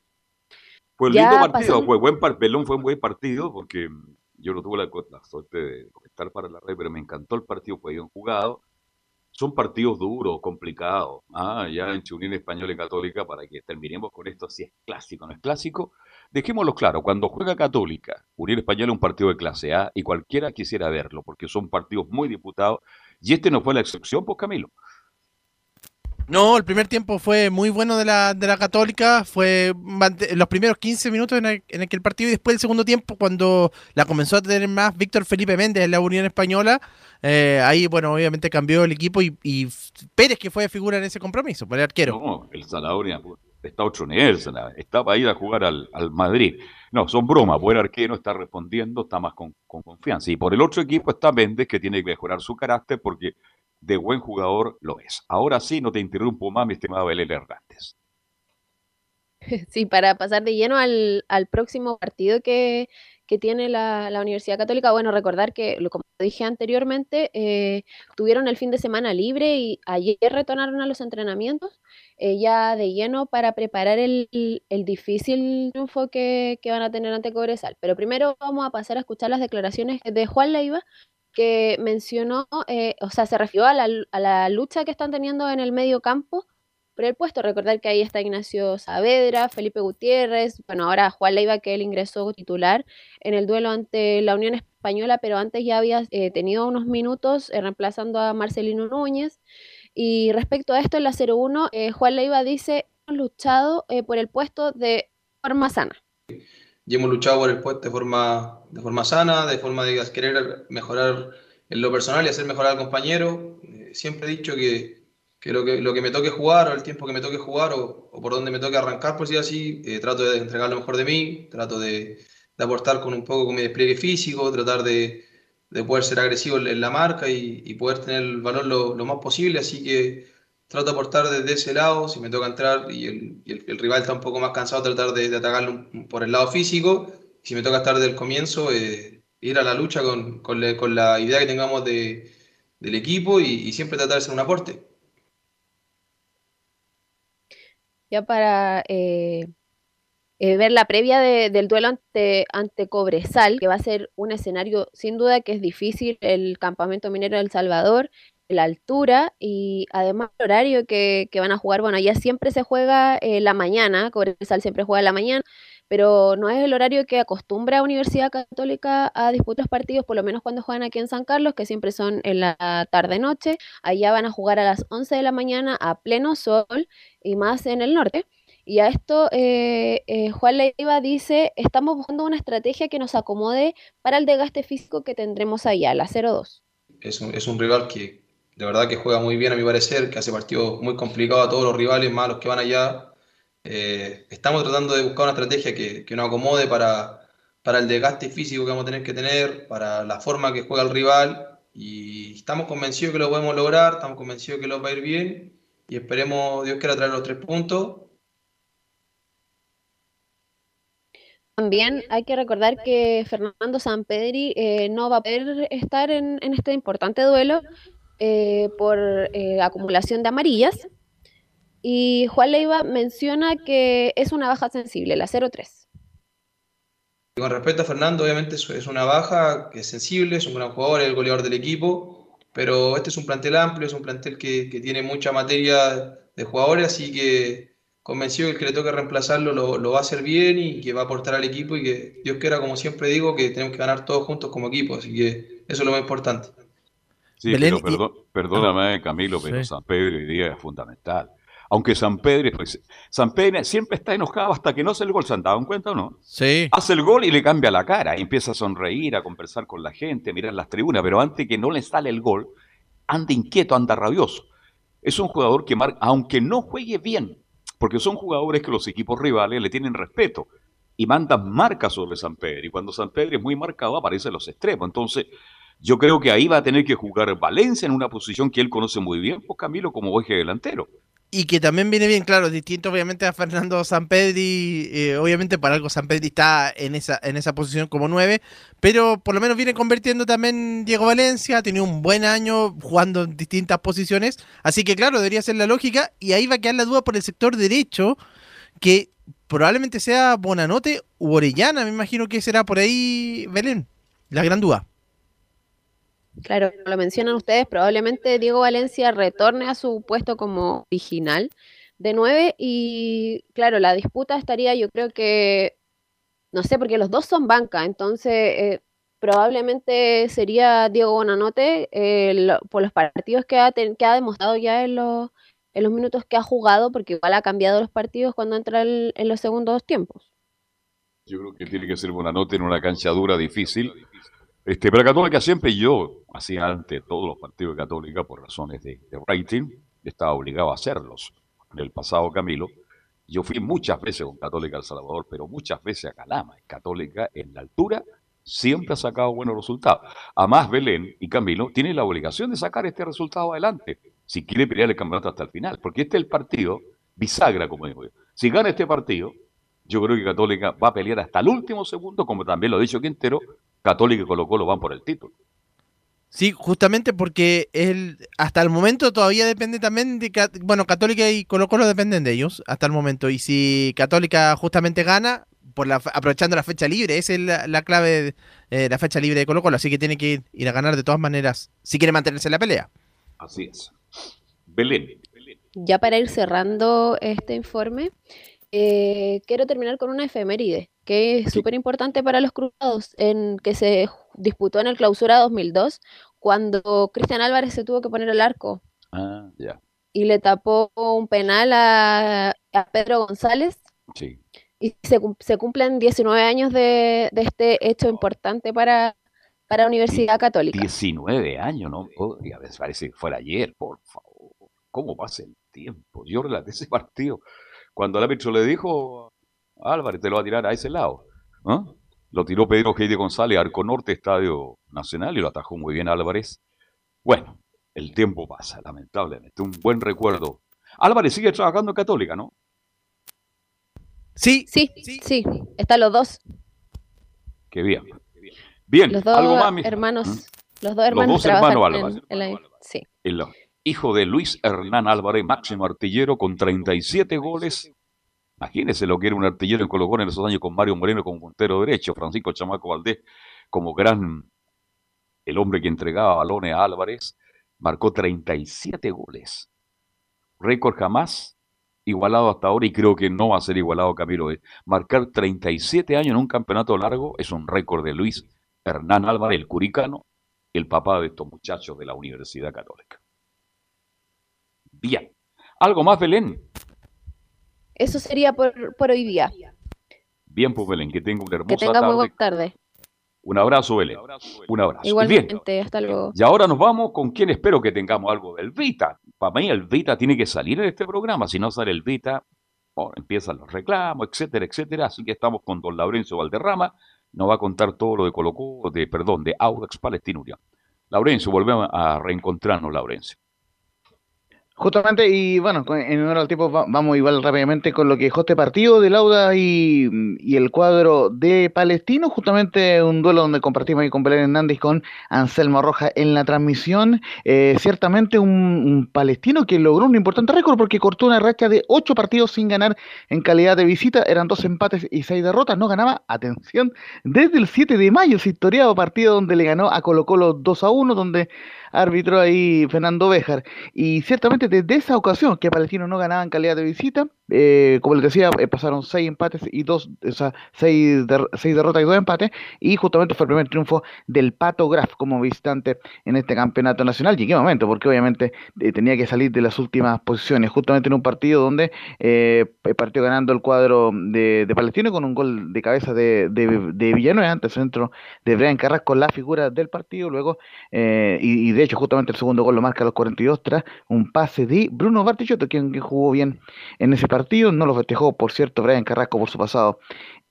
[0.99, 3.89] Un lindo partido, fue buen Belón fue un buen partido porque
[4.38, 7.44] yo no tuve la, la suerte de estar para la red, pero me encantó el
[7.44, 8.61] partido, fue bien jugado.
[9.31, 11.23] Son partidos duros, complicados.
[11.34, 15.26] Ah, ya en Unión Española y Católica, para que terminemos con esto, si es clásico
[15.26, 15.91] no es clásico,
[16.30, 20.52] dejémoslo claro, cuando juega Católica, Unión Española es un partido de clase A y cualquiera
[20.52, 22.80] quisiera verlo, porque son partidos muy disputados,
[23.22, 24.69] y este no fue la excepción, pues Camilo.
[26.27, 29.73] No, el primer tiempo fue muy bueno de la, de la Católica, fue
[30.35, 33.71] los primeros 15 minutos en el, en el partido y después el segundo tiempo cuando
[33.93, 36.79] la comenzó a tener más Víctor Felipe Méndez en la Unión Española,
[37.21, 39.67] eh, ahí bueno, obviamente cambió el equipo y,
[40.15, 42.19] Pérez que fue figura en ese compromiso, por el arquero.
[42.19, 43.21] No, el Zanahoria
[43.61, 44.37] está otro nivel,
[44.77, 46.59] está para ir a jugar al, al Madrid.
[46.91, 50.31] No, son bromas, buen arquero, está respondiendo, está más con, con confianza.
[50.31, 53.33] Y por el otro equipo está Méndez que tiene que mejorar su carácter porque
[53.85, 55.23] de buen jugador lo es.
[55.27, 57.95] Ahora sí, no te interrumpo más, mi estimado Belén Hernández.
[59.69, 62.88] Sí, para pasar de lleno al, al próximo partido que,
[63.27, 67.84] que tiene la, la, Universidad Católica, bueno, recordar que, como dije anteriormente, eh,
[68.15, 71.81] tuvieron el fin de semana libre y ayer retornaron a los entrenamientos
[72.18, 74.30] eh, ya de lleno para preparar el,
[74.69, 77.76] el difícil triunfo que, que, van a tener ante Cobresal.
[77.80, 80.84] Pero primero vamos a pasar a escuchar las declaraciones de Juan Leiva,
[81.34, 85.49] que mencionó, eh, o sea, se refirió a la, a la, lucha que están teniendo
[85.49, 86.45] en el medio campo
[86.95, 87.41] por el puesto.
[87.41, 92.31] Recordar que ahí está Ignacio Saavedra, Felipe Gutiérrez, bueno, ahora Juan Leiva, que él ingresó
[92.34, 92.85] titular
[93.19, 97.49] en el duelo ante la Unión Española, pero antes ya había eh, tenido unos minutos
[97.51, 99.39] eh, reemplazando a Marcelino Núñez.
[99.95, 104.72] Y respecto a esto, en la 0-1, Juan Leiva dice, hemos luchado por el puesto
[104.72, 105.10] de
[105.41, 106.03] forma sana
[106.85, 110.65] y hemos luchado por el puesto de forma, de forma sana, de forma de querer
[110.69, 111.31] mejorar
[111.69, 113.60] en lo personal y hacer mejorar al compañero.
[113.64, 115.07] Eh, siempre he dicho que,
[115.39, 117.73] que, lo que lo que me toque jugar o el tiempo que me toque jugar
[117.73, 120.77] o, o por donde me toque arrancar, por si así, eh, trato de entregar lo
[120.77, 122.19] mejor de mí, trato de,
[122.57, 125.26] de, aportar con un poco con mi despliegue físico, tratar de,
[125.69, 129.05] de poder ser agresivo en, la marca y, y, poder tener el valor lo, lo
[129.05, 129.60] más posible.
[129.60, 130.32] Así que
[130.73, 134.01] trato de aportar desde ese lado, si me toca entrar y el, el, el rival
[134.01, 137.11] está un poco más cansado, tratar de, de atacarlo por el lado físico,
[137.43, 140.59] si me toca estar desde el comienzo, eh, ir a la lucha con, con,
[140.95, 142.31] la idea que tengamos de,
[142.79, 144.81] del equipo y, siempre tratar de ser un aporte.
[148.09, 149.47] Ya para eh,
[150.39, 154.31] eh, ver la previa de, del duelo ante, ante Cobresal, que va a ser un
[154.31, 158.09] escenario sin duda que es difícil, el campamento minero del Salvador,
[158.47, 161.81] la altura y además el horario que, que, van a jugar.
[161.81, 165.43] Bueno, ya siempre se juega eh, la mañana, Cobresal siempre juega la mañana,
[165.87, 170.23] pero no es el horario que acostumbra a Universidad Católica a disputar partidos, por lo
[170.23, 173.57] menos cuando juegan aquí en San Carlos, que siempre son en la tarde-noche.
[173.81, 176.87] Allá van a jugar a las 11 de la mañana a pleno sol
[177.21, 178.25] y más en el norte.
[178.65, 183.75] Y a esto eh, eh, Juan Leiva dice, estamos buscando una estrategia que nos acomode
[184.01, 186.61] para el desgaste físico que tendremos allá, la 0-2.
[187.01, 188.22] Es un, es un rival que,
[188.55, 191.49] de verdad que juega muy bien a mi parecer, que hace partidos muy complicados a
[191.49, 193.11] todos los rivales, más los que van allá.
[193.63, 197.27] Eh, estamos tratando de buscar una estrategia que, que nos acomode para,
[197.63, 200.84] para el desgaste físico que vamos a tener que tener, para la forma que juega
[200.84, 204.93] el rival y estamos convencidos que lo podemos lograr, estamos convencidos que lo va a
[204.93, 208.01] ir bien y esperemos, Dios quiera, traer los tres puntos.
[211.55, 216.53] También hay que recordar que Fernando Sampedri eh, no va a poder estar en, en
[216.53, 217.61] este importante duelo
[218.25, 218.97] eh, por
[219.33, 220.87] eh, acumulación de amarillas.
[221.81, 225.89] Y Juan Leiva menciona que es una baja sensible, la 0-3.
[227.37, 231.01] Con respecto a Fernando, obviamente es una baja que es sensible, es un gran jugador,
[231.01, 234.69] es el goleador del equipo, pero este es un plantel amplio, es un plantel que,
[234.69, 239.51] que tiene mucha materia de jugadores, así que convencido que el que le toque reemplazarlo
[239.51, 242.21] lo, lo, va a hacer bien y que va a aportar al equipo y que
[242.23, 245.65] Dios quiera, como siempre digo, que tenemos que ganar todos juntos como equipo, así que
[245.67, 246.62] eso es lo más importante.
[247.43, 248.31] Sí, Belén, pero perdón, y...
[248.31, 249.65] perdóname, Camilo, pero sí.
[249.65, 251.29] San Pedro hoy día es fundamental.
[251.69, 255.25] Aunque San Pedro, pues, San Pedro siempre está enojado hasta que no hace el gol,
[255.25, 256.19] ¿se han dado cuenta o no?
[256.21, 256.69] Sí.
[256.71, 259.83] Hace el gol y le cambia la cara, y empieza a sonreír, a conversar con
[259.83, 262.47] la gente, a mirar las tribunas, pero antes que no le sale el gol,
[263.07, 264.45] anda inquieto, anda rabioso.
[265.01, 267.39] Es un jugador que marca, aunque no juegue bien,
[267.77, 270.47] porque son jugadores que los equipos rivales le tienen respeto
[270.95, 272.67] y mandan marcas sobre San Pedro.
[272.67, 274.87] Y cuando San Pedro es muy marcado, aparecen los extremos.
[274.87, 275.25] Entonces,
[275.84, 278.69] yo creo que ahí va a tener que jugar Valencia en una posición que él
[278.69, 280.88] conoce muy bien, pues Camilo, como eje delantero
[281.35, 285.89] y que también viene bien, claro, distinto obviamente a Fernando Sampedri, eh, obviamente para algo
[285.89, 288.39] Sampedri está en esa, en esa posición como nueve,
[288.80, 293.23] pero por lo menos viene convirtiendo también Diego Valencia, ha tenido un buen año jugando
[293.23, 296.76] en distintas posiciones, así que claro, debería ser la lógica, y ahí va a quedar
[296.76, 298.15] la duda por el sector derecho,
[298.80, 299.10] que
[299.47, 303.88] probablemente sea Bonanote u Orellana, me imagino que será por ahí Belén,
[304.30, 304.85] la gran duda.
[306.41, 311.49] Claro, lo mencionan ustedes, probablemente Diego Valencia retorne a su puesto como original
[311.99, 315.77] de nueve y claro, la disputa estaría yo creo que,
[316.51, 318.81] no sé, porque los dos son banca, entonces eh,
[319.19, 324.95] probablemente sería Diego Bonanote eh, por los partidos que ha, que ha demostrado ya en
[324.95, 325.30] los,
[325.73, 329.27] en los minutos que ha jugado, porque igual ha cambiado los partidos cuando entra en
[329.27, 330.31] los segundos tiempos.
[331.26, 333.93] Yo creo que tiene que ser Bonanote en una cancha dura, difícil
[334.65, 338.99] este, pero Católica siempre yo hacía antes todos los partidos de Católica por razones de,
[339.27, 339.69] rating,
[340.03, 341.34] estaba obligado a hacerlos.
[341.73, 342.68] En el pasado, Camilo,
[343.27, 346.56] yo fui muchas veces con Católica El Salvador, pero muchas veces a Calama.
[346.68, 348.03] Católica en la altura
[348.44, 350.02] siempre ha sacado buenos resultados.
[350.35, 354.90] Además, Belén y Camilo tienen la obligación de sacar este resultado adelante si quiere pelear
[354.90, 356.80] el campeonato hasta el final, porque este es el partido
[357.15, 358.10] bisagra, como digo yo.
[358.34, 359.34] Si gana este partido,
[359.85, 362.81] yo creo que Católica va a pelear hasta el último segundo, como también lo ha
[362.81, 363.40] dicho Quintero,
[363.84, 365.34] Católica y Colo Colo van por el título.
[366.30, 370.31] Sí, justamente porque él, hasta el momento todavía depende también de,
[370.61, 373.30] bueno, Católica y Colo Colo dependen de ellos hasta el momento.
[373.30, 375.45] Y si Católica justamente gana,
[375.76, 378.35] por la, aprovechando la fecha libre, esa es la, clave de
[378.72, 381.03] eh, la fecha libre de Colo Colo, así que tiene que ir, a ganar de
[381.03, 382.89] todas maneras si quiere mantenerse en la pelea.
[383.38, 383.91] Así es.
[384.65, 385.22] Belén.
[385.76, 388.11] Ya para ir cerrando este informe,
[388.72, 393.75] eh, quiero terminar con una efeméride que es súper importante para los cruzados, en que
[393.75, 395.99] se disputó en el clausura 2002,
[396.39, 398.81] cuando Cristian Álvarez se tuvo que poner el arco.
[399.11, 399.80] Ah, ya.
[400.11, 402.53] Y le tapó un penal a,
[402.91, 403.80] Pedro González.
[404.15, 404.39] Sí.
[404.80, 409.15] Y se, se cumplen 19 años de, este hecho importante para,
[409.67, 410.80] para Universidad Católica.
[410.80, 412.07] 19 años, ¿no?
[412.17, 414.51] Oh, a veces parece que fuera ayer, por favor.
[414.91, 416.23] ¿Cómo pasa el tiempo?
[416.25, 417.39] Yo relaté ese partido.
[417.93, 419.32] Cuando el árbitro le dijo
[419.84, 421.26] Álvarez te lo va a tirar a ese lado.
[422.31, 426.61] Lo tiró Pedro Heide González, Arco Norte, Estadio Nacional, y lo atajó muy bien Álvarez.
[427.23, 427.60] Bueno,
[427.93, 429.61] el tiempo pasa, lamentablemente.
[429.61, 430.61] Un buen recuerdo.
[430.97, 432.53] Álvarez sigue trabajando en Católica, ¿no?
[434.35, 434.89] Sí, sí,
[435.22, 435.43] sí,
[435.77, 436.39] están los dos.
[437.69, 438.03] Qué bien.
[438.88, 439.85] Bien, los dos algo más.
[439.85, 440.49] Hermanos,
[440.81, 442.23] los dos hermanos, los dos hermanos Álvarez.
[442.30, 443.03] En, sí.
[443.23, 443.43] El
[443.84, 447.92] hijo de Luis Hernán Álvarez, máximo artillero, con 37 goles
[448.64, 451.38] Imagínense lo que era un artillero en Colo en esos años con Mario Moreno como
[451.41, 453.19] puntero derecho, Francisco Chamaco Valdés
[453.69, 454.49] como gran,
[455.44, 457.38] el hombre que entregaba balones a Álvarez,
[457.80, 459.69] marcó 37 goles.
[460.60, 461.57] Récord jamás
[462.06, 464.49] igualado hasta ahora y creo que no va a ser igualado Camilo.
[464.49, 464.61] Eh.
[464.85, 468.48] Marcar 37 años en un campeonato largo es un récord de Luis
[468.85, 470.26] Hernán Álvarez, el curicano,
[470.72, 473.19] el papá de estos muchachos de la Universidad Católica.
[474.90, 475.35] Bien.
[475.81, 476.72] ¿Algo más, Belén?
[477.95, 478.73] Eso sería por,
[479.11, 479.51] hoy día.
[480.45, 482.73] Bien, pues Belén, que tenga una hermosa Que tenga muy buena tarde.
[483.43, 484.17] Un abrazo, Belén.
[484.67, 485.07] Un abrazo.
[485.07, 486.31] Igualmente, hasta luego.
[486.33, 489.19] Y ahora nos vamos con quien espero que tengamos algo del Vita.
[489.37, 491.47] Para mí el Vita tiene que salir en este programa.
[491.47, 492.43] Si no sale el Vita,
[493.15, 495.07] empiezan los reclamos, etcétera, etcétera.
[495.07, 496.93] Así que estamos con don Laurencio Valderrama.
[497.33, 500.59] Nos va a contar todo lo de Colocó, de, perdón, de Audax Palestina Unión.
[501.09, 503.37] Laurencio, volvemos a reencontrarnos, Laurencio.
[504.75, 508.55] Justamente, y bueno, en honor al tiempo vamos igual rápidamente con lo que dejó este
[508.55, 510.09] partido de Lauda y,
[510.55, 515.83] el cuadro de Palestino, justamente un duelo donde compartimos ahí con Belén Hernández con Anselmo
[515.83, 517.21] Roja en la transmisión.
[517.45, 522.15] Eh, ciertamente un, palestino que logró un importante récord porque cortó una racha de ocho
[522.15, 522.97] partidos sin ganar
[523.29, 526.91] en calidad de visita, eran dos empates y seis derrotas, no ganaba, atención,
[527.23, 530.83] desde el 7 de mayo, ese historiado partido donde le ganó a Colo Colo 2
[530.83, 531.47] a 1, donde
[531.93, 533.63] arbitró ahí Fernando Béjar.
[533.93, 538.15] Y ciertamente desde esa ocasión que Palestino no ganaba en calidad de visita, eh, como
[538.15, 542.15] les decía, eh, pasaron seis empates y dos, o sea, seis, seis derrotas y dos
[542.15, 547.03] empates, y justamente fue el primer triunfo del Pato Graf como visitante en este campeonato
[547.03, 547.39] nacional.
[547.39, 547.87] ¿Y en qué momento?
[547.87, 551.91] Porque obviamente eh, tenía que salir de las últimas posiciones, justamente en un partido donde
[552.97, 557.51] partió ganando el cuadro de, de, Palestino con un gol de cabeza de, de, Villanueva
[557.51, 558.11] ante el centro
[558.45, 560.57] de Brian Carrasco, la figura del partido, luego,
[560.91, 564.65] y, de hecho justamente el segundo gol lo marca a los 42 tras un pase
[564.65, 566.59] de Bruno Bartichotto, quien, quien jugó bien
[566.99, 569.99] en ese partido, no lo festejó, por cierto, Brian Carrasco por su pasado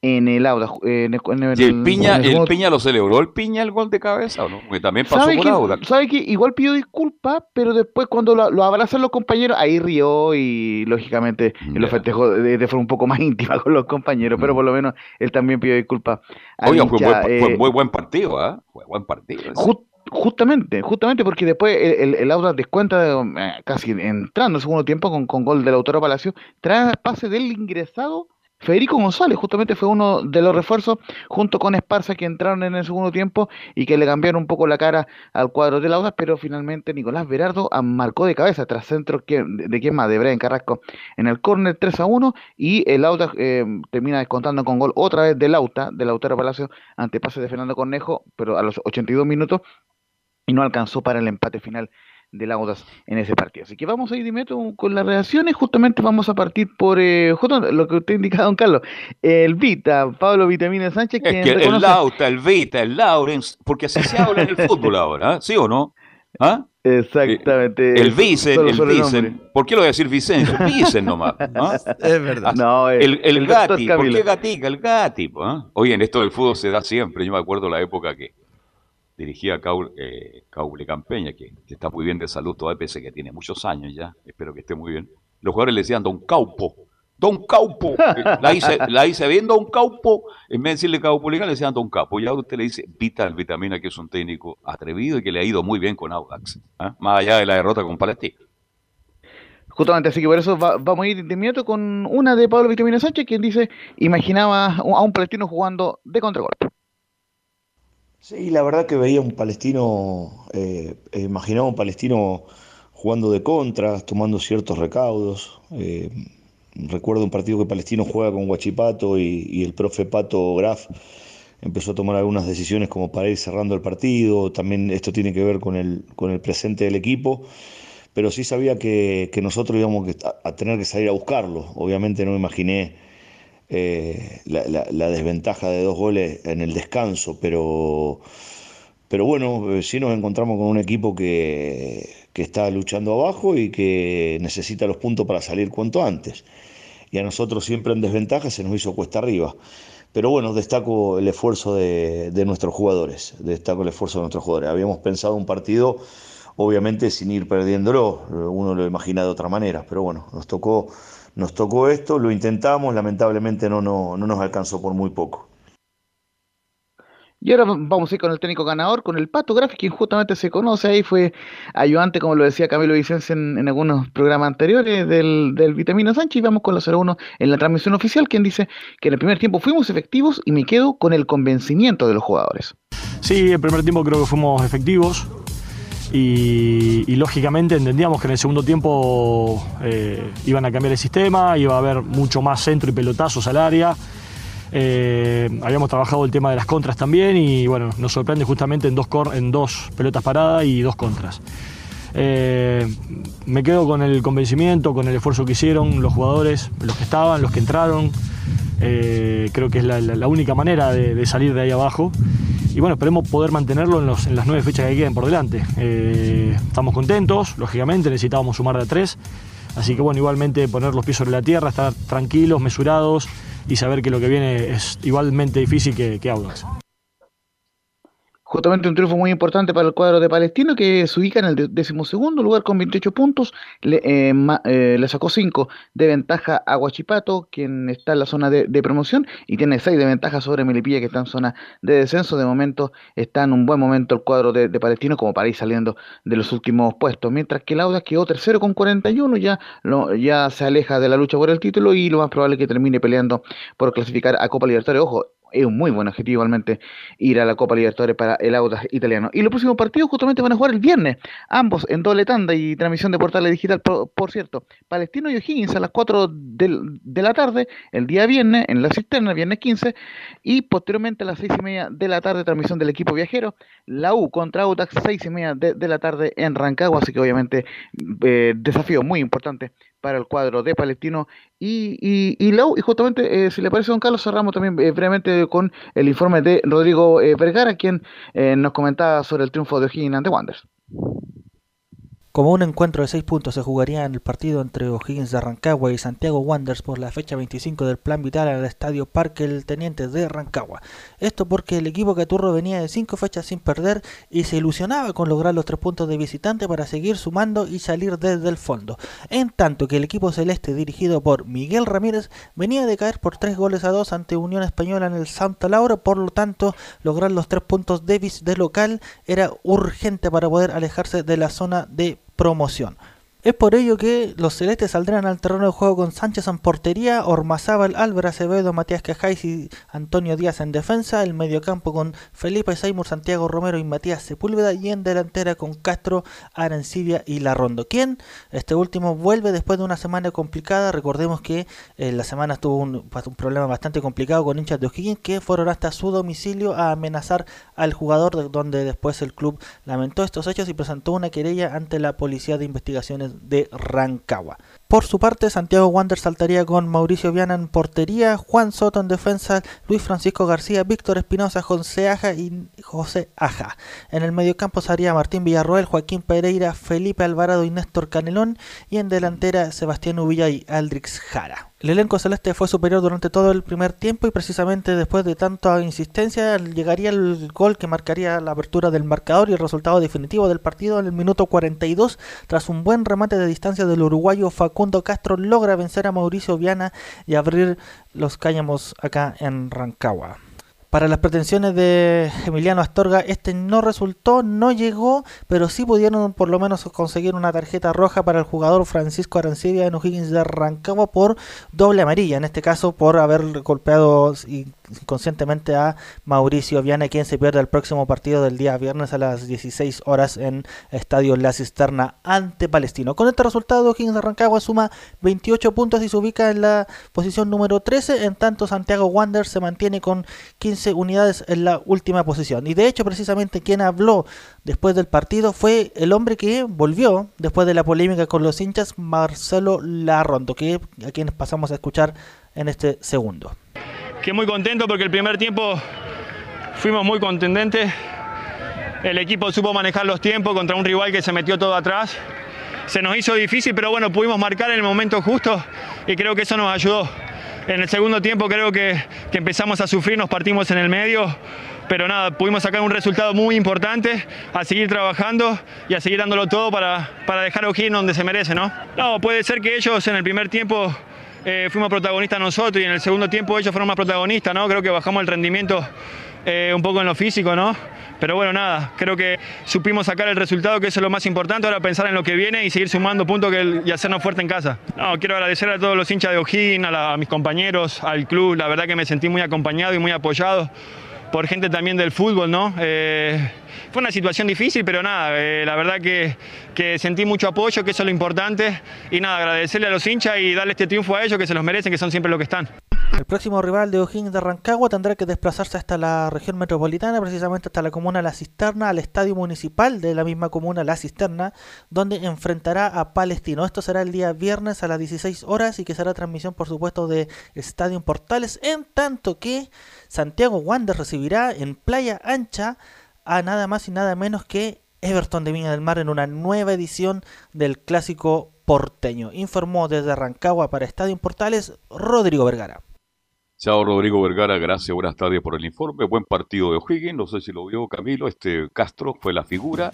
[0.03, 0.69] en el Auda.
[0.83, 1.21] En el,
[1.57, 4.61] ¿Y el Piña, el, Piña lo celebró el Piña el gol de cabeza o no?
[4.61, 5.79] Porque también pasó por Auda.
[5.83, 10.35] ¿Sabe que Igual pidió disculpas, pero después cuando lo, lo, abrazan los compañeros, ahí rió
[10.35, 14.57] y lógicamente lo festejó de, forma un poco más íntima con los compañeros, pero mm.
[14.57, 16.21] por lo menos él también pidió disculpas.
[16.59, 18.61] Oiga, fue, fue, eh, muy buen partido, ¿ah?
[18.73, 19.53] Fue buen partido.
[20.13, 25.27] Justamente, justamente porque después el, el, Auda descuenta eh, casi entrando en segundo tiempo con,
[25.27, 28.29] con gol del autor Palacio, trae pase del ingresado
[28.63, 30.99] Federico González, justamente fue uno de los refuerzos
[31.29, 34.69] junto con Esparza que entraron en el segundo tiempo y que le cambiaron un poco
[34.69, 39.25] la cara al cuadro del Auda, pero finalmente Nicolás Berardo marcó de cabeza tras centro
[39.27, 40.81] de, de quién más, de Brian Carrasco
[41.17, 45.23] en el córner 3 a 1 y el Auda eh, termina descontando con gol otra
[45.23, 49.27] vez del Auta, del Lautaro Palacio ante pase de Fernando Cornejo, pero a los 82
[49.27, 49.63] minutos
[50.47, 51.91] y no alcanzó para el empate final
[52.33, 53.65] de Laudas en ese partido.
[53.65, 55.55] Así que vamos a ir de con las reacciones.
[55.55, 58.81] Justamente vamos a partir por eh, justo lo que usted indica, don Carlos.
[59.21, 61.21] El Vita, Pablo Vitamina Sánchez.
[61.25, 64.97] Es que el Lauta, el Vita, el Laurens, porque así se habla en el fútbol
[64.97, 65.95] ahora, ¿sí o no?
[66.41, 66.65] ¿Ah?
[66.85, 68.01] Exactamente.
[68.01, 69.41] El Vicen, el Vicen.
[69.53, 70.57] ¿Por qué lo voy a decir Vicencio?
[70.67, 71.35] Vicen nomás.
[71.39, 71.77] ¿ah?
[72.01, 72.55] Es verdad.
[72.55, 73.87] No, el, el, Gati.
[73.87, 74.67] ¿Por qué Gatica?
[74.67, 75.31] El Gati.
[75.41, 75.67] ¿ah?
[75.75, 77.25] Oye, en esto del fútbol se da siempre.
[77.25, 78.35] Yo me acuerdo la época que
[79.17, 79.61] dirigía a
[79.97, 83.93] eh, Caule Campeña, que, está muy bien de salud todavía, pese que tiene muchos años
[83.95, 85.09] ya, espero que esté muy bien.
[85.41, 86.75] Los jugadores le decían Don Caupo,
[87.17, 87.95] Don Caupo,
[88.41, 91.89] la hice, la hice bien Don Caupo, en vez de decirle Caupo le decían Don
[91.89, 95.33] Caupo, y ahora usted le dice Vital Vitamina, que es un técnico atrevido y que
[95.33, 96.97] le ha ido muy bien con Audax, ¿ah?
[96.99, 98.37] más allá de la derrota con Palestina.
[99.69, 103.01] Justamente, así que por eso vamos a ir de inmediato con una de Pablo Vitamina
[103.01, 106.69] Sánchez, quien dice, imaginaba a un palestino jugando de contragolpe.
[108.23, 112.45] Sí, la verdad que veía un palestino, eh, imaginaba un palestino
[112.93, 115.61] jugando de contras, tomando ciertos recaudos.
[115.73, 116.09] Eh,
[116.77, 120.87] recuerdo un partido que Palestino juega con Guachipato y, el profe Pato Graf
[121.63, 124.53] empezó a tomar algunas decisiones como para ir cerrando el partido.
[124.53, 127.43] También esto tiene que ver con el, con el presente del equipo.
[128.15, 130.09] Pero sí sabía que, que nosotros íbamos
[130.45, 131.73] a tener que salir a buscarlo.
[131.75, 132.95] Obviamente no me imaginé
[133.75, 138.21] eh, la, desventaja de dos goles en el descanso, pero,
[139.09, 143.71] pero bueno, eh, sí nos encontramos con un equipo que, que está luchando abajo y
[143.71, 146.45] que necesita los puntos para salir cuanto antes.
[147.11, 149.57] Y a nosotros siempre en desventaja se nos hizo cuesta arriba.
[150.13, 154.69] Pero bueno, destaco el esfuerzo de, de, nuestros jugadores, destaco el esfuerzo de nuestros jugadores.
[154.69, 155.97] Habíamos pensado un partido,
[156.57, 158.21] obviamente, sin ir perdiéndolo,
[158.51, 160.89] uno lo imagina de otra manera, pero bueno, nos tocó
[161.35, 165.49] nos tocó esto, lo intentamos, lamentablemente no, no, no nos alcanzó por muy poco.
[167.45, 170.37] Y ahora vamos a ir con el técnico ganador, con el Pato Graf, quien justamente
[170.37, 171.33] se conoce ahí, fue
[171.75, 176.41] ayudante, como lo decía Camilo Vicencio en, algunos programas anteriores del, del, Vitamina Sánchez, y
[176.41, 178.69] vamos con la 01 en la transmisión oficial, quien dice
[179.01, 182.23] que en el primer tiempo fuimos efectivos y me quedo con el convencimiento de los
[182.23, 182.77] jugadores.
[183.23, 185.27] Sí, el primer tiempo creo que fuimos efectivos,
[186.13, 191.75] y, lógicamente entendíamos que en el segundo tiempo eh, iban a cambiar el sistema, iba
[191.75, 193.97] a haber mucho más centro y pelotazos al área.
[194.75, 198.95] Eh, habíamos trabajado el tema de las contras también y bueno, nos sorprende justamente en
[198.95, 201.41] dos, en dos pelotas paradas y dos contras.
[202.15, 202.95] Eh,
[203.47, 207.41] me quedo con el convencimiento, con el esfuerzo que hicieron los jugadores, los que estaban,
[207.41, 208.11] los que entraron.
[209.53, 212.13] Creo que es la, única manera de salir de ahí abajo
[212.75, 215.63] y bueno, esperemos poder mantenerlo en, las nueve fechas que queden por delante.
[215.77, 219.19] Eh, estamos contentos, lógicamente, necesitábamos sumar de a tres.
[219.77, 223.29] Así que bueno, igualmente poner los pies sobre la tierra, estar tranquilos, mesurados
[223.69, 226.31] y saber que lo que viene es igualmente difícil que, que
[228.53, 231.75] justamente un triunfo muy importante para el cuadro de Palestino que se ubica en el
[231.75, 234.35] decimosegundo lugar con 28 puntos, le, eh,
[234.67, 239.27] eh, le sacó 5 de ventaja a Guachipato, quien está en la zona de, promoción,
[239.47, 242.37] y tiene 6 de ventaja sobre Melipilla, que está en zona de descenso.
[242.37, 245.97] De momento está en un buen momento el cuadro de, Palestino como para ir saliendo
[246.25, 249.61] de los últimos puestos, mientras que Lauda quedó tercero con 41, ya,
[250.19, 252.67] ya se aleja de la lucha por el título y lo más probable es que
[252.67, 253.43] termine peleando
[253.79, 255.03] por clasificar a Copa Libertadores.
[255.03, 256.81] Ojo, es un muy buen objetivo igualmente
[257.19, 259.31] ir a la Copa Libertadores para el Audax italiano.
[259.33, 261.17] Y los próximos partidos justamente van a jugar el viernes,
[261.49, 264.65] ambos en doble tanda y transmisión de portales digital, por, cierto.
[264.89, 269.33] Palestino y O'Higgins a las 4 de la tarde, el día viernes, en la cisterna,
[269.35, 269.95] viernes 15,
[270.43, 273.55] y posteriormente a las 6 y media de la tarde, transmisión del equipo viajero,
[273.87, 277.65] la U contra Audax, 6 y media de, la tarde en Rancagua, así que obviamente
[278.25, 279.73] eh, desafío muy importante
[280.03, 284.01] para el cuadro de Palestino y, y, y, y justamente, eh, si le parece, don
[284.01, 288.03] Carlos, cerramos también eh, brevemente con el informe de Rodrigo eh, Vergara, quien
[288.35, 290.67] nos comentaba sobre el triunfo de O'Higgins ante Wanderers.
[292.33, 295.93] Como un encuentro de seis puntos se jugaría en el partido entre O'Higgins de Rancagua
[295.93, 300.09] y Santiago Wanderers por la fecha 25 del Plan Vital el Estadio Parque El Teniente
[300.09, 300.81] de Rancagua.
[301.19, 304.01] Esto porque el equipo Caturro venía de cinco fechas sin perder
[304.31, 308.19] y se ilusionaba con lograr los tres puntos de visitante para seguir sumando y salir
[308.19, 308.97] desde el fondo.
[309.29, 313.59] En tanto que el equipo celeste dirigido por Miguel Ramírez venía de caer por tres
[313.59, 317.49] goles a dos ante Unión Española en el Santa Laura, por lo tanto lograr los
[317.49, 322.97] tres puntos de, de local era urgente para poder alejarse de la zona de promoción.
[323.45, 327.27] Es por ello que los celestes saldrán al terreno de juego con Sánchez en portería,
[327.27, 333.09] Ormazábal, Álvaro Acevedo, Matías Cajáis y Antonio Díaz en defensa, el mediocampo con Felipe Seymour,
[333.09, 336.23] Santiago Romero y Matías Sepúlveda y en delantera con Castro,
[336.55, 337.89] Arancibia y Larrondo.
[337.89, 338.19] Quien
[338.53, 340.93] este último vuelve después de una semana complicada.
[340.93, 341.67] Recordemos que
[341.97, 345.69] eh, la semana tuvo un, un, problema bastante complicado con hinchas de O'Higgins que fueron
[345.69, 347.45] hasta su domicilio a amenazar
[347.75, 352.17] al jugador, donde después el club lamentó estos hechos y presentó una querella ante la
[352.17, 354.59] Policía de Investigaciones de Rancagua.
[354.89, 359.63] Por su parte, Santiago Wander saltaría con Mauricio Viana en portería, Juan Soto en defensa,
[359.89, 363.79] Luis Francisco García, Víctor Espinosa, José Aja y José Aja.
[364.11, 368.59] En el mediocampo sería Martín Villarroel, Joaquín Pereira, Felipe Alvarado y Néstor Canelón.
[368.91, 371.72] Y en delantera Sebastián Uvilla y Aldrix Jara.
[371.83, 375.83] El elenco celeste fue superior durante todo el primer tiempo y precisamente después de tanta
[375.83, 380.61] insistencia llegaría el gol que marcaría la apertura del marcador y el resultado definitivo del
[380.61, 385.37] partido en el minuto 42 tras un buen remate de distancia del uruguayo Facundo Castro
[385.37, 386.93] logra vencer a Mauricio Viana
[387.27, 387.79] y abrir
[388.13, 390.39] los cáñamos acá en Rancagua.
[390.93, 396.51] Para las pretensiones de Emiliano Astorga, este no resultó, no llegó, pero sí pudieron por
[396.51, 401.11] lo menos conseguir una tarjeta roja para el jugador Francisco Arancibia en O'Higgins de Rancagua
[401.11, 401.39] por
[401.73, 404.35] doble amarilla, en este caso por haber golpeado
[405.01, 409.47] inconscientemente a Mauricio Viana, quien se pierde el próximo partido del día viernes a las
[409.47, 413.15] 16 horas en Estadio La Cisterna ante Palestino.
[413.17, 414.91] Con este resultado, O'Higgins de Rancagua suma
[415.23, 419.61] 28 puntos y se ubica en la posición número 13, en tanto Santiago Wander se
[419.61, 420.27] mantiene con
[420.59, 422.67] 15 unidades en la última posición.
[422.67, 424.27] Y de hecho, precisamente quien habló
[424.65, 428.95] después del partido fue el hombre que volvió después de la polémica con los hinchas,
[428.99, 432.15] Marcelo Larrondo, que a quienes pasamos a escuchar
[432.55, 433.53] en este segundo.
[434.23, 435.83] Que muy contento porque el primer tiempo
[436.77, 437.93] fuimos muy contundentes.
[439.03, 442.17] El equipo supo manejar los tiempos contra un rival que se metió todo atrás.
[442.87, 445.65] Se nos hizo difícil, pero bueno, pudimos marcar en el momento justo
[446.07, 447.11] y creo que eso nos ayudó.
[447.67, 451.37] En el segundo tiempo creo que, empezamos a sufrir, nos partimos en el medio,
[451.89, 455.59] pero nada, pudimos sacar un resultado muy importante, a seguir trabajando
[455.89, 458.73] y a seguir dándolo todo para, para dejar O'Higgins donde se merece, ¿no?
[458.97, 460.97] No, puede ser que ellos en el primer tiempo
[461.45, 464.69] eh, fuimos protagonistas nosotros y en el segundo tiempo ellos fueron más protagonistas, ¿no?
[464.69, 465.85] Creo que bajamos el rendimiento
[466.47, 467.75] eh, un poco en lo físico, ¿no?
[468.21, 471.67] Pero bueno, nada, creo que supimos sacar el resultado, que eso es lo más importante,
[471.67, 473.53] ahora pensar en lo que viene y seguir sumando puntos
[473.85, 474.79] y hacernos fuerte en casa.
[474.97, 478.69] No, quiero agradecer a todos los hinchas de O'Higgins, a, mis compañeros, al club, la
[478.69, 480.71] verdad que me sentí muy acompañado y muy apoyado
[481.33, 482.75] por gente también del fútbol, ¿no?
[482.79, 483.51] Eh,
[483.91, 486.37] fue una situación difícil, pero nada, eh, la verdad que,
[486.99, 488.81] sentí mucho apoyo, que eso es lo importante,
[489.11, 491.65] y nada, agradecerle a los hinchas y darle este triunfo a ellos, que se los
[491.65, 492.69] merecen, que son siempre lo que están.
[493.19, 497.69] El próximo rival de O'Higgins de Rancagua tendrá que desplazarse hasta la región metropolitana, precisamente
[497.69, 501.53] hasta la comuna La Cisterna, al estadio municipal de la misma comuna La Cisterna,
[501.91, 503.67] donde enfrentará a Palestino.
[503.67, 507.07] Esto será el día viernes a las 16 horas y que será transmisión, por supuesto,
[507.07, 509.71] de Estadio Portales, en tanto que
[510.13, 512.77] Santiago Wander recibirá en Playa Ancha
[513.25, 516.75] a nada más y nada menos que Everton de Viña del Mar en una nueva
[516.75, 517.23] edición
[517.55, 519.31] del clásico porteño.
[519.33, 522.83] Informó desde Rancagua para Estadio Portales Rodrigo Vergara.
[523.57, 526.05] Chao Rodrigo Vergara, gracias, buenas tardes por el informe.
[526.05, 529.91] Buen partido de O'Higgins, no sé si lo vio Camilo, este Castro fue la figura.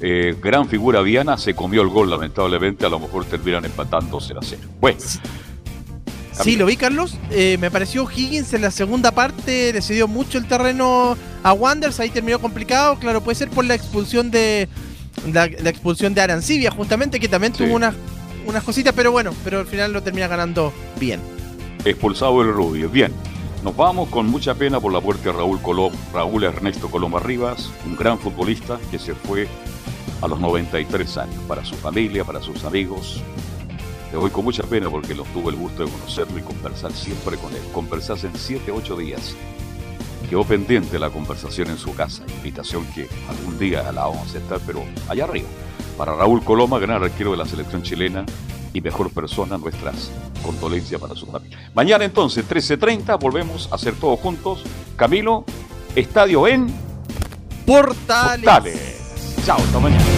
[0.00, 4.38] Eh, gran figura Viana, se comió el gol lamentablemente, a lo mejor terminan empatándose a
[4.40, 4.62] cero.
[4.80, 4.98] Bueno.
[6.42, 10.38] Sí, lo vi Carlos, eh, me pareció O'Higgins en la segunda parte, le cedió mucho
[10.38, 14.68] el terreno a Wanders, ahí terminó complicado, claro, puede ser por la expulsión de
[15.32, 17.94] la, expulsión de Arancibia justamente, que también tuvo unas,
[18.46, 21.20] unas cositas, pero bueno, pero al final lo termina ganando bien
[21.84, 22.88] expulsado el Rubio.
[22.88, 23.12] Bien,
[23.62, 27.70] Nos vamos con mucha pena por la muerte de Raúl, Colom, Raúl Ernesto Coloma Rivas,
[27.84, 29.48] un gran futbolista que se fue
[30.22, 33.20] a los 93 años, para su familia, para sus amigos.
[34.10, 37.36] Le voy con mucha pena porque lo tuve el gusto de conocerlo y conversar siempre
[37.36, 37.62] con él.
[37.72, 39.34] Conversarse en 7, 8 días.
[40.28, 44.60] Quedó pendiente la conversación en su casa, invitación que algún día la vamos a aceptar,
[44.66, 45.48] pero allá arriba.
[45.96, 48.24] Para Raúl Coloma, gran arquero de la selección chilena
[48.72, 50.10] y mejor persona, nuestras
[50.42, 51.70] condolencias para su familia.
[51.74, 54.62] Mañana entonces, 13.30, volvemos a hacer todos juntos.
[54.96, 55.44] Camilo,
[55.94, 56.66] estadio en
[57.66, 58.44] Portales.
[58.44, 59.36] Portales.
[59.44, 60.17] Chao, hasta mañana.